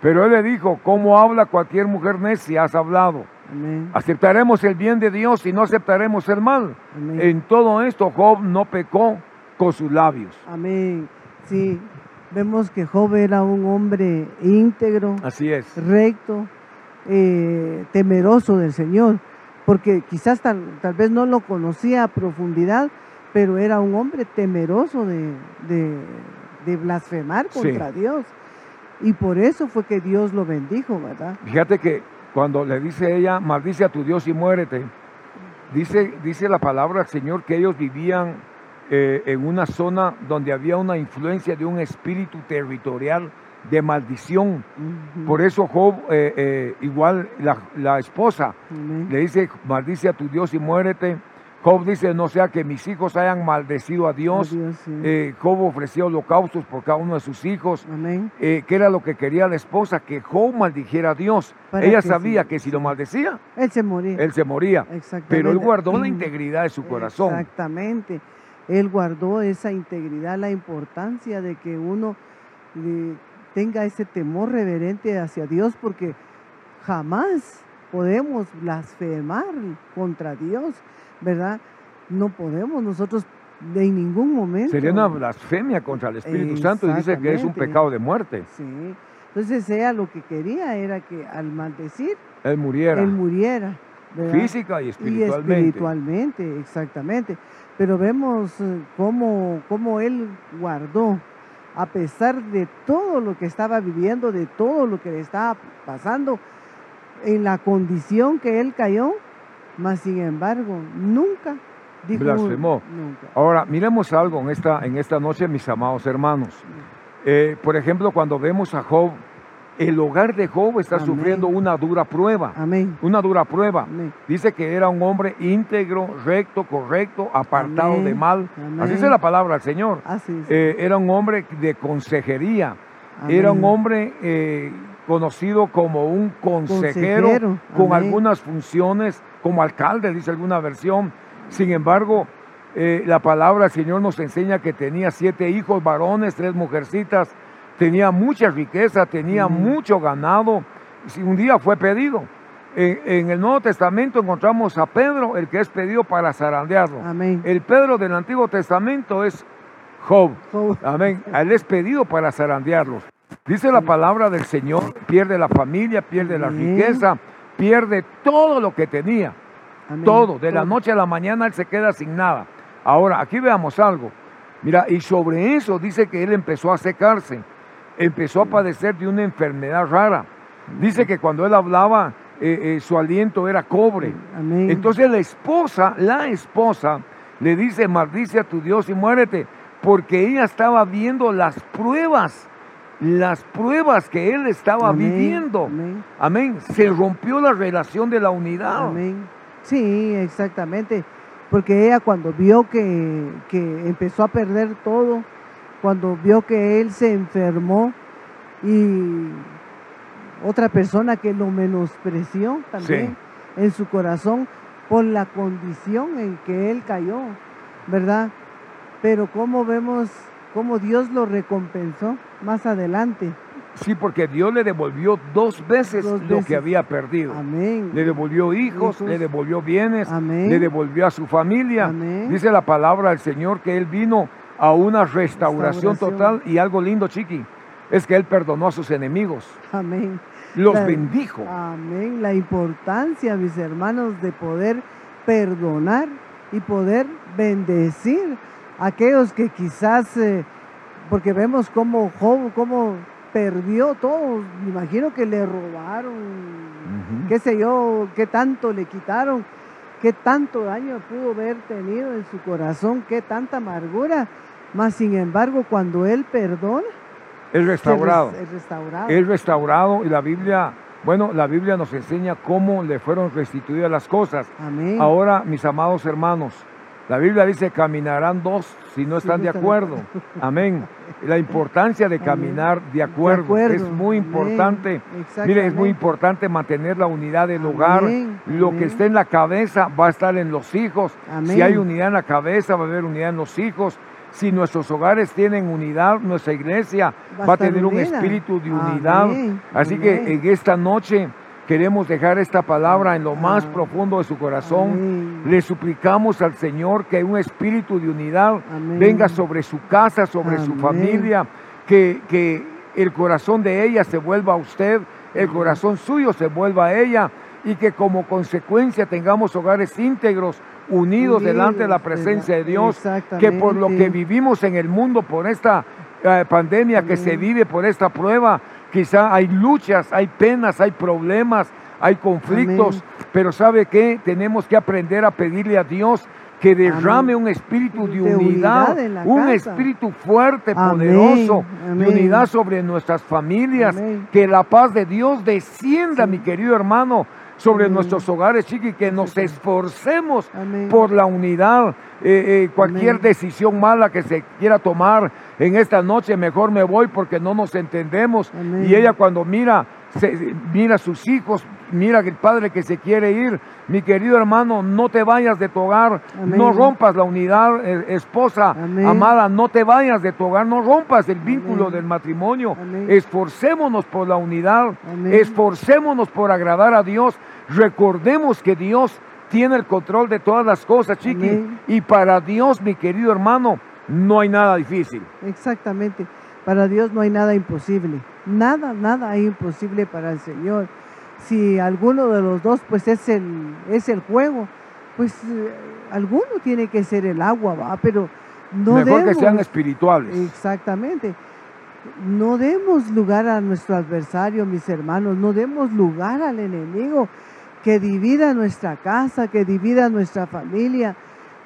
Pero 0.00 0.24
él 0.24 0.30
le 0.32 0.42
dijo, 0.42 0.78
¿cómo 0.84 1.18
habla 1.18 1.46
cualquier 1.46 1.86
mujer 1.86 2.20
necia? 2.20 2.62
Has 2.62 2.74
hablado. 2.74 3.24
Amén. 3.50 3.90
Aceptaremos 3.94 4.62
el 4.62 4.74
bien 4.74 5.00
de 5.00 5.10
Dios 5.10 5.44
y 5.46 5.52
no 5.52 5.62
aceptaremos 5.62 6.28
el 6.28 6.40
mal. 6.40 6.76
Amén. 6.96 7.20
En 7.20 7.40
todo 7.42 7.82
esto 7.82 8.10
Job 8.10 8.40
no 8.42 8.64
pecó 8.66 9.18
con 9.56 9.72
sus 9.72 9.90
labios. 9.90 10.38
Amén. 10.46 11.08
Sí, 11.46 11.80
vemos 12.30 12.70
que 12.70 12.86
Job 12.86 13.14
era 13.16 13.42
un 13.42 13.64
hombre 13.66 14.28
íntegro, 14.42 15.16
Así 15.24 15.50
es. 15.52 15.66
recto, 15.76 16.46
eh, 17.08 17.84
temeroso 17.90 18.56
del 18.58 18.72
Señor, 18.72 19.18
porque 19.68 20.00
quizás 20.08 20.40
tal, 20.40 20.78
tal 20.80 20.94
vez 20.94 21.10
no 21.10 21.26
lo 21.26 21.40
conocía 21.40 22.04
a 22.04 22.08
profundidad, 22.08 22.88
pero 23.34 23.58
era 23.58 23.80
un 23.80 23.94
hombre 23.94 24.24
temeroso 24.24 25.04
de, 25.04 25.34
de- 25.68 26.00
de 26.64 26.76
blasfemar 26.78 27.48
Sí. 27.50 27.60
contra 27.60 27.92
Dios. 27.92 28.24
Y 29.02 29.12
por 29.12 29.36
eso 29.36 29.68
fue 29.68 29.84
que 29.84 30.00
Dios 30.00 30.32
lo 30.32 30.46
bendijo, 30.46 30.98
¿verdad? 30.98 31.36
Fíjate 31.44 31.78
que 31.78 32.02
cuando 32.32 32.64
le 32.64 32.80
dice 32.80 33.14
ella, 33.14 33.40
maldice 33.40 33.84
a 33.84 33.90
tu 33.90 34.02
Dios 34.04 34.26
y 34.26 34.32
muérete, 34.32 34.86
dice, 35.74 36.14
dice 36.24 36.48
la 36.48 36.58
palabra 36.58 37.00
del 37.00 37.08
Señor 37.08 37.42
que 37.44 37.56
ellos 37.56 37.76
vivían 37.76 38.36
eh, 38.90 39.22
en 39.26 39.46
una 39.46 39.66
zona 39.66 40.14
donde 40.26 40.50
había 40.50 40.78
una 40.78 40.96
influencia 40.96 41.54
de 41.56 41.66
un 41.66 41.78
espíritu 41.78 42.38
territorial 42.48 43.30
de 43.70 43.82
maldición. 43.82 44.64
Por 45.26 45.40
eso 45.42 45.66
Job, 45.66 45.94
eh, 46.10 46.32
eh, 46.36 46.74
igual 46.80 47.28
la, 47.40 47.56
la 47.76 47.98
esposa, 47.98 48.54
le 49.10 49.18
dice, 49.18 49.48
maldice 49.66 50.08
a 50.08 50.12
tu 50.12 50.28
Dios 50.28 50.54
y 50.54 50.58
muérete. 50.58 51.18
Job 51.60 51.84
dice, 51.84 52.14
no 52.14 52.28
sea 52.28 52.48
que 52.48 52.62
mis 52.62 52.86
hijos 52.86 53.16
hayan 53.16 53.44
maldecido 53.44 54.06
a 54.06 54.12
Dios. 54.12 54.52
A 54.52 54.54
Dios, 54.56 54.76
sí. 54.84 54.92
Eh, 55.02 55.34
Job 55.40 55.60
ofreció 55.62 56.06
holocaustos 56.06 56.64
por 56.64 56.84
cada 56.84 56.96
uno 56.96 57.14
de 57.14 57.20
sus 57.20 57.44
hijos. 57.44 57.84
Amén. 57.92 58.30
Que 58.38 58.64
era 58.68 58.88
lo 58.88 59.02
que 59.02 59.16
quería 59.16 59.48
la 59.48 59.56
esposa, 59.56 59.98
que 60.00 60.20
Job 60.20 60.54
maldijera 60.54 61.10
a 61.10 61.14
Dios. 61.14 61.54
Para 61.72 61.84
Ella 61.84 62.00
que 62.00 62.08
sabía 62.08 62.42
sí, 62.42 62.48
que 62.48 62.58
si 62.60 62.70
lo 62.70 62.78
maldecía, 62.78 63.40
Él 63.56 63.70
se 63.72 63.82
moría. 63.82 64.16
él 64.18 64.32
se 64.32 64.44
moría. 64.44 64.86
Exactamente. 64.92 65.26
Pero 65.28 65.50
él 65.50 65.58
guardó 65.58 65.98
la 65.98 66.06
integridad 66.06 66.62
de 66.62 66.68
su 66.68 66.86
corazón. 66.86 67.34
Exactamente. 67.34 68.20
Él 68.68 68.88
guardó 68.88 69.42
esa 69.42 69.72
integridad, 69.72 70.38
la 70.38 70.50
importancia 70.50 71.40
de 71.40 71.56
que 71.56 71.76
uno 71.76 72.16
tenga 73.58 73.84
ese 73.84 74.04
temor 74.04 74.52
reverente 74.52 75.18
hacia 75.18 75.44
Dios, 75.48 75.74
porque 75.80 76.14
jamás 76.84 77.60
podemos 77.90 78.46
blasfemar 78.62 79.52
contra 79.96 80.36
Dios, 80.36 80.76
¿verdad? 81.20 81.58
No 82.08 82.28
podemos 82.28 82.80
nosotros 82.84 83.26
de 83.74 83.84
en 83.84 83.96
ningún 83.96 84.32
momento. 84.32 84.70
Sería 84.70 84.92
una 84.92 85.08
blasfemia 85.08 85.80
contra 85.80 86.10
el 86.10 86.18
Espíritu 86.18 86.56
Santo 86.58 86.88
y 86.88 86.92
dice 86.92 87.18
que 87.18 87.34
es 87.34 87.42
un 87.42 87.52
pecado 87.52 87.90
de 87.90 87.98
muerte. 87.98 88.44
Sí. 88.56 88.94
Entonces 89.34 89.68
ella 89.70 89.92
lo 89.92 90.08
que 90.08 90.22
quería 90.22 90.76
era 90.76 91.00
que 91.00 91.26
al 91.26 91.46
maldecir, 91.50 92.16
Él 92.44 92.58
muriera 92.58 93.02
él 93.02 93.08
muriera. 93.08 93.76
¿verdad? 94.14 94.32
física 94.40 94.80
y 94.80 94.86
Y 94.86 94.88
espiritualmente. 94.90 95.54
espiritualmente, 95.56 96.60
exactamente. 96.60 97.36
Pero 97.76 97.98
vemos 97.98 98.60
eh, 98.60 98.82
cómo, 98.96 99.62
cómo 99.68 99.98
él 99.98 100.28
guardó, 100.60 101.18
a 101.78 101.86
pesar 101.86 102.42
de 102.42 102.66
todo 102.86 103.20
lo 103.20 103.38
que 103.38 103.46
estaba 103.46 103.78
viviendo, 103.78 104.32
de 104.32 104.46
todo 104.46 104.84
lo 104.84 105.00
que 105.00 105.12
le 105.12 105.20
estaba 105.20 105.56
pasando, 105.86 106.40
en 107.24 107.44
la 107.44 107.58
condición 107.58 108.40
que 108.40 108.60
él 108.60 108.74
cayó, 108.76 109.12
mas 109.76 110.00
sin 110.00 110.18
embargo, 110.18 110.76
nunca 110.96 111.54
dijo 112.08 112.24
Blasfemó. 112.24 112.82
Nunca. 112.90 113.28
Ahora, 113.32 113.64
miremos 113.64 114.12
algo 114.12 114.40
en 114.40 114.50
esta, 114.50 114.84
en 114.84 114.98
esta 114.98 115.20
noche, 115.20 115.46
mis 115.46 115.68
amados 115.68 116.04
hermanos. 116.04 116.64
Eh, 117.24 117.56
por 117.62 117.76
ejemplo, 117.76 118.10
cuando 118.10 118.40
vemos 118.40 118.74
a 118.74 118.82
Job, 118.82 119.12
el 119.78 119.98
hogar 120.00 120.34
de 120.34 120.46
Job 120.48 120.80
está 120.80 120.96
Amén. 120.96 121.06
sufriendo 121.06 121.46
una 121.46 121.76
dura 121.76 122.04
prueba. 122.04 122.52
Amén. 122.56 122.98
Una 123.02 123.22
dura 123.22 123.44
prueba. 123.44 123.82
Amén. 123.82 124.12
Dice 124.26 124.52
que 124.52 124.74
era 124.74 124.88
un 124.88 125.00
hombre 125.02 125.36
íntegro, 125.40 126.08
recto, 126.24 126.64
correcto, 126.64 127.30
apartado 127.32 127.92
Amén. 127.92 128.04
de 128.04 128.14
mal. 128.14 128.48
Amén. 128.56 128.80
Así 128.80 128.94
dice 128.94 129.08
la 129.08 129.18
palabra 129.18 129.54
del 129.54 129.62
Señor. 129.62 130.00
Así 130.04 130.32
es. 130.42 130.50
Eh, 130.50 130.76
era 130.78 130.96
un 130.96 131.08
hombre 131.10 131.46
de 131.60 131.74
consejería. 131.74 132.76
Era 133.28 133.50
un 133.50 133.64
hombre 133.64 134.12
eh, 134.22 134.70
conocido 135.08 135.66
como 135.68 136.06
un 136.06 136.30
consejero, 136.40 137.22
Consejero. 137.22 137.58
con 137.76 137.92
algunas 137.92 138.40
funciones, 138.40 139.20
como 139.42 139.60
alcalde, 139.62 140.12
dice 140.14 140.30
alguna 140.30 140.60
versión. 140.60 141.12
Sin 141.48 141.72
embargo, 141.72 142.28
eh, 142.76 143.02
la 143.06 143.18
palabra 143.18 143.64
del 143.64 143.72
Señor 143.72 144.00
nos 144.02 144.20
enseña 144.20 144.60
que 144.60 144.72
tenía 144.72 145.10
siete 145.10 145.50
hijos 145.50 145.82
varones, 145.82 146.36
tres 146.36 146.54
mujercitas, 146.54 147.34
tenía 147.78 148.10
mucha 148.10 148.50
riqueza, 148.50 149.06
tenía 149.06 149.48
mucho 149.48 150.00
ganado. 150.00 150.64
Si 151.06 151.22
un 151.22 151.36
día 151.36 151.58
fue 151.58 151.76
pedido. 151.76 152.24
En, 152.76 153.00
en 153.06 153.30
el 153.30 153.40
Nuevo 153.40 153.60
Testamento 153.60 154.20
encontramos 154.20 154.76
a 154.76 154.86
Pedro, 154.86 155.36
el 155.36 155.48
que 155.48 155.60
es 155.60 155.68
pedido 155.68 156.04
para 156.04 156.32
zarandearlo. 156.32 157.00
Amén. 157.02 157.40
El 157.44 157.62
Pedro 157.62 157.96
del 157.96 158.14
Antiguo 158.14 158.46
Testamento 158.48 159.24
es 159.24 159.44
Job. 160.06 160.32
Job. 160.52 160.76
Amén. 160.84 161.22
Él 161.32 161.52
es 161.52 161.64
pedido 161.64 162.04
para 162.04 162.30
zarandearlos. 162.30 163.02
Dice 163.46 163.72
la 163.72 163.80
palabra 163.80 164.28
del 164.28 164.44
Señor, 164.44 164.94
pierde 165.06 165.38
la 165.38 165.48
familia, 165.48 166.02
pierde 166.02 166.38
la 166.38 166.48
riqueza, 166.48 167.16
pierde 167.56 168.04
todo 168.22 168.60
lo 168.60 168.74
que 168.74 168.86
tenía. 168.86 169.32
Amén. 169.88 170.04
Todo. 170.04 170.38
De 170.38 170.52
la 170.52 170.64
noche 170.64 170.92
a 170.92 170.94
la 170.94 171.06
mañana 171.06 171.46
él 171.46 171.54
se 171.54 171.64
queda 171.64 171.92
sin 171.92 172.14
nada. 172.14 172.46
Ahora, 172.84 173.20
aquí 173.20 173.40
veamos 173.40 173.78
algo. 173.78 174.10
Mira, 174.62 174.86
y 174.88 175.00
sobre 175.00 175.54
eso 175.54 175.78
dice 175.78 176.08
que 176.08 176.22
él 176.22 176.32
empezó 176.32 176.72
a 176.72 176.78
secarse. 176.78 177.42
Empezó 177.98 178.42
a 178.42 178.46
padecer 178.46 178.96
de 178.96 179.08
una 179.08 179.22
enfermedad 179.24 179.86
rara. 179.86 180.24
Dice 180.80 181.06
que 181.06 181.18
cuando 181.18 181.44
él 181.44 181.52
hablaba, 181.52 182.14
eh, 182.40 182.76
eh, 182.76 182.80
su 182.80 182.96
aliento 182.96 183.48
era 183.48 183.64
cobre. 183.64 184.14
Amén. 184.36 184.70
Entonces 184.70 185.10
la 185.10 185.18
esposa, 185.18 185.94
la 185.98 186.28
esposa, 186.28 187.00
le 187.40 187.56
dice, 187.56 187.88
maldice 187.88 188.38
a 188.38 188.44
tu 188.44 188.60
Dios 188.60 188.88
y 188.88 188.94
muérete, 188.94 189.46
porque 189.82 190.26
ella 190.26 190.44
estaba 190.44 190.84
viendo 190.84 191.32
las 191.32 191.60
pruebas, 191.72 192.48
las 193.00 193.42
pruebas 193.44 194.08
que 194.08 194.32
él 194.32 194.46
estaba 194.46 194.88
Amén, 194.90 195.10
viviendo. 195.10 195.66
amén. 195.66 196.04
Amén. 196.18 196.60
Se 196.60 196.88
rompió 196.88 197.40
la 197.40 197.52
relación 197.52 198.10
de 198.10 198.20
la 198.20 198.30
unidad. 198.30 198.88
Amén. 198.88 199.26
Sí, 199.62 200.14
exactamente. 200.14 201.04
Porque 201.50 201.86
ella 201.86 202.00
cuando 202.00 202.32
vio 202.32 202.68
que, 202.68 203.30
que 203.48 203.58
empezó 203.58 204.24
a 204.24 204.28
perder 204.28 204.74
todo, 204.84 205.22
cuando 205.82 206.16
vio 206.22 206.42
que 206.42 206.80
él 206.80 206.90
se 206.90 207.12
enfermó 207.12 207.92
y 208.62 209.28
otra 210.44 210.68
persona 210.68 211.16
que 211.16 211.32
lo 211.32 211.50
menospreció 211.50 212.60
también 212.70 213.16
en 213.56 213.70
su 213.70 213.86
corazón 213.86 214.48
por 214.88 215.04
la 215.04 215.26
condición 215.26 216.18
en 216.18 216.38
que 216.46 216.70
él 216.70 216.82
cayó, 216.86 217.20
¿verdad? 217.86 218.30
Pero 219.02 219.28
cómo 219.32 219.64
vemos 219.64 220.10
cómo 220.54 220.78
Dios 220.78 221.10
lo 221.10 221.26
recompensó 221.26 222.16
más 222.42 222.66
adelante. 222.66 223.32
Sí, 223.74 223.94
porque 223.94 224.26
Dios 224.26 224.52
le 224.52 224.64
devolvió 224.64 225.20
dos 225.32 225.64
veces 225.68 226.02
Dos 226.04 226.20
lo 226.28 226.42
que 226.42 226.56
había 226.56 226.82
perdido. 226.82 227.32
Amén. 227.32 227.92
Le 227.94 228.04
devolvió 228.04 228.52
hijos, 228.52 228.96
Hijos. 228.96 229.08
le 229.08 229.18
devolvió 229.18 229.62
bienes, 229.62 230.10
Amén. 230.10 230.48
le 230.48 230.58
devolvió 230.58 231.06
a 231.06 231.10
su 231.12 231.26
familia. 231.26 231.86
Amén. 231.86 232.28
Dice 232.28 232.50
la 232.50 232.62
palabra 232.62 233.10
del 233.10 233.20
Señor 233.20 233.60
que 233.60 233.76
Él 233.76 233.84
vino 233.86 234.28
a 234.58 234.72
una 234.72 235.04
restauración, 235.04 235.92
Restauración. 235.92 236.40
total 236.40 236.42
y 236.44 236.58
algo 236.58 236.80
lindo, 236.80 237.06
chiqui, 237.08 237.44
es 237.90 238.06
que 238.06 238.16
Él 238.16 238.24
perdonó 238.24 238.66
a 238.68 238.72
sus 238.72 238.90
enemigos. 238.90 239.46
Amén. 239.72 240.20
los 240.54 240.74
La- 240.74 240.84
bendijo. 240.84 241.44
Amén. 241.48 242.20
La 242.22 242.32
importancia, 242.34 243.36
mis 243.36 243.56
hermanos, 243.58 244.20
de 244.22 244.32
poder 244.32 244.82
perdonar 245.26 246.08
y 246.52 246.60
poder 246.60 247.06
bendecir 247.36 248.36
a 248.78 248.86
aquellos 248.86 249.32
que 249.32 249.50
quizás, 249.50 250.16
eh, 250.16 250.44
porque 251.10 251.32
vemos 251.32 251.68
cómo 251.70 252.10
Job, 252.18 252.52
cómo 252.54 252.94
perdió 253.32 253.94
todo. 253.94 254.38
Me 254.64 254.70
imagino 254.70 255.12
que 255.12 255.26
le 255.26 255.44
robaron, 255.44 256.14
Ujú. 256.14 257.28
qué 257.28 257.38
sé 257.38 257.58
yo, 257.58 258.08
qué 258.16 258.26
tanto 258.26 258.72
le 258.72 258.86
quitaron, 258.86 259.44
qué 260.00 260.12
tanto 260.14 260.64
daño 260.64 260.98
pudo 261.10 261.32
haber 261.32 261.56
tenido 261.68 262.14
en 262.14 262.24
su 262.30 262.38
corazón, 262.40 263.04
qué 263.08 263.20
tanta 263.20 263.58
amargura. 263.58 264.26
Mas, 264.74 264.94
sin 264.94 265.16
embargo, 265.16 265.64
cuando 265.68 266.06
él 266.06 266.24
perdona, 266.30 266.86
Es 267.52 267.66
restaurado. 267.66 268.32
es 268.40 268.50
restaurado. 268.50 269.08
Es 269.08 269.26
restaurado 269.26 270.04
y 270.04 270.08
la 270.08 270.20
Biblia, 270.20 270.72
bueno, 271.04 271.30
la 271.32 271.46
Biblia 271.46 271.76
nos 271.76 271.92
enseña 271.94 272.34
cómo 272.36 272.82
le 272.82 272.98
fueron 272.98 273.30
restituidas 273.34 273.90
las 273.90 274.06
cosas. 274.06 274.50
Amén. 274.60 274.98
Ahora, 275.00 275.42
mis 275.44 275.64
amados 275.64 276.04
hermanos, 276.04 276.54
la 277.08 277.16
Biblia 277.16 277.46
dice 277.46 277.70
caminarán 277.70 278.42
dos 278.42 278.66
si 278.94 279.06
no 279.06 279.16
están 279.16 279.40
de 279.40 279.48
acuerdo. 279.48 279.96
Amén. 280.42 280.86
La 281.22 281.38
importancia 281.38 282.06
de 282.06 282.18
caminar 282.18 282.82
de 282.92 282.98
De 282.98 283.02
acuerdo, 283.02 283.56
es 283.56 283.82
muy 283.82 284.18
importante. 284.18 285.00
Mire, 285.46 285.66
es 285.66 285.74
muy 285.74 285.88
importante 285.88 286.50
mantener 286.50 286.98
la 286.98 287.06
unidad 287.06 287.48
del 287.48 287.64
hogar. 287.64 288.00
Amén. 288.00 288.38
Lo 288.46 288.72
que 288.72 288.84
esté 288.84 289.06
en 289.06 289.14
la 289.14 289.24
cabeza 289.24 289.88
va 289.88 290.08
a 290.08 290.10
estar 290.10 290.36
en 290.36 290.50
los 290.50 290.74
hijos. 290.74 291.16
Si 291.44 291.62
hay 291.62 291.78
unidad 291.78 292.08
en 292.08 292.12
la 292.12 292.24
cabeza, 292.24 292.76
va 292.76 292.84
a 292.84 292.88
haber 292.88 293.04
unidad 293.04 293.30
en 293.30 293.36
los 293.38 293.58
hijos. 293.58 293.98
Si 294.32 294.52
nuestros 294.52 294.90
hogares 294.90 295.30
tienen 295.32 295.68
unidad, 295.68 296.20
nuestra 296.20 296.52
iglesia 296.52 297.12
Va 297.38 297.44
a 297.44 297.46
va 297.46 297.52
a 297.52 297.56
estar 297.56 297.68
tener 297.68 297.84
un 297.84 297.98
espíritu 297.98 298.60
de 298.60 298.72
unidad. 298.72 299.22
Amén. 299.24 299.60
Así 299.74 299.98
que 299.98 300.32
en 300.32 300.46
esta 300.46 300.76
noche 300.76 301.28
queremos 301.66 302.08
dejar 302.08 302.38
esta 302.38 302.62
palabra 302.62 303.16
en 303.16 303.24
lo 303.24 303.34
más 303.34 303.64
Amén. 303.64 303.74
profundo 303.74 304.18
de 304.18 304.24
su 304.24 304.38
corazón. 304.38 305.42
Le 305.44 305.60
suplicamos 305.60 306.40
al 306.40 306.54
Señor 306.54 307.06
que 307.06 307.22
un 307.22 307.36
espíritu 307.36 308.00
de 308.00 308.08
unidad 308.08 308.60
venga 308.98 309.28
sobre 309.28 309.62
su 309.62 309.78
casa, 309.88 310.26
sobre 310.26 310.58
su 310.58 310.74
familia, 310.76 311.46
que, 311.86 312.22
que 312.28 312.64
el 312.96 313.12
corazón 313.12 313.62
de 313.62 313.84
ella 313.84 314.02
se 314.04 314.18
vuelva 314.18 314.54
a 314.54 314.56
usted, 314.56 315.02
el 315.34 315.48
corazón 315.48 315.96
suyo 315.96 316.32
se 316.32 316.46
vuelva 316.46 316.86
a 316.86 316.98
ella 316.98 317.30
y 317.64 317.74
que 317.74 317.92
como 317.92 318.26
consecuencia 318.26 319.06
tengamos 319.06 319.54
hogares 319.54 319.98
íntegros, 319.98 320.60
unidos, 320.90 321.42
delante 321.42 321.82
de 321.82 321.88
la 321.88 321.98
presencia 321.98 322.56
de 322.56 322.64
Dios, 322.64 323.00
que 323.38 323.52
por 323.52 323.74
lo 323.74 323.88
que 323.88 324.08
vivimos 324.08 324.62
en 324.64 324.76
el 324.76 324.88
mundo, 324.88 325.22
por 325.22 325.46
esta 325.46 325.84
eh, 326.22 326.44
pandemia 326.48 327.02
que 327.02 327.16
se 327.16 327.36
vive, 327.36 327.66
por 327.66 327.84
esta 327.84 328.08
prueba, 328.08 328.60
quizá 328.92 329.32
hay 329.34 329.46
luchas, 329.48 330.12
hay 330.12 330.26
penas, 330.26 330.80
hay 330.80 330.90
problemas, 330.92 331.70
hay 332.00 332.16
conflictos, 332.16 333.02
pero 333.32 333.52
¿sabe 333.52 333.86
qué? 333.86 334.20
Tenemos 334.24 334.66
que 334.66 334.76
aprender 334.76 335.24
a 335.24 335.30
pedirle 335.30 335.78
a 335.78 335.84
Dios 335.84 336.26
que 336.60 336.74
derrame 336.74 337.36
un 337.36 337.46
espíritu 337.46 338.08
de, 338.08 338.20
De 338.20 338.34
unidad, 338.36 338.96
un 339.24 339.42
casa. 339.42 339.54
espíritu 339.54 340.10
fuerte, 340.10 340.72
Amén, 340.74 340.90
poderoso, 340.90 341.64
de 341.94 342.08
unidad 342.08 342.46
sobre 342.46 342.82
nuestras 342.82 343.22
familias, 343.22 343.96
que 344.32 344.48
la 344.48 344.64
paz 344.64 344.92
de 344.92 345.04
Dios 345.04 345.44
descienda, 345.44 346.24
Sí. 346.24 346.30
mi 346.30 346.38
querido 346.40 346.74
hermano, 346.74 347.26
sobre 347.58 347.88
nuestros 347.90 348.26
hogares, 348.28 348.64
chiqui, 348.64 348.94
que 348.94 349.12
nos 349.12 349.36
esforcemos 349.36 350.50
Amén. 350.54 350.88
por 350.88 351.12
la 351.12 351.26
unidad. 351.26 351.94
Eh, 352.22 352.64
eh, 352.64 352.70
cualquier 352.74 353.10
Amén. 353.10 353.22
decisión 353.22 353.78
mala 353.78 354.10
que 354.10 354.22
se 354.22 354.42
quiera 354.58 354.78
tomar 354.78 355.30
en 355.58 355.76
esta 355.76 356.02
noche, 356.02 356.36
mejor 356.36 356.70
me 356.70 356.82
voy 356.82 357.08
porque 357.08 357.38
no 357.38 357.54
nos 357.54 357.74
entendemos. 357.74 358.50
Amén. 358.58 358.86
Y 358.88 358.94
ella 358.94 359.12
cuando 359.12 359.44
mira, 359.44 359.86
se- 360.18 360.54
mira 360.72 360.94
a 360.96 360.98
sus 360.98 361.28
hijos, 361.28 361.64
mira 361.92 362.20
el 362.20 362.34
padre 362.34 362.70
que 362.70 362.82
se 362.82 362.98
quiere 362.98 363.32
ir, 363.32 363.60
mi 363.88 364.02
querido 364.02 364.36
hermano, 364.36 364.82
no 364.82 365.08
te 365.08 365.22
vayas 365.22 365.58
de 365.58 365.68
tu 365.68 365.80
hogar, 365.80 366.20
Amén. 366.40 366.58
no 366.58 366.72
rompas 366.72 367.16
la 367.16 367.22
unidad, 367.22 367.84
eh, 367.84 368.04
esposa 368.08 368.70
Amén. 368.70 369.06
amada, 369.06 369.48
no 369.48 369.68
te 369.68 369.84
vayas 369.84 370.22
de 370.22 370.32
tu 370.32 370.44
hogar, 370.44 370.66
no 370.66 370.82
rompas 370.82 371.28
el 371.28 371.38
vínculo 371.38 371.86
Amén. 371.86 371.94
del 371.94 372.04
matrimonio. 372.04 372.76
Esforcémonos 373.08 374.04
por 374.04 374.28
la 374.28 374.36
unidad, 374.36 374.94
esforcémonos 375.30 376.28
por 376.28 376.50
agradar 376.50 376.94
a 376.94 377.02
Dios. 377.02 377.38
Recordemos 377.68 378.62
que 378.62 378.76
Dios 378.76 379.18
tiene 379.48 379.76
el 379.76 379.86
control 379.86 380.28
de 380.28 380.40
todas 380.40 380.64
las 380.64 380.84
cosas, 380.84 381.18
chiqui. 381.18 381.66
Y 381.86 382.00
para 382.00 382.40
Dios, 382.40 382.80
mi 382.82 382.94
querido 382.94 383.32
hermano, 383.32 383.78
no 384.08 384.40
hay 384.40 384.48
nada 384.48 384.76
difícil. 384.76 385.22
Exactamente. 385.46 386.26
Para 386.64 386.86
Dios 386.86 387.12
no 387.12 387.22
hay 387.22 387.30
nada 387.30 387.54
imposible. 387.54 388.20
Nada, 388.44 388.92
nada 388.92 389.30
hay 389.30 389.46
imposible 389.46 390.06
para 390.06 390.32
el 390.32 390.38
Señor. 390.40 390.88
Si 391.46 391.78
alguno 391.78 392.28
de 392.28 392.42
los 392.42 392.62
dos, 392.62 392.80
pues 392.88 393.08
es 393.08 393.28
el, 393.28 393.42
es 393.90 394.08
el 394.08 394.20
juego, 394.20 394.68
pues 395.16 395.32
eh, 395.44 395.70
alguno 396.10 396.44
tiene 396.62 396.88
que 396.88 397.04
ser 397.04 397.24
el 397.26 397.40
agua, 397.40 397.74
¿va? 397.74 397.96
Pero 397.96 398.28
no 398.72 398.94
Mejor 398.94 399.20
que 399.20 399.30
demos- 399.30 399.38
sean 399.40 399.58
espirituales. 399.58 400.36
Exactamente. 400.36 401.34
No 402.26 402.58
demos 402.58 403.10
lugar 403.10 403.46
a 403.48 403.60
nuestro 403.60 403.96
adversario, 403.96 404.64
mis 404.66 404.88
hermanos, 404.88 405.36
no 405.36 405.52
demos 405.52 405.92
lugar 405.92 406.42
al 406.42 406.58
enemigo 406.58 407.28
que 407.82 407.98
divida 408.00 408.54
nuestra 408.54 408.96
casa, 408.96 409.48
que 409.48 409.64
divida 409.64 410.08
nuestra 410.08 410.46
familia, 410.46 411.14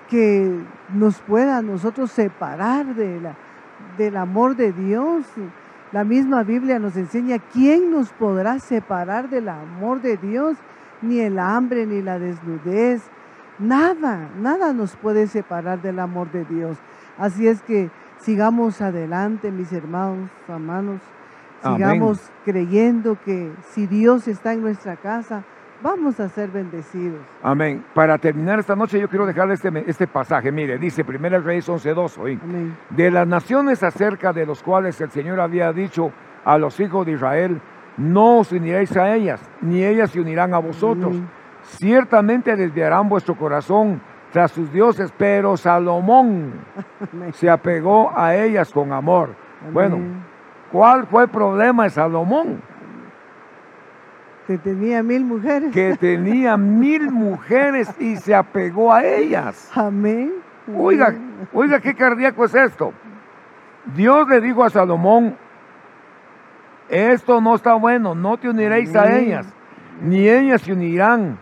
que 0.09 0.55
nos 0.95 1.16
pueda 1.20 1.59
a 1.59 1.62
nosotros 1.62 2.11
separar 2.11 2.87
de 2.95 3.20
la, 3.20 3.35
del 3.97 4.16
amor 4.16 4.57
de 4.57 4.73
Dios. 4.73 5.25
La 5.93 6.05
misma 6.05 6.43
Biblia 6.43 6.78
nos 6.78 6.97
enseña 6.97 7.38
quién 7.38 7.90
nos 7.90 8.11
podrá 8.12 8.59
separar 8.59 9.28
del 9.28 9.49
amor 9.51 10.01
de 10.01 10.16
Dios, 10.16 10.57
ni 11.03 11.20
el 11.20 11.38
hambre, 11.38 11.84
ni 11.84 12.01
la 12.01 12.18
desnudez. 12.18 13.03
Nada, 13.59 14.30
nada 14.38 14.72
nos 14.72 14.97
puede 14.97 15.26
separar 15.26 15.82
del 15.82 15.99
amor 15.99 16.32
de 16.32 16.47
Dios. 16.47 16.78
Así 17.18 17.47
es 17.47 17.61
que 17.61 17.90
sigamos 18.20 18.80
adelante, 18.80 19.51
mis 19.51 19.70
hermanos, 19.72 20.30
hermanos. 20.49 21.01
Amén. 21.62 21.76
Sigamos 21.76 22.30
creyendo 22.47 23.18
que 23.22 23.53
si 23.72 23.86
Dios 23.86 24.28
está 24.28 24.55
en 24.55 24.62
nuestra 24.62 24.97
casa, 24.97 25.45
vamos 25.83 26.20
a 26.20 26.28
ser 26.28 26.51
bendecidos. 26.51 27.20
Amén. 27.43 27.85
Para 27.95 28.18
terminar 28.18 28.59
esta 28.59 28.76
noche, 28.76 29.01
yo 29.01 29.09
quiero 29.09 29.26
dejarle 29.26 29.55
este, 29.55 29.70
este 29.87 30.07
pasaje. 30.07 30.53
Mire, 30.53 30.78
dice 30.78 31.05
1 31.07 31.41
Reyes 31.41 31.68
11.2 31.68 32.18
hoy. 32.18 32.39
Amén. 32.43 32.76
de 32.91 33.11
las 33.11 33.26
naciones 33.26 33.83
acerca 33.83 34.33
de 34.33 34.47
los 34.47 34.62
cuales 34.62 35.01
el 35.01 35.11
Señor 35.11 35.41
había 35.41 35.72
dicho 35.72 36.12
a 36.45 36.59
los 36.59 36.78
hijos 36.80 37.07
de 37.07 37.12
Israel, 37.12 37.61
no 37.97 38.39
os 38.39 38.53
uniréis 38.53 38.97
a 38.97 39.14
ellas, 39.14 39.41
ni 39.61 39.85
ellas 39.85 40.11
se 40.11 40.20
unirán 40.20 40.55
a 40.55 40.59
vosotros. 40.59 41.14
Amén. 41.14 41.28
Ciertamente 41.62 42.57
desviarán 42.57 43.09
vuestro 43.09 43.37
corazón 43.37 44.01
tras 44.33 44.51
sus 44.51 44.72
dioses, 44.72 45.12
pero 45.16 45.57
Salomón 45.57 46.55
Amén. 47.12 47.33
se 47.35 47.49
apegó 47.49 48.11
a 48.16 48.35
ellas 48.35 48.72
con 48.72 48.93
amor. 48.93 49.35
Bueno. 49.72 49.99
¿cuál 50.72 51.07
fue 51.07 51.24
el 51.24 51.28
problema 51.28 51.85
de 51.85 51.91
Salomón? 51.91 52.62
Que 54.47 54.59
tenía 54.59 55.03
mil 55.03 55.24
mujeres. 55.24 55.72
Que 55.72 55.97
tenía 55.97 56.57
mil 56.57 57.11
mujeres 57.11 57.88
y 57.99 58.16
se 58.16 58.34
apegó 58.34 58.93
a 58.93 59.05
ellas. 59.05 59.70
Amén. 59.74 60.32
Oiga, 60.76 61.14
oiga, 61.53 61.80
qué 61.80 61.95
cardíaco 61.95 62.45
es 62.45 62.55
esto. 62.55 62.93
Dios 63.95 64.28
le 64.28 64.40
dijo 64.40 64.64
a 64.64 64.70
Salomón, 64.70 65.36
esto 66.88 67.40
no 67.40 67.55
está 67.55 67.74
bueno, 67.74 68.14
no 68.14 68.36
te 68.36 68.49
uniréis 68.49 68.95
a 68.95 69.16
ellas, 69.16 69.47
ni 70.03 70.28
ellas 70.28 70.61
se 70.62 70.72
unirán 70.72 71.38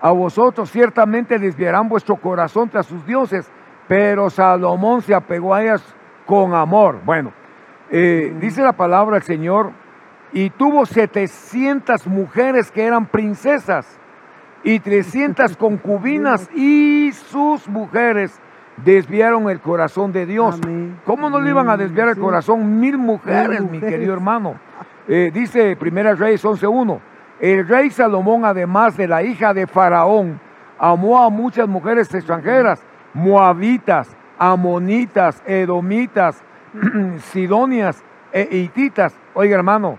a 0.00 0.10
vosotros, 0.12 0.70
ciertamente 0.70 1.38
desviarán 1.38 1.88
vuestro 1.88 2.16
corazón 2.16 2.68
tras 2.68 2.86
sus 2.86 3.04
dioses, 3.04 3.50
pero 3.86 4.30
Salomón 4.30 5.02
se 5.02 5.14
apegó 5.14 5.54
a 5.54 5.62
ellas 5.62 5.94
con 6.26 6.54
amor. 6.54 7.00
Bueno, 7.04 7.32
eh, 7.90 8.34
dice 8.40 8.62
la 8.62 8.72
palabra 8.72 9.14
del 9.14 9.24
Señor, 9.24 9.72
y 10.34 10.50
tuvo 10.50 10.84
700 10.84 12.06
mujeres 12.06 12.70
que 12.70 12.84
eran 12.84 13.06
princesas 13.06 13.98
y 14.62 14.80
300 14.80 15.56
concubinas 15.56 16.50
y 16.54 17.12
sus 17.12 17.66
mujeres 17.68 18.38
desviaron 18.84 19.48
el 19.48 19.60
corazón 19.60 20.12
de 20.12 20.26
Dios. 20.26 20.60
Amén. 20.62 20.98
¿Cómo 21.06 21.30
no 21.30 21.40
le 21.40 21.50
iban 21.50 21.70
a 21.70 21.76
desviar 21.76 22.08
el 22.08 22.16
Sí. 22.16 22.20
corazón 22.20 22.80
mil 22.80 22.98
mujeres, 22.98 23.60
mi 23.62 23.78
mujeres. 23.78 23.90
querido 23.94 24.12
hermano? 24.12 24.56
Eh, 25.06 25.30
dice 25.32 25.76
Primera 25.76 26.14
Reyes 26.14 26.44
11.1, 26.44 27.00
el 27.40 27.66
rey 27.68 27.90
Salomón, 27.90 28.44
además 28.44 28.96
de 28.96 29.06
la 29.06 29.22
hija 29.22 29.54
de 29.54 29.66
Faraón, 29.66 30.40
amó 30.78 31.22
a 31.22 31.30
muchas 31.30 31.68
mujeres 31.68 32.12
extranjeras, 32.12 32.82
moabitas, 33.12 34.16
amonitas, 34.38 35.40
edomitas, 35.46 36.42
sidonias 37.32 38.02
e 38.32 38.48
hititas. 38.56 39.14
Oiga, 39.34 39.56
hermano, 39.56 39.98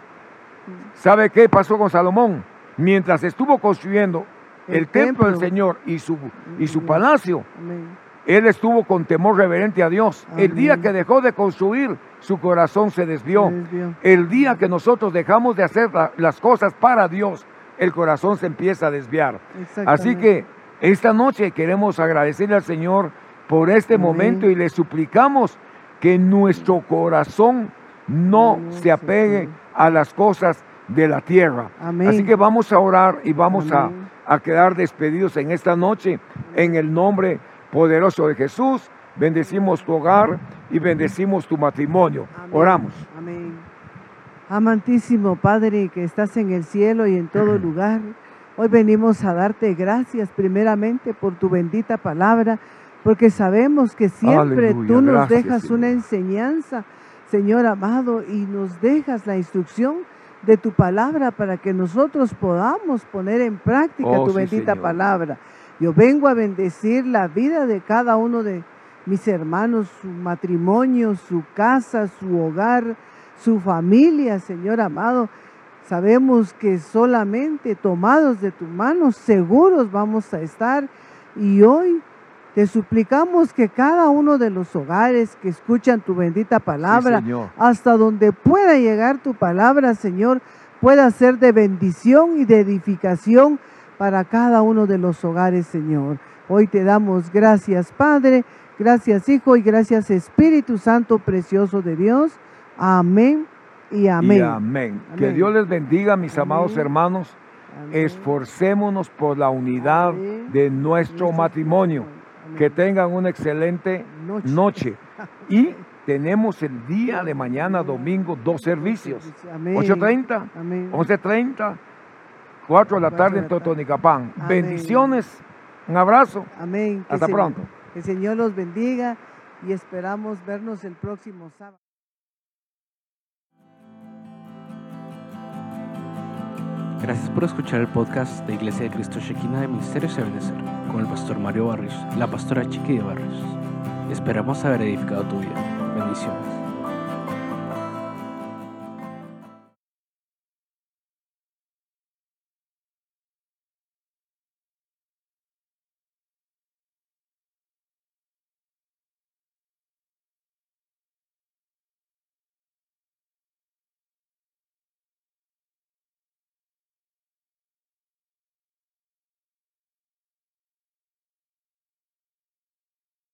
¿sabe 0.93 1.29
qué 1.29 1.49
pasó 1.49 1.77
con 1.77 1.89
Salomón? 1.89 2.43
Mientras 2.77 3.23
estuvo 3.23 3.57
construyendo 3.59 4.25
el, 4.67 4.75
El 4.77 4.87
templo 4.87 5.27
del. 5.27 5.37
Señor 5.37 5.77
y 5.85 5.99
su, 5.99 6.17
y 6.59 6.67
su 6.67 6.83
palacio, 6.85 7.43
Amén. 7.57 8.05
Él 8.25 8.47
estuvo 8.47 8.83
con 8.85 9.05
temor 9.05 9.37
reverente 9.37 9.83
a 9.83 9.89
Dios. 9.89 10.27
El 10.35 10.55
día 10.55 10.77
que 10.77 10.91
dejó 10.91 11.21
de 11.21 11.33
construir, 11.33 11.95
su 12.19 12.39
corazón 12.39 12.89
se 12.89 13.05
desvió. 13.05 13.49
Se 13.49 13.53
desvió. 13.55 13.93
El 14.01 14.29
día 14.29 14.55
que 14.55 14.67
nosotros 14.67 15.13
dejamos 15.13 15.55
de 15.55 15.63
hacer 15.63 15.93
la- 15.93 16.11
las 16.17 16.39
cosas 16.41 16.73
para 16.73 17.07
Dios, 17.07 17.45
el 17.77 17.91
corazón 17.93 18.37
se 18.37 18.47
empieza 18.47 18.87
a 18.87 18.91
desviar. 18.91 19.39
Así 19.85 20.15
que 20.15 20.43
esta 20.81 21.13
noche 21.13 21.51
queremos 21.51 21.99
agradecerle 21.99 22.55
al 22.55 22.63
Señor 22.63 23.11
por 23.47 23.69
este 23.69 23.93
Amén. 23.93 24.07
momento 24.07 24.49
y 24.49 24.55
le 24.55 24.69
suplicamos 24.69 25.59
que 25.99 26.17
nuestro 26.17 26.81
corazón 26.81 27.69
no 28.07 28.59
se 28.71 28.91
apegue. 28.91 29.49
A 29.75 29.89
las 29.89 30.13
cosas 30.13 30.63
de 30.87 31.07
la 31.07 31.21
tierra. 31.21 31.69
Amén. 31.79 32.07
Así 32.07 32.23
que 32.23 32.35
vamos 32.35 32.71
a 32.71 32.79
orar 32.79 33.19
y 33.23 33.33
vamos 33.33 33.71
a, 33.71 33.89
a 34.25 34.39
quedar 34.39 34.75
despedidos 34.75 35.35
en 35.37 35.51
esta 35.51 35.75
noche 35.75 36.19
en 36.55 36.75
el 36.75 36.93
nombre 36.93 37.39
poderoso 37.71 38.27
de 38.27 38.35
Jesús. 38.35 38.89
Bendecimos 39.15 39.83
tu 39.83 39.93
hogar 39.93 40.39
y 40.69 40.79
bendecimos 40.79 41.47
tu 41.47 41.57
matrimonio. 41.57 42.27
Amén. 42.37 42.49
Oramos. 42.51 42.93
Amén. 43.17 43.53
Amantísimo 44.49 45.35
Padre 45.37 45.89
que 45.89 46.03
estás 46.03 46.37
en 46.37 46.51
el 46.51 46.65
cielo 46.65 47.07
y 47.07 47.17
en 47.17 47.27
todo 47.27 47.57
lugar, 47.57 47.99
hoy 48.57 48.67
venimos 48.67 49.23
a 49.23 49.33
darte 49.33 49.73
gracias 49.73 50.29
primeramente 50.29 51.15
por 51.15 51.33
tu 51.33 51.49
bendita 51.49 51.97
palabra, 51.97 52.59
porque 53.03 53.31
sabemos 53.31 53.95
que 53.95 54.09
siempre 54.09 54.67
Aleluya, 54.67 54.87
tú 54.87 55.01
nos 55.01 55.15
gracias, 55.15 55.43
dejas 55.43 55.61
Señor. 55.63 55.77
una 55.79 55.89
enseñanza, 55.89 56.85
Señor 57.35 57.65
amado, 57.65 58.23
y 58.23 58.45
nos 58.45 58.79
dejas 58.79 59.27
la 59.27 59.35
instrucción 59.35 59.97
de 60.43 60.55
tu 60.55 60.71
palabra 60.71 61.31
para 61.31 61.57
que 61.57 61.73
nosotros 61.73 62.33
podamos 62.33 63.03
poner 63.03 63.41
en 63.41 63.57
práctica 63.57 64.09
Oh, 64.09 64.23
tu 64.23 64.31
sí, 64.31 64.37
bendita 64.37 64.71
Señor. 64.71 64.81
palabra. 64.81 65.37
Yo 65.81 65.93
vengo 65.93 66.29
a 66.29 66.33
bendecir 66.33 67.05
la 67.05 67.27
vida 67.27 67.65
de 67.65 67.81
cada 67.81 68.15
uno 68.15 68.41
de 68.41 68.63
mis 69.05 69.27
hermanos, 69.27 69.89
su 70.01 70.07
matrimonio, 70.07 71.15
su 71.15 71.43
casa, 71.53 72.07
su 72.07 72.39
hogar, 72.39 72.95
su 73.37 73.59
familia, 73.59 74.39
Señor 74.39 74.79
amado. 74.79 75.27
Sabemos 75.87 76.53
que 76.53 76.79
solamente 76.79 77.75
tomados 77.75 78.39
de 78.39 78.51
tu 78.51 78.63
mano, 78.63 79.11
seguros 79.11 79.91
vamos 79.91 80.33
a 80.33 80.39
estar. 80.39 80.87
Y 81.35 81.63
hoy 81.63 82.01
te 82.55 82.67
suplicamos 82.67 83.51
que 83.51 83.67
cada 83.67 84.07
uno 84.07 84.37
de 84.37 84.49
los 84.49 84.73
hogares 84.77 85.37
que 85.41 85.49
escuchan 85.49 85.99
tu 85.99 86.15
bendita 86.15 86.59
palabra, 86.61 87.21
Sí, 87.21 87.33
hasta 87.57 87.97
donde 87.97 88.31
pueda 88.31 88.77
llegar 88.77 89.17
tu 89.17 89.33
palabra, 89.33 89.93
Señor, 89.93 90.41
pueda 90.79 91.11
ser 91.11 91.37
de 91.37 91.51
bendición 91.51 92.39
y 92.39 92.45
de 92.45 92.61
edificación 92.61 93.59
para 93.97 94.23
cada 94.23 94.61
uno 94.61 94.87
de 94.87 94.97
los 94.97 95.25
hogares, 95.25 95.67
Señor. 95.67 96.17
Hoy 96.47 96.67
te 96.67 96.85
damos 96.85 97.29
gracias, 97.29 97.91
Padre, 97.91 98.45
gracias, 98.79 99.27
Hijo, 99.27 99.57
y 99.57 99.61
gracias, 99.61 100.09
Espíritu 100.09 100.77
Santo 100.77 101.19
precioso 101.19 101.81
de 101.81 101.97
Dios. 101.97 102.31
Amén 102.77 103.47
y 103.91 104.07
amén. 104.07 104.37
Y 104.37 104.41
amén. 104.41 105.01
Que. 105.17 105.33
Dios 105.33 105.53
les 105.53 105.67
bendiga, 105.67 106.15
mis 106.15 106.37
amados 106.37 106.77
hermanos. 106.77 107.35
Amén. 107.77 108.05
Esforcémonos 108.05 109.09
por 109.09 109.37
la 109.37 109.49
unidad 109.49 110.13
de 110.13 110.69
nuestro 110.69 111.33
matrimonio. 111.33 112.05
Que 112.57 112.69
tengan 112.69 113.11
una 113.11 113.29
excelente 113.29 114.05
Noche. 114.25 114.49
noche. 114.49 114.95
Y 115.49 115.75
tenemos 116.05 116.61
el 116.63 116.85
día 116.87 117.23
de 117.23 117.33
mañana, 117.33 117.83
domingo, 117.83 118.37
dos 118.43 118.61
servicios. 118.61 119.23
Amén. 119.53 119.75
8.30, 119.75 120.49
Amén. 120.55 120.91
11.30, 120.91 121.77
4 122.67 122.95
de 122.97 123.01
la 123.01 123.11
tarde 123.11 123.35
de 123.37 123.41
en. 123.43 123.47
Totonicapán. 123.47 124.33
Bendiciones. 124.47 125.41
Un 125.87 125.97
abrazo. 125.97 126.45
Amén. 126.59 127.05
Hasta 127.09 127.27
pronto. 127.27 127.61
Que 127.93 127.99
el 127.99 128.05
Señor 128.05 128.37
los 128.37 128.55
bendiga 128.55 129.17
y 129.67 129.71
esperamos 129.71 130.43
vernos 130.45 130.83
el 130.83 130.93
próximo 130.93 131.49
sábado. 131.57 131.84
Gracias 137.05 137.29
por 137.29 137.43
escuchar 137.43 137.81
el 137.81 137.87
podcast 137.87 138.47
de 138.47 138.55
Iglesia 138.55 138.85
de 138.85 138.89
Cristo 138.89 139.19
Shekinah 139.19 139.61
de 139.61 139.67
Ministerios 139.67 140.17
de 140.17 140.23
Benecer 140.23 140.55
con 140.91 141.01
el 141.01 141.05
pastor 141.05 141.37
Mario 141.37 141.67
Barrios 141.67 141.93
y 142.15 142.17
la 142.17 142.25
pastora 142.25 142.67
Chiqui 142.67 142.93
de 142.93 143.03
Barrios. 143.03 143.37
Esperamos 144.11 144.65
haber 144.65 144.81
edificado 144.81 145.21
tu 145.25 145.37
vida. 145.37 145.93
Bendiciones. 145.95 146.64